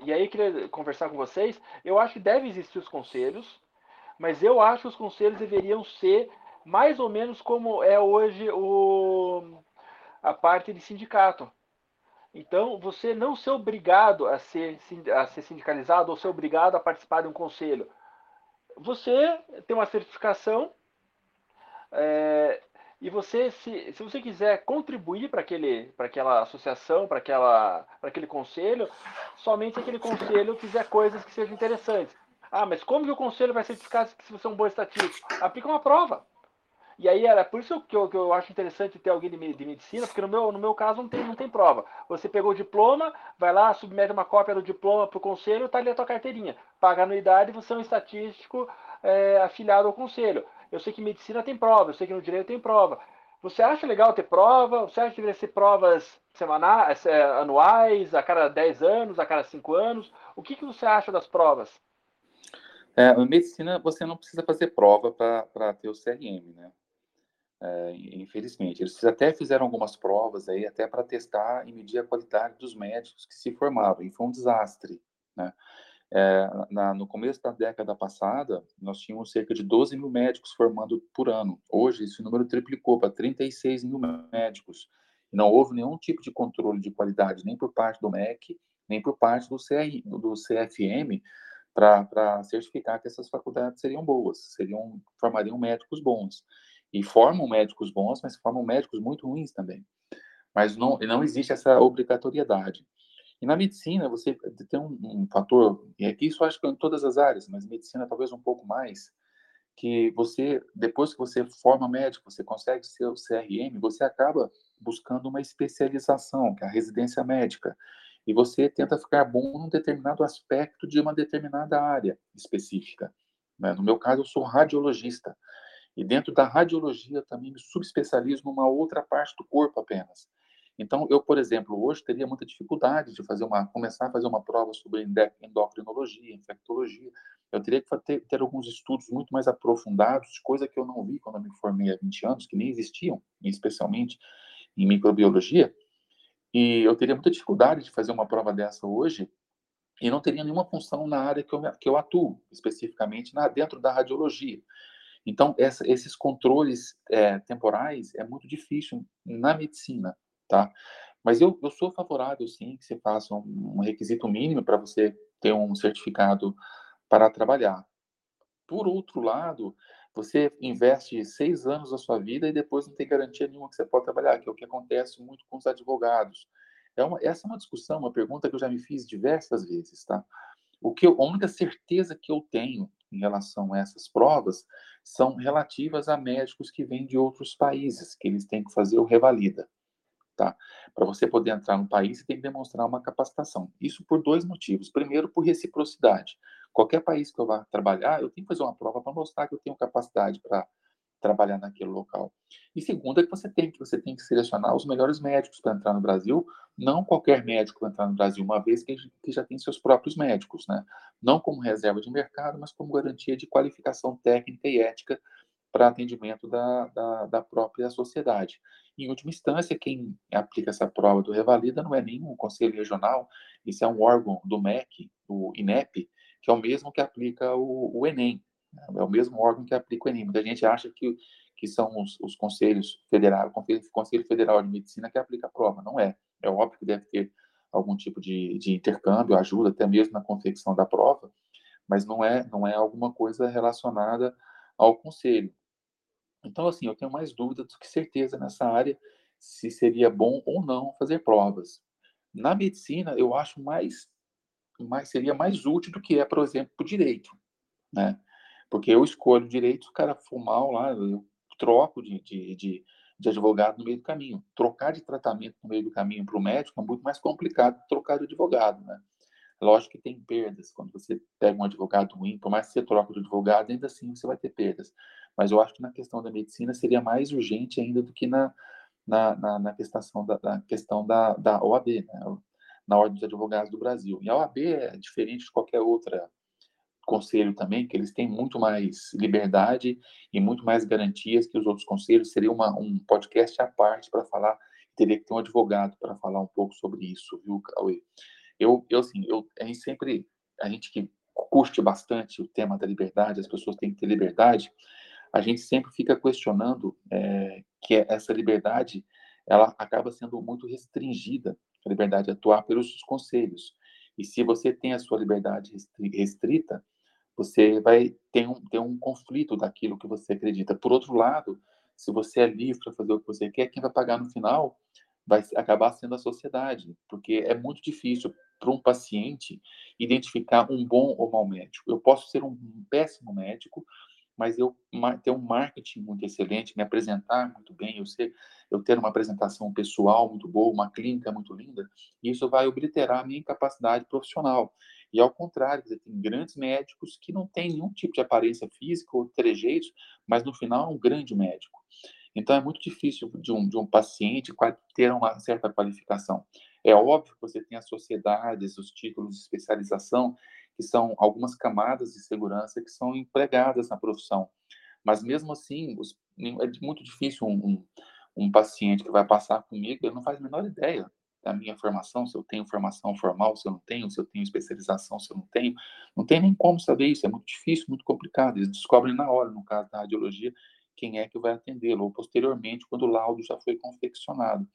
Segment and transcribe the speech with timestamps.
[0.00, 3.60] e aí eu queria conversar com vocês, eu acho que deve existir os conselhos,
[4.18, 6.30] mas eu acho que os conselhos deveriam ser
[6.64, 9.62] mais ou menos como é hoje o,
[10.22, 11.50] a parte de sindicato.
[12.34, 14.78] Então, você não ser obrigado a ser,
[15.14, 17.88] a ser sindicalizado ou ser obrigado a participar de um conselho.
[18.76, 20.70] Você tem uma certificação,
[21.92, 22.62] é,
[23.00, 25.42] e você, se, se você quiser contribuir para
[26.06, 27.18] aquela associação, para
[28.02, 28.88] aquele conselho,
[29.36, 32.16] somente aquele conselho fizer coisas que sejam interessantes.
[32.50, 35.28] Ah, mas como que o conselho vai certificar se você é um bom estatístico?
[35.40, 36.24] Aplica uma prova.
[36.98, 39.64] E aí era por isso que eu, que eu acho interessante ter alguém de, de,
[39.66, 41.84] medicina, porque no meu, no meu caso não tem, não tem prova.
[42.08, 45.76] Você pegou o diploma, vai lá, submete uma cópia do diploma para o conselho, está
[45.76, 46.56] ali a tua carteirinha.
[46.80, 48.66] Paga anuidade, você é um estatístico
[49.02, 50.46] é, afiliado ao conselho.
[50.70, 53.00] Eu sei que medicina tem prova, eu sei que no direito tem prova.
[53.42, 54.82] Você acha legal ter prova?
[54.82, 59.44] Você acha que deveria ser provas semanais, é, anuais, a cada 10 anos, a cada
[59.44, 60.12] 5 anos?
[60.34, 61.70] O que, que você acha das provas?
[62.96, 66.72] É, medicina, você não precisa fazer prova para ter o CRM, né?
[67.60, 68.82] É, infelizmente.
[68.82, 73.26] Eles até fizeram algumas provas aí, até para testar e medir a qualidade dos médicos
[73.26, 75.00] que se formavam, e foi um desastre,
[75.36, 75.52] né?
[76.12, 81.02] É, na, no começo da década passada, nós tínhamos cerca de 12 mil médicos formando
[81.12, 81.60] por ano.
[81.68, 83.98] Hoje, esse número triplicou para 36 mil
[84.32, 84.88] médicos.
[85.32, 88.56] Não houve nenhum tipo de controle de qualidade, nem por parte do MEC,
[88.88, 91.20] nem por parte do, CR, do CFM,
[91.74, 96.44] para certificar que essas faculdades seriam boas, seriam formariam médicos bons.
[96.92, 99.84] E formam médicos bons, mas formam médicos muito ruins também.
[100.54, 102.86] Mas não, não existe essa obrigatoriedade.
[103.40, 104.34] E na medicina, você
[104.68, 107.66] tem um, um fator, e aqui isso acho que é em todas as áreas, mas
[107.66, 109.12] medicina talvez um pouco mais,
[109.76, 115.28] que você, depois que você forma médico, você consegue ser o CRM, você acaba buscando
[115.28, 117.76] uma especialização, que é a residência médica.
[118.26, 123.14] E você tenta ficar bom num determinado aspecto de uma determinada área específica.
[123.58, 123.74] Né?
[123.74, 125.36] No meu caso, eu sou radiologista.
[125.96, 130.28] E dentro da radiologia também me subespecializo numa outra parte do corpo apenas.
[130.78, 134.42] Então, eu, por exemplo, hoje teria muita dificuldade de fazer uma, começar a fazer uma
[134.42, 135.02] prova sobre
[135.40, 137.10] endocrinologia, infectologia.
[137.50, 141.18] Eu teria que ter, ter alguns estudos muito mais aprofundados, coisa que eu não vi
[141.18, 144.18] quando eu me formei há 20 anos, que nem existiam, especialmente
[144.76, 145.74] em microbiologia.
[146.52, 149.30] E eu teria muita dificuldade de fazer uma prova dessa hoje
[150.00, 153.80] e não teria nenhuma função na área que eu, que eu atuo, especificamente na, dentro
[153.80, 154.60] da radiologia.
[155.24, 160.14] Então, essa, esses controles é, temporais é muito difícil na medicina
[160.48, 160.70] tá?
[161.22, 165.16] Mas eu, eu sou favorável, sim, que você faça um, um requisito mínimo para você
[165.40, 166.54] ter um certificado
[167.08, 167.84] para trabalhar.
[168.66, 169.76] Por outro lado,
[170.14, 173.84] você investe seis anos da sua vida e depois não tem garantia nenhuma que você
[173.84, 176.48] pode trabalhar, que é o que acontece muito com os advogados.
[176.96, 180.04] É uma, essa é uma discussão, uma pergunta que eu já me fiz diversas vezes,
[180.04, 180.24] tá?
[180.80, 184.64] O que eu, a única certeza que eu tenho em relação a essas provas
[185.04, 189.04] são relativas a médicos que vêm de outros países, que eles têm que fazer o
[189.04, 189.68] revalida.
[190.36, 190.54] Tá?
[190.94, 193.72] Para você poder entrar no país, você tem que demonstrar uma capacitação.
[193.80, 194.90] Isso por dois motivos.
[194.90, 196.38] Primeiro, por reciprocidade.
[196.72, 199.54] Qualquer país que eu vá trabalhar, eu tenho que fazer uma prova para mostrar que
[199.54, 200.66] eu tenho capacidade para
[201.20, 202.32] trabalhar naquele local.
[202.74, 205.74] E segundo, é que você tem que você tem que selecionar os melhores médicos para
[205.74, 209.42] entrar no Brasil, não qualquer médico para entrar no Brasil, uma vez que, que já
[209.42, 210.84] tem seus próprios médicos, né?
[211.22, 215.18] Não como reserva de mercado, mas como garantia de qualificação técnica e ética
[215.72, 218.60] para atendimento da, da, da, própria sociedade.
[218.98, 223.28] Em última instância, quem aplica essa prova do Revalida não é nenhum conselho regional,
[223.64, 226.08] isso é um órgão do MEC, o INEP,
[226.42, 228.42] que é o mesmo que aplica o, o Enem,
[228.72, 228.86] né?
[228.96, 230.24] é o mesmo órgão que aplica o Enem.
[230.24, 231.16] Muita gente acha que,
[231.56, 235.82] que são os, os conselhos federais, o Conselho Federal de Medicina que aplica a prova,
[235.82, 236.16] não é.
[236.42, 237.32] É óbvio que deve ter
[237.72, 241.30] algum tipo de, de intercâmbio, ajuda até mesmo na confecção da prova,
[241.88, 244.34] mas não é, não é alguma coisa relacionada
[244.76, 245.52] ao conselho.
[246.46, 248.98] Então, assim, eu tenho mais dúvida do que certeza nessa área
[249.38, 251.82] se seria bom ou não fazer provas.
[252.32, 254.08] Na medicina, eu acho mais,
[254.80, 257.30] mais seria mais útil do que é, por exemplo, o direito.
[257.92, 258.18] né?
[258.70, 261.26] Porque eu escolho direito, o cara for mal lá, eu
[261.58, 262.84] troco de, de, de,
[263.18, 264.44] de advogado no meio do caminho.
[264.54, 267.88] Trocar de tratamento no meio do caminho para o médico é muito mais complicado que
[267.88, 269.00] trocar de advogado, né?
[269.60, 270.70] Lógico que tem perdas.
[270.70, 274.14] Quando você pega um advogado ruim, por mais que você troque de advogado, ainda assim
[274.14, 274.92] você vai ter perdas.
[275.36, 278.54] Mas eu acho que na questão da medicina seria mais urgente ainda do que na,
[279.06, 282.36] na, na, na questão, da, questão da, da OAB, né?
[282.86, 284.18] na Ordem dos Advogados do Brasil.
[284.22, 286.30] E a OAB é diferente de qualquer outra
[287.06, 289.98] conselho também, que eles têm muito mais liberdade
[290.32, 292.32] e muito mais garantias que os outros conselhos.
[292.32, 294.58] Seria uma, um podcast à parte para falar,
[294.96, 298.02] teria que ter um advogado para falar um pouco sobre isso, viu, Cauê?
[298.58, 300.26] Eu, eu assim, eu, a gente sempre,
[300.60, 304.72] a gente que curte bastante o tema da liberdade, as pessoas têm que ter liberdade,
[305.36, 309.04] a gente sempre fica questionando é, que essa liberdade,
[309.46, 313.76] ela acaba sendo muito restringida, a liberdade de atuar pelos conselhos.
[314.16, 315.70] E se você tem a sua liberdade
[316.14, 316.82] restrita,
[317.36, 320.74] você vai ter um, ter um conflito daquilo que você acredita.
[320.74, 321.60] Por outro lado,
[321.94, 324.80] se você é livre para fazer o que você quer, quem vai pagar no final
[325.26, 329.60] vai acabar sendo a sociedade, porque é muito difícil para um paciente
[330.00, 331.90] identificar um bom ou mau médico.
[331.90, 332.56] Eu posso ser um
[332.88, 333.84] péssimo médico,
[334.36, 334.76] mas eu
[335.22, 338.32] ter um marketing muito excelente, me apresentar muito bem, eu, ser,
[338.70, 341.88] eu ter uma apresentação pessoal muito boa, uma clínica muito linda,
[342.22, 344.74] isso vai obliterar a minha incapacidade profissional.
[345.12, 349.16] E ao contrário, você tem grandes médicos que não têm nenhum tipo de aparência física
[349.16, 349.92] ou trejeitos,
[350.26, 351.80] mas no final é um grande médico.
[352.34, 354.52] Então é muito difícil de um, de um paciente
[354.94, 356.44] ter uma certa qualificação.
[356.84, 360.36] É óbvio que você tem as sociedades, os títulos de especialização,
[360.76, 364.48] que são algumas camadas de segurança que são empregadas na profissão.
[365.02, 367.86] Mas mesmo assim, os, é muito difícil um, um,
[368.36, 371.10] um paciente que vai passar comigo, ele não faz a menor ideia
[371.46, 374.42] da minha formação, se eu tenho formação formal, se eu não tenho, se eu tenho
[374.42, 375.74] especialização, se eu não tenho.
[376.16, 378.56] Não tem nem como saber isso, é muito difícil, muito complicado.
[378.56, 380.52] Eles descobrem na hora, no caso da radiologia,
[380.96, 384.66] quem é que vai atendê-lo, ou posteriormente, quando o laudo já foi confeccionado.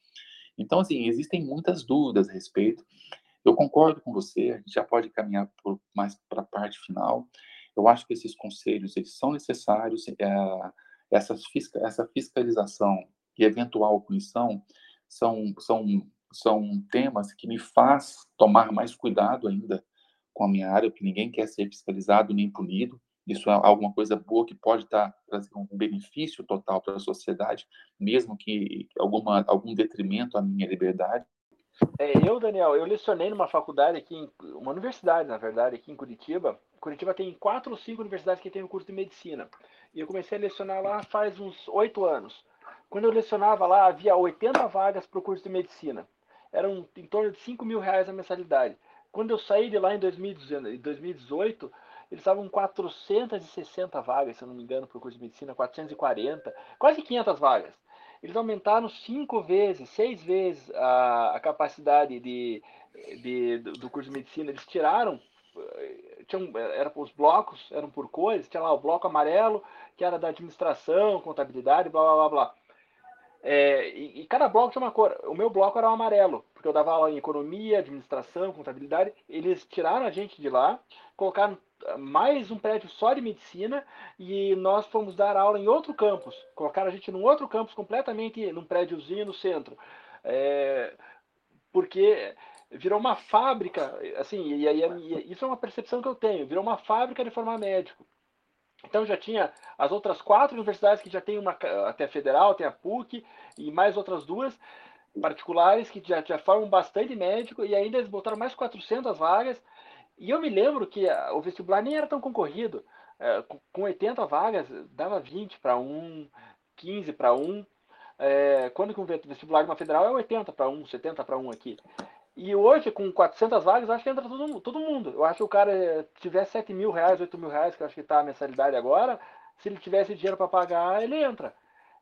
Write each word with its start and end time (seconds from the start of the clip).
Então, 0.57 0.79
assim, 0.79 1.07
existem 1.07 1.43
muitas 1.43 1.83
dúvidas 1.83 2.29
a 2.29 2.33
respeito. 2.33 2.85
Eu 3.43 3.55
concordo 3.55 4.01
com 4.01 4.11
você, 4.13 4.51
a 4.51 4.57
gente 4.57 4.73
já 4.73 4.83
pode 4.83 5.09
caminhar 5.09 5.51
por, 5.63 5.79
mais 5.95 6.15
para 6.29 6.41
a 6.41 6.45
parte 6.45 6.79
final. 6.79 7.27
Eu 7.75 7.87
acho 7.87 8.05
que 8.05 8.13
esses 8.13 8.35
conselhos, 8.35 8.95
eles 8.95 9.17
são 9.17 9.31
necessários, 9.31 10.07
é, 10.07 10.71
essas, 11.09 11.41
essa 11.83 12.07
fiscalização 12.13 13.07
e 13.37 13.43
eventual 13.43 14.01
punição 14.01 14.63
são, 15.07 15.53
são 15.59 15.85
são 16.33 16.81
temas 16.89 17.33
que 17.33 17.47
me 17.47 17.59
faz 17.59 18.25
tomar 18.37 18.71
mais 18.71 18.95
cuidado 18.95 19.47
ainda 19.47 19.83
com 20.33 20.45
a 20.45 20.47
minha 20.47 20.69
área, 20.71 20.89
porque 20.89 21.03
ninguém 21.03 21.29
quer 21.29 21.47
ser 21.47 21.67
fiscalizado 21.67 22.33
nem 22.33 22.49
punido. 22.49 22.99
Isso 23.27 23.49
é 23.49 23.53
alguma 23.53 23.93
coisa 23.93 24.15
boa 24.15 24.45
que 24.45 24.55
pode 24.55 24.85
estar 24.85 25.13
trazendo 25.27 25.67
um 25.71 25.77
benefício 25.77 26.43
total 26.43 26.81
para 26.81 26.95
a 26.95 26.99
sociedade, 26.99 27.67
mesmo 27.99 28.35
que 28.35 28.87
alguma, 28.97 29.43
algum 29.47 29.75
detrimento 29.75 30.37
à 30.37 30.41
minha 30.41 30.67
liberdade. 30.67 31.25
É, 31.99 32.13
eu, 32.27 32.39
Daniel, 32.39 32.75
eu 32.75 32.85
lecionei 32.85 33.29
numa 33.29 33.47
faculdade 33.47 33.97
aqui, 33.97 34.15
em, 34.15 34.31
uma 34.55 34.71
universidade, 34.71 35.29
na 35.29 35.37
verdade, 35.37 35.75
aqui 35.75 35.91
em 35.91 35.95
Curitiba. 35.95 36.59
Curitiba 36.79 37.13
tem 37.13 37.33
quatro 37.33 37.71
ou 37.71 37.77
cinco 37.77 38.01
universidades 38.01 38.41
que 38.41 38.49
têm 38.49 38.61
o 38.61 38.65
um 38.65 38.67
curso 38.67 38.87
de 38.87 38.93
medicina. 38.93 39.49
E 39.93 39.99
eu 39.99 40.07
comecei 40.07 40.37
a 40.37 40.41
lecionar 40.41 40.81
lá 40.81 41.03
faz 41.03 41.39
uns 41.39 41.67
oito 41.67 42.05
anos. 42.05 42.43
Quando 42.89 43.05
eu 43.05 43.11
lecionava 43.11 43.67
lá, 43.67 43.85
havia 43.85 44.15
80 44.15 44.67
vagas 44.67 45.05
para 45.05 45.19
o 45.19 45.21
curso 45.21 45.43
de 45.43 45.49
medicina 45.49 46.07
eram 46.51 46.87
em 46.95 47.05
torno 47.07 47.31
de 47.31 47.39
5 47.39 47.63
mil 47.65 47.79
reais 47.79 48.09
a 48.09 48.13
mensalidade. 48.13 48.77
Quando 49.11 49.31
eu 49.31 49.37
saí 49.37 49.69
de 49.69 49.79
lá 49.79 49.95
em 49.95 49.99
2018, 49.99 51.71
eles 52.11 52.21
estavam 52.21 52.47
460 52.49 54.01
vagas, 54.01 54.37
se 54.37 54.43
eu 54.43 54.47
não 54.47 54.55
me 54.55 54.63
engano, 54.63 54.87
para 54.87 54.97
o 54.97 55.01
curso 55.01 55.17
de 55.17 55.23
medicina, 55.23 55.55
440, 55.55 56.53
quase 56.77 57.01
500 57.01 57.39
vagas. 57.39 57.73
Eles 58.21 58.35
aumentaram 58.35 58.87
cinco 58.87 59.41
vezes, 59.41 59.89
seis 59.89 60.21
vezes 60.21 60.69
a, 60.75 61.35
a 61.35 61.39
capacidade 61.39 62.19
de, 62.19 62.61
de, 63.21 63.57
do 63.59 63.89
curso 63.89 64.09
de 64.09 64.15
medicina. 64.15 64.51
Eles 64.51 64.65
tiraram, 64.67 65.19
eh, 65.57 66.23
tinham, 66.27 66.55
era, 66.55 66.91
os 66.95 67.11
blocos 67.11 67.67
eram 67.71 67.89
por 67.89 68.09
cores, 68.09 68.47
tinha 68.47 68.61
lá 68.61 68.71
o 68.71 68.79
bloco 68.79 69.07
amarelo, 69.07 69.63
que 69.97 70.05
era 70.05 70.19
da 70.19 70.27
administração, 70.27 71.19
contabilidade, 71.21 71.89
blá, 71.89 72.03
blá, 72.03 72.15
blá, 72.15 72.29
blá. 72.29 72.55
É, 73.43 73.89
e, 73.89 74.21
e, 74.21 74.27
cada 74.27 74.47
bloco 74.47 74.71
tinha 74.71 74.83
uma 74.83 74.91
cor. 74.91 75.17
O 75.23 75.33
meu 75.33 75.49
bloco 75.49 75.77
era 75.77 75.89
o 75.89 75.93
amarelo, 75.93 76.45
porque 76.53 76.67
eu 76.67 76.73
dava 76.73 76.91
aula 76.91 77.09
em 77.09 77.17
economia, 77.17 77.79
administração, 77.79 78.53
contabilidade. 78.53 79.11
Eles 79.27 79.65
tiraram 79.65 80.05
a 80.05 80.11
gente 80.11 80.39
de 80.39 80.47
lá, 80.47 80.79
colocaram 81.17 81.57
mais 81.97 82.51
um 82.51 82.57
prédio 82.57 82.89
só 82.89 83.13
de 83.13 83.21
medicina 83.21 83.85
e 84.19 84.55
nós 84.55 84.85
fomos 84.87 85.15
dar 85.15 85.35
aula 85.37 85.59
em 85.59 85.67
outro 85.67 85.93
campus. 85.93 86.35
Colocaram 86.55 86.87
a 86.87 86.91
gente 86.91 87.11
num 87.11 87.23
outro 87.23 87.47
campus 87.47 87.73
completamente, 87.73 88.51
num 88.51 88.63
prédiozinho 88.63 89.25
no 89.25 89.33
centro. 89.33 89.77
É, 90.23 90.93
porque 91.71 92.35
virou 92.71 92.99
uma 92.99 93.15
fábrica, 93.15 93.99
assim, 94.17 94.55
e 94.55 94.67
aí 94.67 94.81
isso 95.31 95.43
é 95.43 95.47
uma 95.47 95.57
percepção 95.57 96.01
que 96.01 96.07
eu 96.07 96.15
tenho, 96.15 96.47
virou 96.47 96.63
uma 96.63 96.77
fábrica 96.77 97.23
de 97.23 97.31
formar 97.31 97.57
médico. 97.57 98.05
Então 98.85 99.05
já 99.05 99.17
tinha 99.17 99.51
as 99.77 99.91
outras 99.91 100.21
quatro 100.21 100.55
universidades 100.55 101.03
que 101.03 101.09
já 101.09 101.21
tem 101.21 101.37
uma 101.37 101.51
até 101.87 102.07
federal, 102.07 102.55
tem 102.55 102.65
a 102.65 102.71
PUC 102.71 103.23
e 103.57 103.71
mais 103.71 103.97
outras 103.97 104.25
duas 104.25 104.57
particulares 105.19 105.89
que 105.89 106.01
já, 106.05 106.21
já 106.21 106.37
formam 106.39 106.69
bastante 106.69 107.15
médico 107.15 107.65
e 107.65 107.75
ainda 107.75 107.97
eles 107.97 108.09
botaram 108.09 108.37
mais 108.37 108.55
400 108.55 109.17
vagas. 109.17 109.61
E 110.21 110.29
eu 110.29 110.39
me 110.39 110.49
lembro 110.49 110.85
que 110.85 111.07
o 111.33 111.41
vestibular 111.41 111.81
nem 111.81 111.97
era 111.97 112.05
tão 112.05 112.21
concorrido. 112.21 112.85
É, 113.19 113.43
com 113.73 113.81
80 113.81 114.23
vagas, 114.27 114.67
dava 114.91 115.19
20 115.19 115.57
para 115.59 115.75
um, 115.75 116.29
15 116.75 117.11
para 117.13 117.33
um. 117.33 117.65
É, 118.19 118.69
quando 118.69 118.93
que 118.93 119.01
o 119.01 119.05
vestibular 119.05 119.63
de 119.63 119.69
uma 119.69 119.75
federal 119.75 120.05
é 120.05 120.11
80 120.11 120.51
para 120.51 120.69
um, 120.69 120.85
70 120.85 121.23
para 121.23 121.39
um 121.39 121.49
aqui. 121.49 121.75
E 122.37 122.55
hoje, 122.55 122.91
com 122.91 123.11
400 123.11 123.63
vagas, 123.63 123.89
acho 123.89 124.03
que 124.03 124.11
entra 124.11 124.29
todo, 124.29 124.61
todo 124.61 124.79
mundo. 124.79 125.09
Eu 125.09 125.25
acho 125.25 125.37
que 125.37 125.43
o 125.43 125.47
cara 125.47 126.07
tiver 126.19 126.45
7 126.45 126.71
mil 126.71 126.91
reais, 126.91 127.19
8 127.19 127.35
mil 127.39 127.49
reais, 127.49 127.75
que 127.75 127.83
acho 127.83 127.95
que 127.95 128.01
está 128.01 128.19
a 128.19 128.23
mensalidade 128.23 128.75
agora, 128.75 129.19
se 129.57 129.69
ele 129.69 129.77
tivesse 129.77 130.13
dinheiro 130.13 130.37
para 130.37 130.47
pagar, 130.47 131.01
ele 131.01 131.15
entra. 131.15 131.51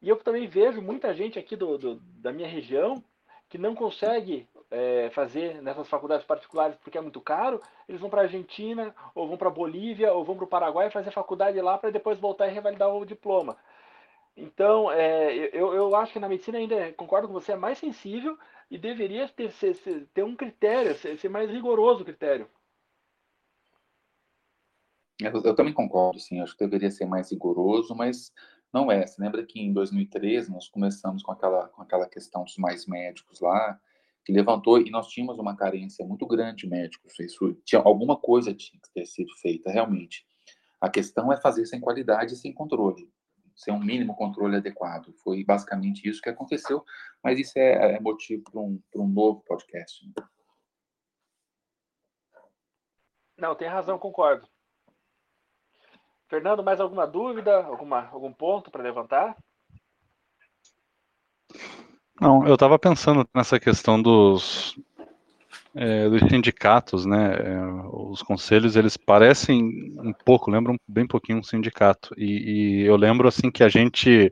E 0.01 0.09
eu 0.09 0.17
também 0.17 0.45
vejo 0.45 0.81
muita 0.81 1.13
gente 1.13 1.39
aqui 1.39 1.55
do, 1.55 1.77
do 1.77 1.95
da 1.95 2.33
minha 2.33 2.49
região 2.49 3.01
que 3.47 3.57
não 3.57 3.73
consegue 3.73 4.45
é, 4.71 5.09
fazer 5.11 5.61
nessas 5.61 5.87
faculdades 5.87 6.25
particulares 6.25 6.77
porque 6.77 6.97
é 6.97 7.01
muito 7.01 7.21
caro, 7.21 7.61
eles 7.87 7.99
vão 7.99 8.09
para 8.09 8.21
a 8.21 8.23
Argentina, 8.25 8.93
ou 9.15 9.27
vão 9.27 9.37
para 9.37 9.47
a 9.47 9.51
Bolívia, 9.51 10.13
ou 10.13 10.23
vão 10.23 10.35
para 10.35 10.45
o 10.45 10.47
Paraguai 10.47 10.89
fazer 10.89 11.11
faculdade 11.11 11.59
lá 11.59 11.77
para 11.77 11.89
depois 11.89 12.19
voltar 12.19 12.47
e 12.47 12.53
revalidar 12.53 12.93
o 12.93 13.05
diploma. 13.05 13.57
Então, 14.37 14.91
é, 14.91 15.49
eu, 15.53 15.73
eu 15.73 15.95
acho 15.95 16.13
que 16.13 16.19
na 16.19 16.29
medicina 16.29 16.57
ainda, 16.57 16.93
concordo 16.93 17.27
com 17.27 17.33
você, 17.33 17.51
é 17.51 17.57
mais 17.57 17.77
sensível, 17.77 18.37
e 18.71 18.77
deveria 18.77 19.27
ter, 19.27 19.51
ser, 19.51 19.75
ter 20.13 20.23
um 20.23 20.35
critério, 20.35 20.95
ser, 20.95 21.17
ser, 21.17 21.29
mais 21.29 21.49
rigoroso 21.49 22.01
o 22.01 22.05
critério. 22.05 22.47
Eu, 25.19 25.33
eu, 25.43 25.55
também 25.55 25.73
concordo, 25.73 26.19
sim, 26.19 26.39
acho 26.39 26.55
que 26.55 26.63
deveria 26.63 26.91
ser 26.91 27.05
mais 27.05 27.31
rigoroso, 27.31 27.93
mas 27.93 28.31
não 28.71 28.89
é. 28.89 29.05
Você 29.05 29.21
lembra 29.21 29.45
que 29.45 29.59
em 29.59 29.73
2013 29.73 30.51
nós 30.51 30.69
começamos 30.69 31.23
com 31.23 31.31
aquela, 31.31 31.67
com 31.69 31.81
aquela 31.81 32.07
questão 32.07 32.43
dos 32.43 32.57
mais 32.57 32.85
médicos 32.85 33.41
lá, 33.41 33.77
que 34.29 34.33
levantou 34.33 34.79
e 34.79 34.91
nós 34.91 35.07
tínhamos 35.07 35.39
uma 35.39 35.57
carência 35.57 36.05
muito 36.05 36.27
grande 36.27 36.57
de 36.57 36.69
médicos. 36.69 37.19
Isso, 37.19 37.55
tinha, 37.65 37.81
alguma 37.81 38.15
coisa 38.15 38.53
tinha 38.53 38.79
que 38.79 38.93
ter 38.93 39.07
sido 39.07 39.35
feita, 39.37 39.71
realmente. 39.71 40.23
A 40.79 40.87
questão 40.87 41.33
é 41.33 41.41
fazer 41.41 41.65
sem 41.65 41.81
qualidade 41.81 42.35
e 42.35 42.37
sem 42.37 42.53
controle, 42.53 43.11
sem 43.55 43.73
um 43.73 43.79
mínimo 43.79 44.15
controle 44.15 44.57
adequado. 44.57 45.11
Foi 45.23 45.43
basicamente 45.43 46.07
isso 46.07 46.21
que 46.21 46.29
aconteceu, 46.29 46.85
mas 47.23 47.39
isso 47.39 47.57
é, 47.57 47.95
é 47.95 47.99
motivo 47.99 48.43
para 48.43 48.61
um, 48.61 48.79
um 48.97 49.07
novo 49.07 49.43
podcast. 49.47 50.07
Não, 53.35 53.55
tem 53.55 53.67
razão, 53.67 53.97
concordo. 53.97 54.47
Fernando, 56.27 56.63
mais 56.63 56.79
alguma 56.79 57.07
dúvida, 57.07 57.65
alguma, 57.65 58.07
algum 58.09 58.31
ponto 58.31 58.69
para 58.69 58.83
levantar? 58.83 59.35
Não, 62.19 62.45
eu 62.45 62.55
estava 62.55 62.77
pensando 62.77 63.27
nessa 63.33 63.59
questão 63.59 64.01
dos, 64.01 64.77
é, 65.73 66.09
dos 66.09 66.19
sindicatos, 66.29 67.05
né? 67.05 67.33
É, 67.33 67.59
os 67.93 68.21
conselhos 68.21 68.75
eles 68.75 68.97
parecem 68.97 69.95
um 69.99 70.11
pouco, 70.11 70.51
lembram 70.51 70.77
bem 70.87 71.07
pouquinho 71.07 71.39
um 71.39 71.43
sindicato. 71.43 72.13
E, 72.17 72.81
e 72.81 72.85
eu 72.85 72.97
lembro 72.97 73.27
assim 73.27 73.49
que 73.49 73.63
a 73.63 73.69
gente 73.69 74.31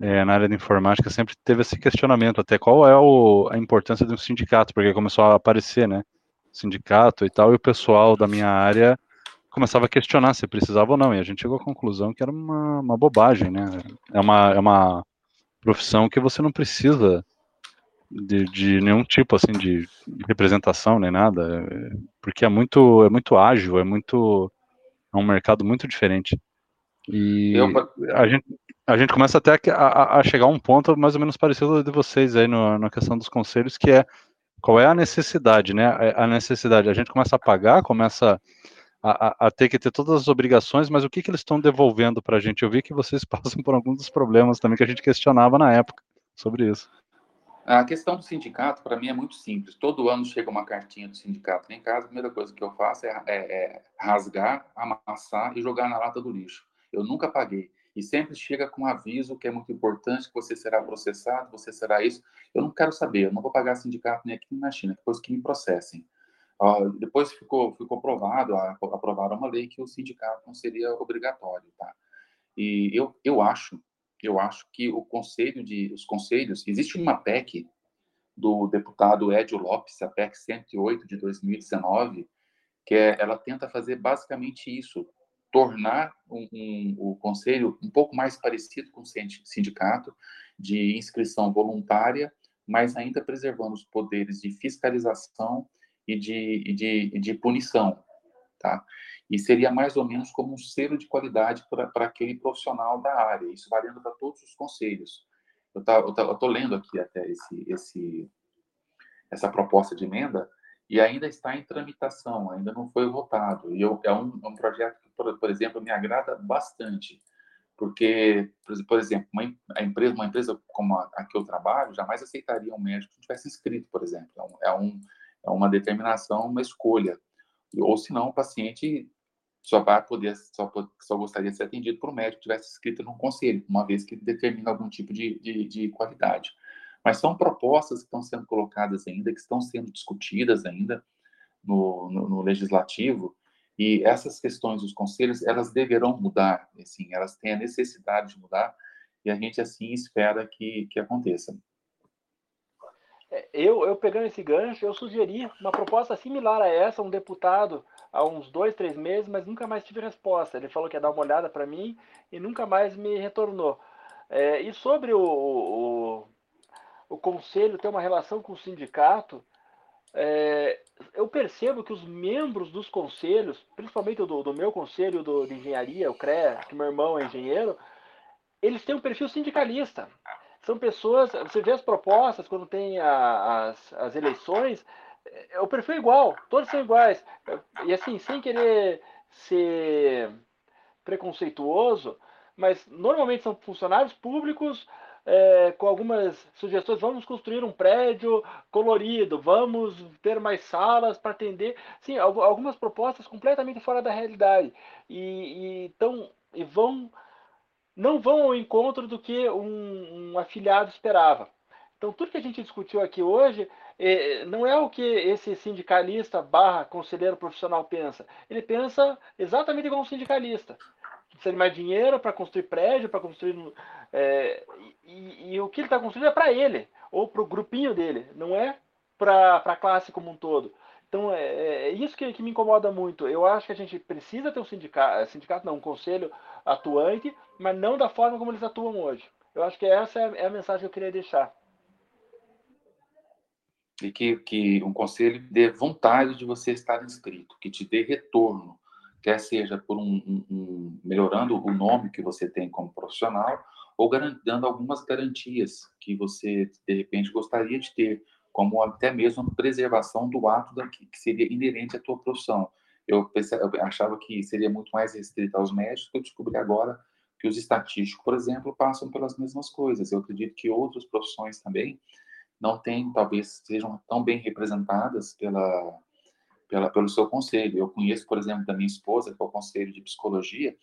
é, 0.00 0.24
na 0.24 0.34
área 0.34 0.48
de 0.48 0.54
informática 0.54 1.10
sempre 1.10 1.34
teve 1.44 1.62
esse 1.62 1.78
questionamento 1.78 2.40
até 2.40 2.58
qual 2.58 2.86
é 2.88 2.96
o, 2.96 3.48
a 3.50 3.58
importância 3.58 4.06
de 4.06 4.14
um 4.14 4.18
sindicato, 4.18 4.72
porque 4.74 4.92
começou 4.94 5.24
a 5.24 5.34
aparecer, 5.34 5.88
né? 5.88 6.02
Sindicato 6.52 7.24
e 7.24 7.30
tal, 7.30 7.52
e 7.52 7.56
o 7.56 7.60
pessoal 7.60 8.16
da 8.16 8.28
minha 8.28 8.48
área 8.48 8.98
começava 9.50 9.86
a 9.86 9.88
questionar 9.88 10.34
se 10.34 10.46
precisava 10.46 10.92
ou 10.92 10.96
não, 10.96 11.14
e 11.14 11.18
a 11.18 11.22
gente 11.22 11.42
chegou 11.42 11.56
à 11.56 11.64
conclusão 11.64 12.12
que 12.12 12.22
era 12.22 12.30
uma, 12.30 12.80
uma 12.80 12.96
bobagem, 12.96 13.50
né? 13.50 13.64
É 14.12 14.20
uma, 14.20 14.50
é 14.52 14.58
uma 14.58 15.04
profissão 15.64 16.08
que 16.08 16.20
você 16.20 16.42
não 16.42 16.52
precisa 16.52 17.24
de, 18.10 18.44
de 18.44 18.80
nenhum 18.80 19.02
tipo 19.02 19.34
assim 19.34 19.52
de 19.52 19.88
representação 20.28 21.00
nem 21.00 21.10
nada, 21.10 21.66
porque 22.20 22.44
é 22.44 22.48
muito 22.48 23.02
é 23.04 23.10
muito 23.10 23.36
ágil, 23.36 23.78
é 23.78 23.84
muito 23.84 24.52
é 25.12 25.16
um 25.16 25.24
mercado 25.24 25.64
muito 25.64 25.88
diferente. 25.88 26.38
E 27.08 27.54
Eu... 27.54 27.68
a 28.14 28.28
gente 28.28 28.44
a 28.86 28.98
gente 28.98 29.14
começa 29.14 29.38
até 29.38 29.58
a, 29.70 30.18
a, 30.18 30.22
chegar 30.22 30.44
a 30.44 30.48
um 30.48 30.58
ponto 30.58 30.96
mais 30.96 31.14
ou 31.14 31.20
menos 31.20 31.38
parecido 31.38 31.82
de 31.82 31.90
vocês 31.90 32.36
aí 32.36 32.46
no, 32.46 32.78
na 32.78 32.90
questão 32.90 33.16
dos 33.16 33.30
conselhos, 33.30 33.78
que 33.78 33.90
é 33.90 34.04
qual 34.60 34.78
é 34.78 34.86
a 34.86 34.94
necessidade, 34.94 35.72
né? 35.72 36.12
A 36.14 36.26
necessidade, 36.26 36.88
a 36.88 36.92
gente 36.92 37.10
começa 37.10 37.36
a 37.36 37.38
pagar, 37.38 37.82
começa 37.82 38.38
a, 39.04 39.48
a, 39.48 39.50
ter 39.50 39.68
que 39.68 39.78
ter 39.78 39.90
todas 39.90 40.22
as 40.22 40.28
obrigações, 40.28 40.88
mas 40.88 41.04
o 41.04 41.10
que, 41.10 41.22
que 41.22 41.30
eles 41.30 41.40
estão 41.40 41.60
devolvendo 41.60 42.22
para 42.22 42.38
a 42.38 42.40
gente? 42.40 42.62
Eu 42.62 42.70
vi 42.70 42.80
que 42.80 42.94
vocês 42.94 43.22
passam 43.26 43.62
por 43.62 43.74
alguns 43.74 43.98
dos 43.98 44.08
problemas 44.08 44.58
também 44.58 44.78
que 44.78 44.84
a 44.84 44.86
gente 44.86 45.02
questionava 45.02 45.58
na 45.58 45.70
época 45.72 46.02
sobre 46.34 46.70
isso. 46.70 46.90
A 47.66 47.84
questão 47.84 48.16
do 48.16 48.22
sindicato, 48.22 48.82
para 48.82 48.98
mim, 48.98 49.08
é 49.08 49.12
muito 49.12 49.34
simples. 49.34 49.74
Todo 49.74 50.08
ano 50.08 50.24
chega 50.24 50.50
uma 50.50 50.64
cartinha 50.64 51.08
do 51.08 51.16
sindicato 51.16 51.70
em 51.72 51.80
casa, 51.80 52.04
a 52.04 52.08
primeira 52.08 52.30
coisa 52.30 52.52
que 52.52 52.62
eu 52.62 52.70
faço 52.72 53.06
é, 53.06 53.22
é, 53.26 53.36
é 53.36 53.82
rasgar, 53.98 54.66
amassar 54.74 55.56
e 55.56 55.62
jogar 55.62 55.88
na 55.88 55.98
lata 55.98 56.20
do 56.20 56.30
lixo. 56.30 56.66
Eu 56.92 57.04
nunca 57.04 57.28
paguei. 57.28 57.70
E 57.96 58.02
sempre 58.02 58.34
chega 58.34 58.68
com 58.68 58.82
um 58.82 58.86
aviso 58.86 59.38
que 59.38 59.46
é 59.46 59.50
muito 59.50 59.70
importante, 59.70 60.28
que 60.28 60.34
você 60.34 60.56
será 60.56 60.82
processado, 60.82 61.50
você 61.50 61.72
será 61.72 62.04
isso. 62.04 62.22
Eu 62.54 62.62
não 62.62 62.70
quero 62.70 62.92
saber, 62.92 63.26
eu 63.26 63.32
não 63.32 63.40
vou 63.40 63.52
pagar 63.52 63.76
sindicato 63.76 64.22
nem 64.26 64.36
aqui 64.36 64.46
nem 64.50 64.60
na 64.60 64.70
China, 64.70 64.94
depois 64.94 65.20
que 65.20 65.32
me 65.32 65.40
processem. 65.40 66.04
Uh, 66.64 66.98
depois 66.98 67.30
ficou, 67.30 67.74
ficou 67.76 68.00
provado, 68.00 68.56
aprovaram 68.56 69.36
uma 69.36 69.50
lei 69.50 69.68
que 69.68 69.82
o 69.82 69.86
sindicato 69.86 70.40
não 70.46 70.54
seria 70.54 70.94
obrigatório, 70.94 71.70
tá? 71.78 71.94
E 72.56 72.90
eu, 72.94 73.14
eu 73.22 73.42
acho, 73.42 73.78
eu 74.22 74.38
acho 74.38 74.66
que 74.72 74.88
o 74.88 75.04
conselho 75.04 75.62
de, 75.62 75.92
os 75.92 76.06
conselhos, 76.06 76.66
existe 76.66 76.96
uma 76.96 77.18
PEC 77.18 77.68
do 78.34 78.66
deputado 78.68 79.30
Edio 79.30 79.58
Lopes, 79.58 80.00
a 80.00 80.08
PEC 80.08 80.38
108 80.38 81.06
de 81.06 81.18
2019, 81.18 82.26
que 82.86 82.94
é, 82.94 83.20
ela 83.20 83.36
tenta 83.36 83.68
fazer 83.68 83.96
basicamente 83.96 84.70
isso, 84.74 85.06
tornar 85.52 86.14
um, 86.30 86.48
um, 86.50 86.96
o 86.98 87.16
conselho 87.16 87.78
um 87.82 87.90
pouco 87.90 88.16
mais 88.16 88.38
parecido 88.38 88.90
com 88.90 89.02
o 89.02 89.06
sindicato, 89.44 90.16
de 90.58 90.96
inscrição 90.96 91.52
voluntária, 91.52 92.32
mas 92.66 92.96
ainda 92.96 93.22
preservando 93.22 93.74
os 93.74 93.84
poderes 93.84 94.40
de 94.40 94.50
fiscalização 94.52 95.68
e 96.06 96.18
de, 96.18 96.74
de, 96.74 97.20
de 97.20 97.34
punição, 97.34 98.02
tá? 98.58 98.84
E 99.30 99.38
seria 99.38 99.70
mais 99.70 99.96
ou 99.96 100.04
menos 100.04 100.30
como 100.30 100.54
um 100.54 100.58
selo 100.58 100.98
de 100.98 101.06
qualidade 101.06 101.64
para 101.70 102.04
aquele 102.04 102.34
profissional 102.34 103.00
da 103.00 103.14
área, 103.14 103.50
isso 103.52 103.68
valendo 103.70 104.00
para 104.00 104.12
todos 104.12 104.42
os 104.42 104.54
conselhos. 104.54 105.26
Eu 105.74 105.82
tá, 105.82 105.98
estou 106.00 106.48
lendo 106.48 106.74
aqui 106.74 107.00
até 107.00 107.28
esse, 107.28 107.64
esse, 107.66 108.30
essa 109.30 109.48
proposta 109.48 109.96
de 109.96 110.04
emenda 110.04 110.48
e 110.88 111.00
ainda 111.00 111.26
está 111.26 111.56
em 111.56 111.64
tramitação, 111.64 112.50
ainda 112.50 112.72
não 112.72 112.88
foi 112.90 113.08
votado. 113.08 113.74
E 113.74 113.80
eu, 113.80 114.00
é, 114.04 114.12
um, 114.12 114.38
é 114.42 114.48
um 114.48 114.54
projeto 114.54 115.00
que, 115.00 115.08
por, 115.16 115.38
por, 115.38 115.50
exemplo, 115.50 115.80
me 115.80 115.90
agrada 115.90 116.36
bastante, 116.36 117.20
porque, 117.76 118.52
por 118.86 118.98
exemplo, 118.98 119.28
uma, 119.32 119.52
a 119.76 119.82
empresa, 119.82 120.14
uma 120.14 120.26
empresa 120.26 120.60
como 120.68 120.96
a, 120.96 121.10
a, 121.14 121.24
que 121.24 121.36
eu 121.36 121.44
trabalho 121.44 121.94
jamais 121.94 122.22
aceitaria 122.22 122.74
um 122.74 122.80
médico 122.80 123.12
que 123.14 123.22
tivesse 123.22 123.48
inscrito, 123.48 123.88
por 123.90 124.02
exemplo. 124.02 124.30
É 124.36 124.42
um, 124.42 124.58
é 124.62 124.74
um 124.78 125.00
é 125.46 125.50
uma 125.50 125.68
determinação, 125.68 126.48
uma 126.48 126.60
escolha. 126.60 127.18
Ou 127.76 127.96
senão 127.96 128.28
o 128.28 128.32
paciente 128.32 129.08
só 129.62 129.80
vai 129.80 130.04
poder, 130.04 130.36
só, 130.36 130.70
só 131.00 131.16
gostaria 131.16 131.50
de 131.50 131.56
ser 131.56 131.64
atendido 131.64 131.98
por 131.98 132.10
um 132.10 132.14
médico 132.14 132.42
que 132.42 132.48
tivesse 132.48 132.72
escrito 132.72 133.02
no 133.02 133.16
conselho, 133.16 133.64
uma 133.68 133.86
vez 133.86 134.04
que 134.04 134.14
determina 134.14 134.70
algum 134.70 134.88
tipo 134.88 135.12
de, 135.12 135.38
de, 135.40 135.64
de 135.66 135.88
qualidade. 135.88 136.52
Mas 137.04 137.18
são 137.18 137.36
propostas 137.36 138.00
que 138.00 138.04
estão 138.04 138.22
sendo 138.22 138.46
colocadas 138.46 139.06
ainda, 139.06 139.32
que 139.32 139.40
estão 139.40 139.60
sendo 139.60 139.90
discutidas 139.90 140.64
ainda 140.66 141.02
no, 141.62 142.10
no, 142.10 142.28
no 142.28 142.42
legislativo, 142.42 143.34
e 143.78 144.02
essas 144.04 144.38
questões 144.38 144.82
dos 144.82 144.92
conselhos, 144.92 145.42
elas 145.42 145.72
deverão 145.72 146.16
mudar, 146.20 146.68
assim, 146.78 147.08
elas 147.12 147.36
têm 147.36 147.54
a 147.54 147.58
necessidade 147.58 148.34
de 148.34 148.40
mudar, 148.40 148.74
e 149.24 149.30
a 149.30 149.34
gente, 149.34 149.60
assim, 149.60 149.92
espera 149.92 150.46
que, 150.46 150.86
que 150.90 151.00
aconteça. 151.00 151.56
É, 153.34 153.48
eu, 153.52 153.84
eu 153.84 153.96
pegando 153.96 154.26
esse 154.26 154.44
gancho, 154.44 154.86
eu 154.86 154.94
sugeri 154.94 155.50
uma 155.60 155.72
proposta 155.72 156.14
similar 156.14 156.62
a 156.62 156.68
essa, 156.68 157.02
um 157.02 157.10
deputado, 157.10 157.84
há 158.12 158.24
uns 158.24 158.48
dois, 158.48 158.76
três 158.76 158.96
meses, 158.96 159.28
mas 159.28 159.44
nunca 159.44 159.66
mais 159.66 159.82
tive 159.82 160.00
resposta. 160.00 160.56
Ele 160.56 160.68
falou 160.68 160.88
que 160.88 160.96
ia 160.96 161.00
dar 161.00 161.10
uma 161.10 161.20
olhada 161.20 161.48
para 161.48 161.66
mim 161.66 161.98
e 162.30 162.38
nunca 162.38 162.64
mais 162.64 162.94
me 162.96 163.18
retornou. 163.18 163.80
É, 164.30 164.60
e 164.60 164.72
sobre 164.72 165.12
o, 165.12 165.20
o, 165.20 166.28
o, 167.08 167.18
conselho 167.18 167.76
ter 167.76 167.88
uma 167.88 168.00
relação 168.00 168.40
com 168.40 168.52
o 168.52 168.58
sindicato, 168.58 169.44
é, 170.14 170.80
eu 171.12 171.26
percebo 171.26 171.82
que 171.82 171.92
os 171.92 172.04
membros 172.04 172.70
dos 172.70 172.88
conselhos, 172.88 173.58
principalmente 173.74 174.18
do, 174.18 174.44
do 174.44 174.54
meu 174.54 174.70
conselho 174.70 175.24
do, 175.24 175.44
de 175.44 175.54
engenharia, 175.54 176.08
o 176.08 176.14
CREA, 176.14 176.60
que 176.68 176.74
meu 176.74 176.86
irmão 176.86 177.18
é 177.18 177.24
engenheiro, 177.24 177.76
eles 178.62 178.84
têm 178.84 178.94
um 178.94 179.00
perfil 179.00 179.28
sindicalista 179.28 180.08
são 180.64 180.78
pessoas, 180.78 181.30
você 181.32 181.60
vê 181.60 181.72
as 181.72 181.82
propostas 181.82 182.48
quando 182.48 182.66
tem 182.66 182.98
a, 182.98 183.68
as, 183.68 183.92
as 183.94 184.16
eleições, 184.16 184.84
é, 185.26 185.60
o 185.60 185.66
perfil 185.66 185.94
é 185.94 185.98
igual, 185.98 186.36
todos 186.48 186.68
são 186.70 186.80
iguais. 186.80 187.24
E 187.84 187.92
assim, 187.92 188.18
sem 188.18 188.40
querer 188.40 189.00
ser 189.30 190.30
preconceituoso, 191.04 192.18
mas 192.56 192.86
normalmente 192.86 193.42
são 193.42 193.54
funcionários 193.56 194.12
públicos 194.12 194.86
é, 195.26 195.72
com 195.72 195.86
algumas 195.86 196.36
sugestões. 196.54 197.00
Vamos 197.00 197.24
construir 197.24 197.64
um 197.64 197.72
prédio 197.72 198.42
colorido, 198.70 199.40
vamos 199.40 199.96
ter 200.22 200.38
mais 200.38 200.62
salas 200.64 201.18
para 201.18 201.32
atender. 201.32 201.76
Sim, 202.00 202.18
algumas 202.18 202.76
propostas 202.76 203.26
completamente 203.26 203.80
fora 203.80 204.02
da 204.02 204.10
realidade. 204.10 204.72
E, 205.08 205.86
e, 205.86 205.88
tão, 205.98 206.30
e 206.54 206.64
vão 206.64 207.10
não 207.96 208.20
vão 208.20 208.42
ao 208.42 208.54
encontro 208.54 209.06
do 209.06 209.18
que 209.18 209.48
um, 209.50 210.32
um 210.32 210.38
afiliado 210.38 210.90
esperava. 210.90 211.48
Então, 211.96 212.12
tudo 212.12 212.30
que 212.30 212.36
a 212.36 212.42
gente 212.42 212.62
discutiu 212.62 213.00
aqui 213.00 213.22
hoje 213.22 213.68
é, 213.98 214.44
não 214.44 214.66
é 214.66 214.76
o 214.76 214.90
que 214.90 215.02
esse 215.02 215.54
sindicalista 215.56 216.42
barra 216.42 216.84
conselheiro 216.84 217.36
profissional 217.36 217.84
pensa. 217.84 218.26
Ele 218.50 218.60
pensa 218.60 219.18
exatamente 219.38 219.86
igual 219.86 220.02
um 220.02 220.06
sindicalista. 220.06 220.76
Precisa 221.30 221.52
de 221.52 221.58
mais 221.58 221.74
dinheiro 221.74 222.20
para 222.20 222.32
construir 222.32 222.64
prédio, 222.64 223.08
para 223.08 223.20
construir. 223.20 223.56
É, 224.12 224.64
e, 225.04 225.54
e, 225.54 225.60
o 225.60 225.68
que 225.68 225.80
ele 225.80 225.86
está 225.86 225.98
construindo 225.98 226.28
é 226.28 226.30
para 226.30 226.52
ele, 226.52 226.88
ou 227.10 227.26
para 227.26 227.42
o 227.42 227.46
grupinho 227.46 227.94
dele, 227.94 228.26
não 228.34 228.54
é 228.54 228.78
para 229.18 229.56
a 229.56 229.76
classe 229.76 230.12
como 230.12 230.30
um 230.30 230.36
todo. 230.36 230.72
Então, 231.14 231.30
é, 231.30 231.90
é 231.90 231.92
isso 231.92 232.16
que, 232.16 232.32
que, 232.32 232.42
me 232.42 232.50
incomoda 232.50 232.90
muito. 232.90 233.28
Eu 233.28 233.46
acho 233.46 233.66
que 233.66 233.72
a 233.72 233.76
gente 233.76 234.00
precisa 234.00 234.50
ter 234.50 234.58
um 234.58 234.64
sindicato, 234.64 235.30
sindicato 235.30 235.64
não, 235.64 235.76
um 235.76 235.80
conselho 235.80 236.28
atuante, 236.66 237.32
mas 237.56 237.78
não 237.78 237.96
da 237.96 238.08
forma 238.08 238.36
como 238.36 238.50
eles 238.50 238.64
atuam 238.64 238.98
hoje. 239.00 239.22
Eu 239.54 239.62
acho 239.62 239.78
que 239.78 239.86
essa 239.86 240.18
é, 240.18 240.38
é 240.38 240.46
a 240.46 240.50
mensagem 240.50 240.80
que 240.80 240.86
eu 240.86 240.90
queria 240.90 241.12
deixar. 241.12 241.54
E 244.02 244.10
que, 244.10 244.38
que 244.38 244.82
um 244.82 244.92
conselho 244.92 245.40
dê 245.52 245.70
vontade 245.70 246.34
de 246.34 246.44
você 246.44 246.72
estar 246.72 247.04
inscrito, 247.04 247.56
que 247.60 247.70
te 247.70 247.88
dê 247.88 248.02
retorno, 248.02 248.76
quer 249.22 249.38
seja 249.38 249.78
por 249.78 249.96
um, 249.96 250.20
um, 250.26 250.44
um 250.50 251.00
melhorando 251.04 251.64
o 251.64 251.72
nome 251.72 252.10
que 252.10 252.22
você 252.22 252.50
tem 252.50 252.68
como 252.68 252.92
profissional, 252.92 253.64
ou 253.96 254.10
dando 254.44 254.66
algumas 254.66 255.04
garantias 255.04 255.88
que 256.00 256.16
você, 256.16 256.68
de 256.88 256.94
repente, 256.96 257.30
gostaria 257.30 257.78
de 257.78 257.94
ter, 257.94 258.20
como 258.54 258.80
até 258.84 259.12
mesmo 259.12 259.42
a 259.42 259.54
preservação 259.54 260.30
do 260.30 260.46
ato 260.46 260.72
da, 260.76 260.86
que 260.86 261.08
seria 261.14 261.52
inerente 261.52 261.96
à 261.96 262.00
tua 262.00 262.16
profissão. 262.16 262.70
eu, 263.06 263.28
eu 263.34 263.84
achava 263.84 264.16
que 264.16 264.42
seria 264.44 264.70
muito 264.70 264.90
mais 264.92 265.12
restrito 265.12 265.56
aos 265.58 265.74
médicos, 265.74 266.08
eu 266.14 266.22
descobri 266.22 266.56
agora 266.56 266.98
que 267.40 267.48
os 267.48 267.58
estatísticos, 267.58 268.24
por 268.24 268.32
exemplo, 268.32 268.74
passam 268.74 269.10
pelas 269.10 269.36
mesmas 269.36 269.68
coisas. 269.68 270.12
Eu 270.12 270.20
acredito 270.20 270.54
que 270.54 270.70
outras 270.70 271.04
profissões 271.04 271.60
também 271.60 272.00
não 272.60 272.78
têm, 272.78 273.12
talvez 273.12 273.60
sejam 273.64 274.00
tão 274.08 274.22
bem 274.22 274.38
representadas 274.38 275.34
pela, 275.34 275.98
pela, 276.68 276.88
pelo 276.90 277.08
seu 277.08 277.26
conselho. 277.26 277.76
Eu 277.76 277.88
conheço, 277.88 278.24
por 278.24 278.38
exemplo, 278.38 278.64
da 278.64 278.72
minha 278.72 278.86
esposa, 278.86 279.34
que 279.34 279.42
é 279.42 279.44
o 279.44 279.50
conselho 279.50 279.92
de 279.92 280.00
psicologia, 280.00 280.76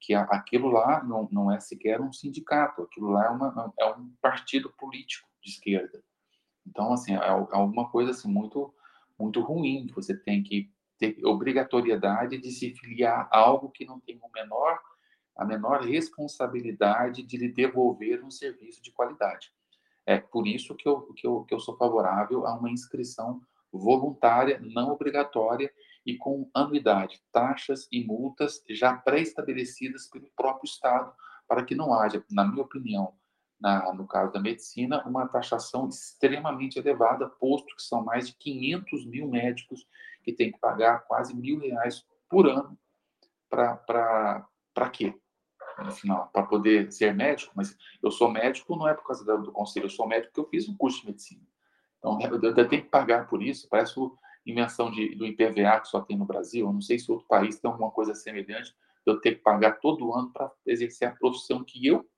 que 0.00 0.14
aquilo 0.14 0.68
lá 0.68 1.04
não, 1.04 1.28
não 1.30 1.52
é 1.52 1.60
sequer 1.60 2.00
um 2.00 2.10
sindicato, 2.10 2.82
aquilo 2.82 3.10
lá 3.10 3.26
é, 3.26 3.28
uma, 3.28 3.72
é 3.78 3.86
um 3.92 4.10
partido 4.22 4.72
político 4.78 5.28
de 5.42 5.50
esquerda. 5.50 6.02
Então, 6.68 6.92
assim, 6.92 7.14
é 7.14 7.28
alguma 7.28 7.88
coisa 7.88 8.10
assim, 8.10 8.30
muito, 8.30 8.72
muito 9.18 9.40
ruim, 9.40 9.86
você 9.94 10.14
tem 10.14 10.42
que 10.42 10.70
ter 10.98 11.18
obrigatoriedade 11.24 12.38
de 12.38 12.50
se 12.50 12.74
filiar 12.74 13.28
a 13.30 13.38
algo 13.38 13.70
que 13.70 13.84
não 13.84 13.98
tem 14.00 14.18
o 14.22 14.30
menor, 14.32 14.78
a 15.36 15.44
menor 15.44 15.80
responsabilidade 15.80 17.22
de 17.22 17.36
lhe 17.36 17.48
devolver 17.48 18.22
um 18.22 18.30
serviço 18.30 18.82
de 18.82 18.92
qualidade. 18.92 19.52
É 20.04 20.18
por 20.18 20.46
isso 20.46 20.74
que 20.74 20.88
eu, 20.88 21.02
que 21.14 21.26
eu, 21.26 21.44
que 21.44 21.54
eu 21.54 21.60
sou 21.60 21.76
favorável 21.76 22.46
a 22.46 22.54
uma 22.54 22.70
inscrição 22.70 23.40
voluntária, 23.72 24.60
não 24.60 24.90
obrigatória 24.90 25.72
e 26.04 26.16
com 26.16 26.50
anuidade, 26.54 27.22
taxas 27.30 27.86
e 27.92 28.04
multas 28.04 28.62
já 28.68 28.94
pré-estabelecidas 28.94 30.06
pelo 30.06 30.30
próprio 30.34 30.68
Estado, 30.68 31.12
para 31.46 31.64
que 31.64 31.74
não 31.74 31.94
haja, 31.94 32.24
na 32.30 32.46
minha 32.46 32.62
opinião, 32.62 33.14
na, 33.60 33.92
no 33.92 34.06
caso 34.06 34.32
da 34.32 34.40
medicina, 34.40 35.02
uma 35.06 35.26
taxação 35.26 35.88
extremamente 35.88 36.78
elevada, 36.78 37.28
posto 37.28 37.74
que 37.74 37.82
são 37.82 38.04
mais 38.04 38.28
de 38.28 38.34
500 38.34 39.06
mil 39.06 39.28
médicos 39.28 39.86
que 40.22 40.32
têm 40.32 40.52
que 40.52 40.58
pagar 40.58 41.00
quase 41.06 41.34
mil 41.34 41.58
reais 41.58 42.06
por 42.28 42.48
ano 42.48 42.78
para 43.50 44.90
quê? 44.92 45.14
No 45.78 45.92
final, 45.92 46.28
para 46.32 46.42
poder 46.42 46.92
ser 46.92 47.14
médico, 47.14 47.52
mas 47.54 47.76
eu 48.02 48.10
sou 48.10 48.30
médico 48.30 48.76
não 48.76 48.88
é 48.88 48.94
por 48.94 49.06
causa 49.06 49.24
do, 49.38 49.52
conselho, 49.52 49.86
eu 49.86 49.90
sou 49.90 50.08
médico 50.08 50.32
porque 50.32 50.40
eu 50.40 50.50
fiz 50.50 50.68
um 50.68 50.76
curso 50.76 51.00
de 51.00 51.06
medicina. 51.06 51.42
Então, 51.98 52.18
eu, 52.20 52.40
eu 52.40 52.68
tenho 52.68 52.82
que 52.82 52.88
pagar 52.88 53.28
por 53.28 53.42
isso, 53.42 53.68
parece 53.68 53.94
invenção 54.44 54.90
de, 54.90 55.14
do 55.14 55.26
IPVA 55.26 55.80
que 55.80 55.88
só 55.88 56.00
tem 56.00 56.16
no 56.16 56.24
Brasil, 56.24 56.66
eu 56.66 56.72
não 56.72 56.80
sei 56.80 56.98
se 56.98 57.10
outro 57.10 57.26
país 57.26 57.60
tem 57.60 57.70
alguma 57.70 57.90
coisa 57.90 58.14
semelhante, 58.14 58.74
eu 59.06 59.20
ter 59.20 59.36
que 59.36 59.42
pagar 59.42 59.78
todo 59.78 60.12
ano 60.12 60.30
para 60.32 60.50
exercer 60.66 61.08
a 61.08 61.12
profissão 61.12 61.64
que 61.64 61.86
eu 61.86 62.08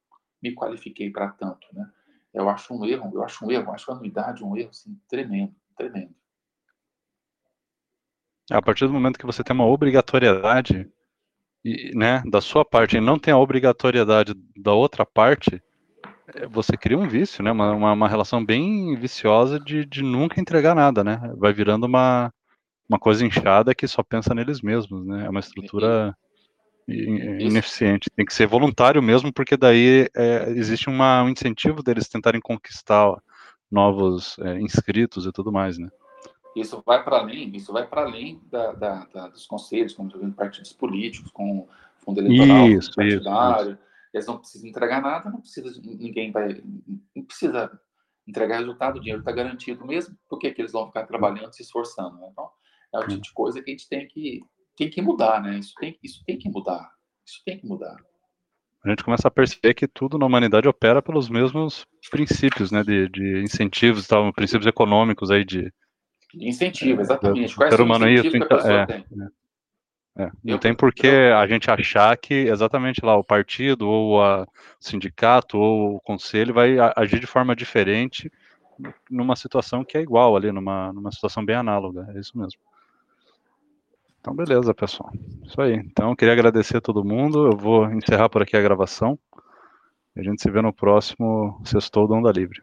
me 0.43 0.55
qualifiquei 0.55 1.11
para 1.11 1.28
tanto, 1.32 1.66
né? 1.72 1.88
Eu 2.32 2.49
acho 2.49 2.72
um 2.72 2.84
erro, 2.84 3.11
eu 3.12 3.24
acho 3.24 3.45
um 3.45 3.51
erro, 3.51 3.72
acho 3.72 3.91
a 3.91 3.95
anuidade 3.95 4.45
um 4.45 4.57
erro 4.57 4.70
assim, 4.70 4.97
tremendo, 5.09 5.55
tremendo. 5.76 6.14
A 8.51 8.62
partir 8.62 8.86
do 8.86 8.93
momento 8.93 9.18
que 9.18 9.26
você 9.26 9.43
tem 9.43 9.55
uma 9.55 9.66
obrigatoriedade, 9.66 10.88
né, 11.95 12.22
da 12.26 12.41
sua 12.41 12.64
parte 12.64 12.97
e 12.97 13.01
não 13.01 13.18
tem 13.18 13.32
a 13.32 13.38
obrigatoriedade 13.38 14.34
da 14.57 14.72
outra 14.72 15.05
parte, 15.05 15.62
é, 16.34 16.47
você 16.47 16.76
cria 16.76 16.99
um 16.99 17.09
vício, 17.09 17.43
né? 17.43 17.53
Uma, 17.53 17.72
uma, 17.72 17.93
uma 17.93 18.09
relação 18.09 18.45
bem 18.45 18.95
viciosa 18.97 19.59
de, 19.59 19.84
de 19.84 20.03
nunca 20.03 20.41
entregar 20.41 20.74
nada, 20.74 21.03
né? 21.03 21.20
Vai 21.36 21.53
virando 21.53 21.86
uma, 21.86 22.32
uma 22.88 22.99
coisa 22.99 23.24
inchada 23.24 23.74
que 23.74 23.86
só 23.86 24.03
pensa 24.03 24.34
neles 24.34 24.61
mesmos, 24.61 25.05
né? 25.07 25.26
É 25.26 25.30
uma 25.30 25.41
estrutura 25.41 26.16
ineficiente. 26.91 28.11
Tem 28.14 28.24
que 28.24 28.34
ser 28.34 28.47
voluntário 28.47 29.03
mesmo, 29.03 29.32
porque 29.32 29.57
daí 29.57 30.09
é, 30.14 30.51
existe 30.51 30.88
uma, 30.88 31.22
um 31.22 31.28
incentivo 31.28 31.82
deles 31.82 32.09
tentarem 32.09 32.41
conquistar 32.41 33.16
novos 33.70 34.38
é, 34.41 34.61
inscritos 34.61 35.26
e 35.26 35.32
tudo 35.32 35.53
mais, 35.53 35.78
né? 35.78 35.88
Isso 36.57 36.82
vai 36.84 37.05
para 37.05 37.18
além, 37.18 37.55
isso 37.55 37.72
vai 37.72 37.86
para 37.86 38.03
além 38.03 38.41
da, 38.51 38.72
da, 38.72 39.05
da, 39.07 39.28
dos 39.28 39.47
conselhos, 39.47 39.95
como 39.95 40.11
vendo 40.11 40.34
partidos 40.34 40.72
políticos, 40.72 41.30
com 41.30 41.68
fundo 42.05 42.20
eleitoral, 42.20 42.68
isso, 42.68 42.93
partidário. 42.93 43.72
Isso, 43.72 43.78
eles 44.12 44.26
não 44.26 44.38
precisam 44.38 44.68
entregar 44.68 45.01
nada, 45.01 45.30
não 45.30 45.41
precisa, 45.41 45.80
ninguém 45.80 46.32
vai, 46.32 46.61
não 47.14 47.24
precisa 47.24 47.70
entregar 48.26 48.59
resultado, 48.59 48.97
o 48.97 49.01
dinheiro 49.01 49.20
está 49.20 49.30
garantido 49.30 49.86
mesmo, 49.86 50.16
por 50.28 50.38
que, 50.38 50.51
que 50.51 50.61
eles 50.61 50.72
vão 50.72 50.86
ficar 50.86 51.07
trabalhando, 51.07 51.53
se 51.53 51.62
esforçando? 51.62 52.16
Né? 52.18 52.28
Então, 52.32 52.51
é 52.93 52.99
o 52.99 53.07
tipo 53.07 53.20
de 53.20 53.32
coisa 53.32 53.62
que 53.62 53.70
a 53.70 53.72
gente 53.72 53.88
tem 53.88 54.07
que, 54.09 54.41
tem 54.80 54.88
que 54.88 55.02
mudar, 55.02 55.42
né? 55.42 55.58
Isso 55.58 55.74
tem, 55.78 55.98
isso 56.02 56.22
tem 56.24 56.38
que 56.38 56.48
mudar, 56.48 56.90
isso 57.26 57.42
tem 57.44 57.58
que 57.58 57.66
mudar. 57.66 57.96
A 58.82 58.88
gente 58.88 59.04
começa 59.04 59.28
a 59.28 59.30
perceber 59.30 59.74
que 59.74 59.86
tudo 59.86 60.16
na 60.16 60.24
humanidade 60.24 60.66
opera 60.66 61.02
pelos 61.02 61.28
mesmos 61.28 61.84
princípios, 62.10 62.72
né, 62.72 62.82
de, 62.82 63.10
de 63.10 63.42
incentivos, 63.42 64.06
tal, 64.06 64.32
princípios 64.32 64.66
econômicos 64.66 65.30
aí 65.30 65.44
de... 65.44 65.70
Incentivo, 66.34 67.02
exatamente. 67.02 67.54
Quais 67.54 67.74
ser 67.74 67.82
humano 67.82 68.08
isso, 68.08 68.34
então, 68.34 68.58
é, 68.58 69.04
é. 70.16 70.24
É, 70.24 70.30
não 70.42 70.58
tem 70.58 70.74
por 70.74 70.94
que 70.94 71.08
a 71.08 71.46
gente 71.46 71.70
achar 71.70 72.16
que 72.16 72.34
exatamente 72.34 73.04
lá 73.04 73.16
o 73.16 73.24
partido 73.24 73.86
ou 73.88 74.18
o 74.18 74.46
sindicato 74.80 75.58
ou 75.58 75.96
o 75.96 76.00
conselho 76.00 76.54
vai 76.54 76.76
agir 76.96 77.20
de 77.20 77.26
forma 77.26 77.54
diferente 77.54 78.30
numa 79.10 79.36
situação 79.36 79.84
que 79.84 79.98
é 79.98 80.00
igual 80.00 80.36
ali, 80.36 80.50
numa, 80.50 80.92
numa 80.92 81.12
situação 81.12 81.44
bem 81.44 81.56
análoga. 81.56 82.06
É 82.14 82.18
isso 82.18 82.36
mesmo. 82.36 82.58
Então, 84.20 84.34
beleza, 84.34 84.74
pessoal. 84.74 85.10
Isso 85.44 85.60
aí. 85.60 85.74
Então, 85.74 86.14
queria 86.14 86.34
agradecer 86.34 86.76
a 86.76 86.80
todo 86.80 87.04
mundo. 87.04 87.46
Eu 87.46 87.56
vou 87.56 87.90
encerrar 87.90 88.28
por 88.28 88.42
aqui 88.42 88.56
a 88.56 88.60
gravação. 88.60 89.18
A 90.14 90.22
gente 90.22 90.42
se 90.42 90.50
vê 90.50 90.60
no 90.60 90.72
próximo 90.72 91.58
Sextou 91.64 92.06
do 92.06 92.14
Onda 92.14 92.30
Livre. 92.30 92.62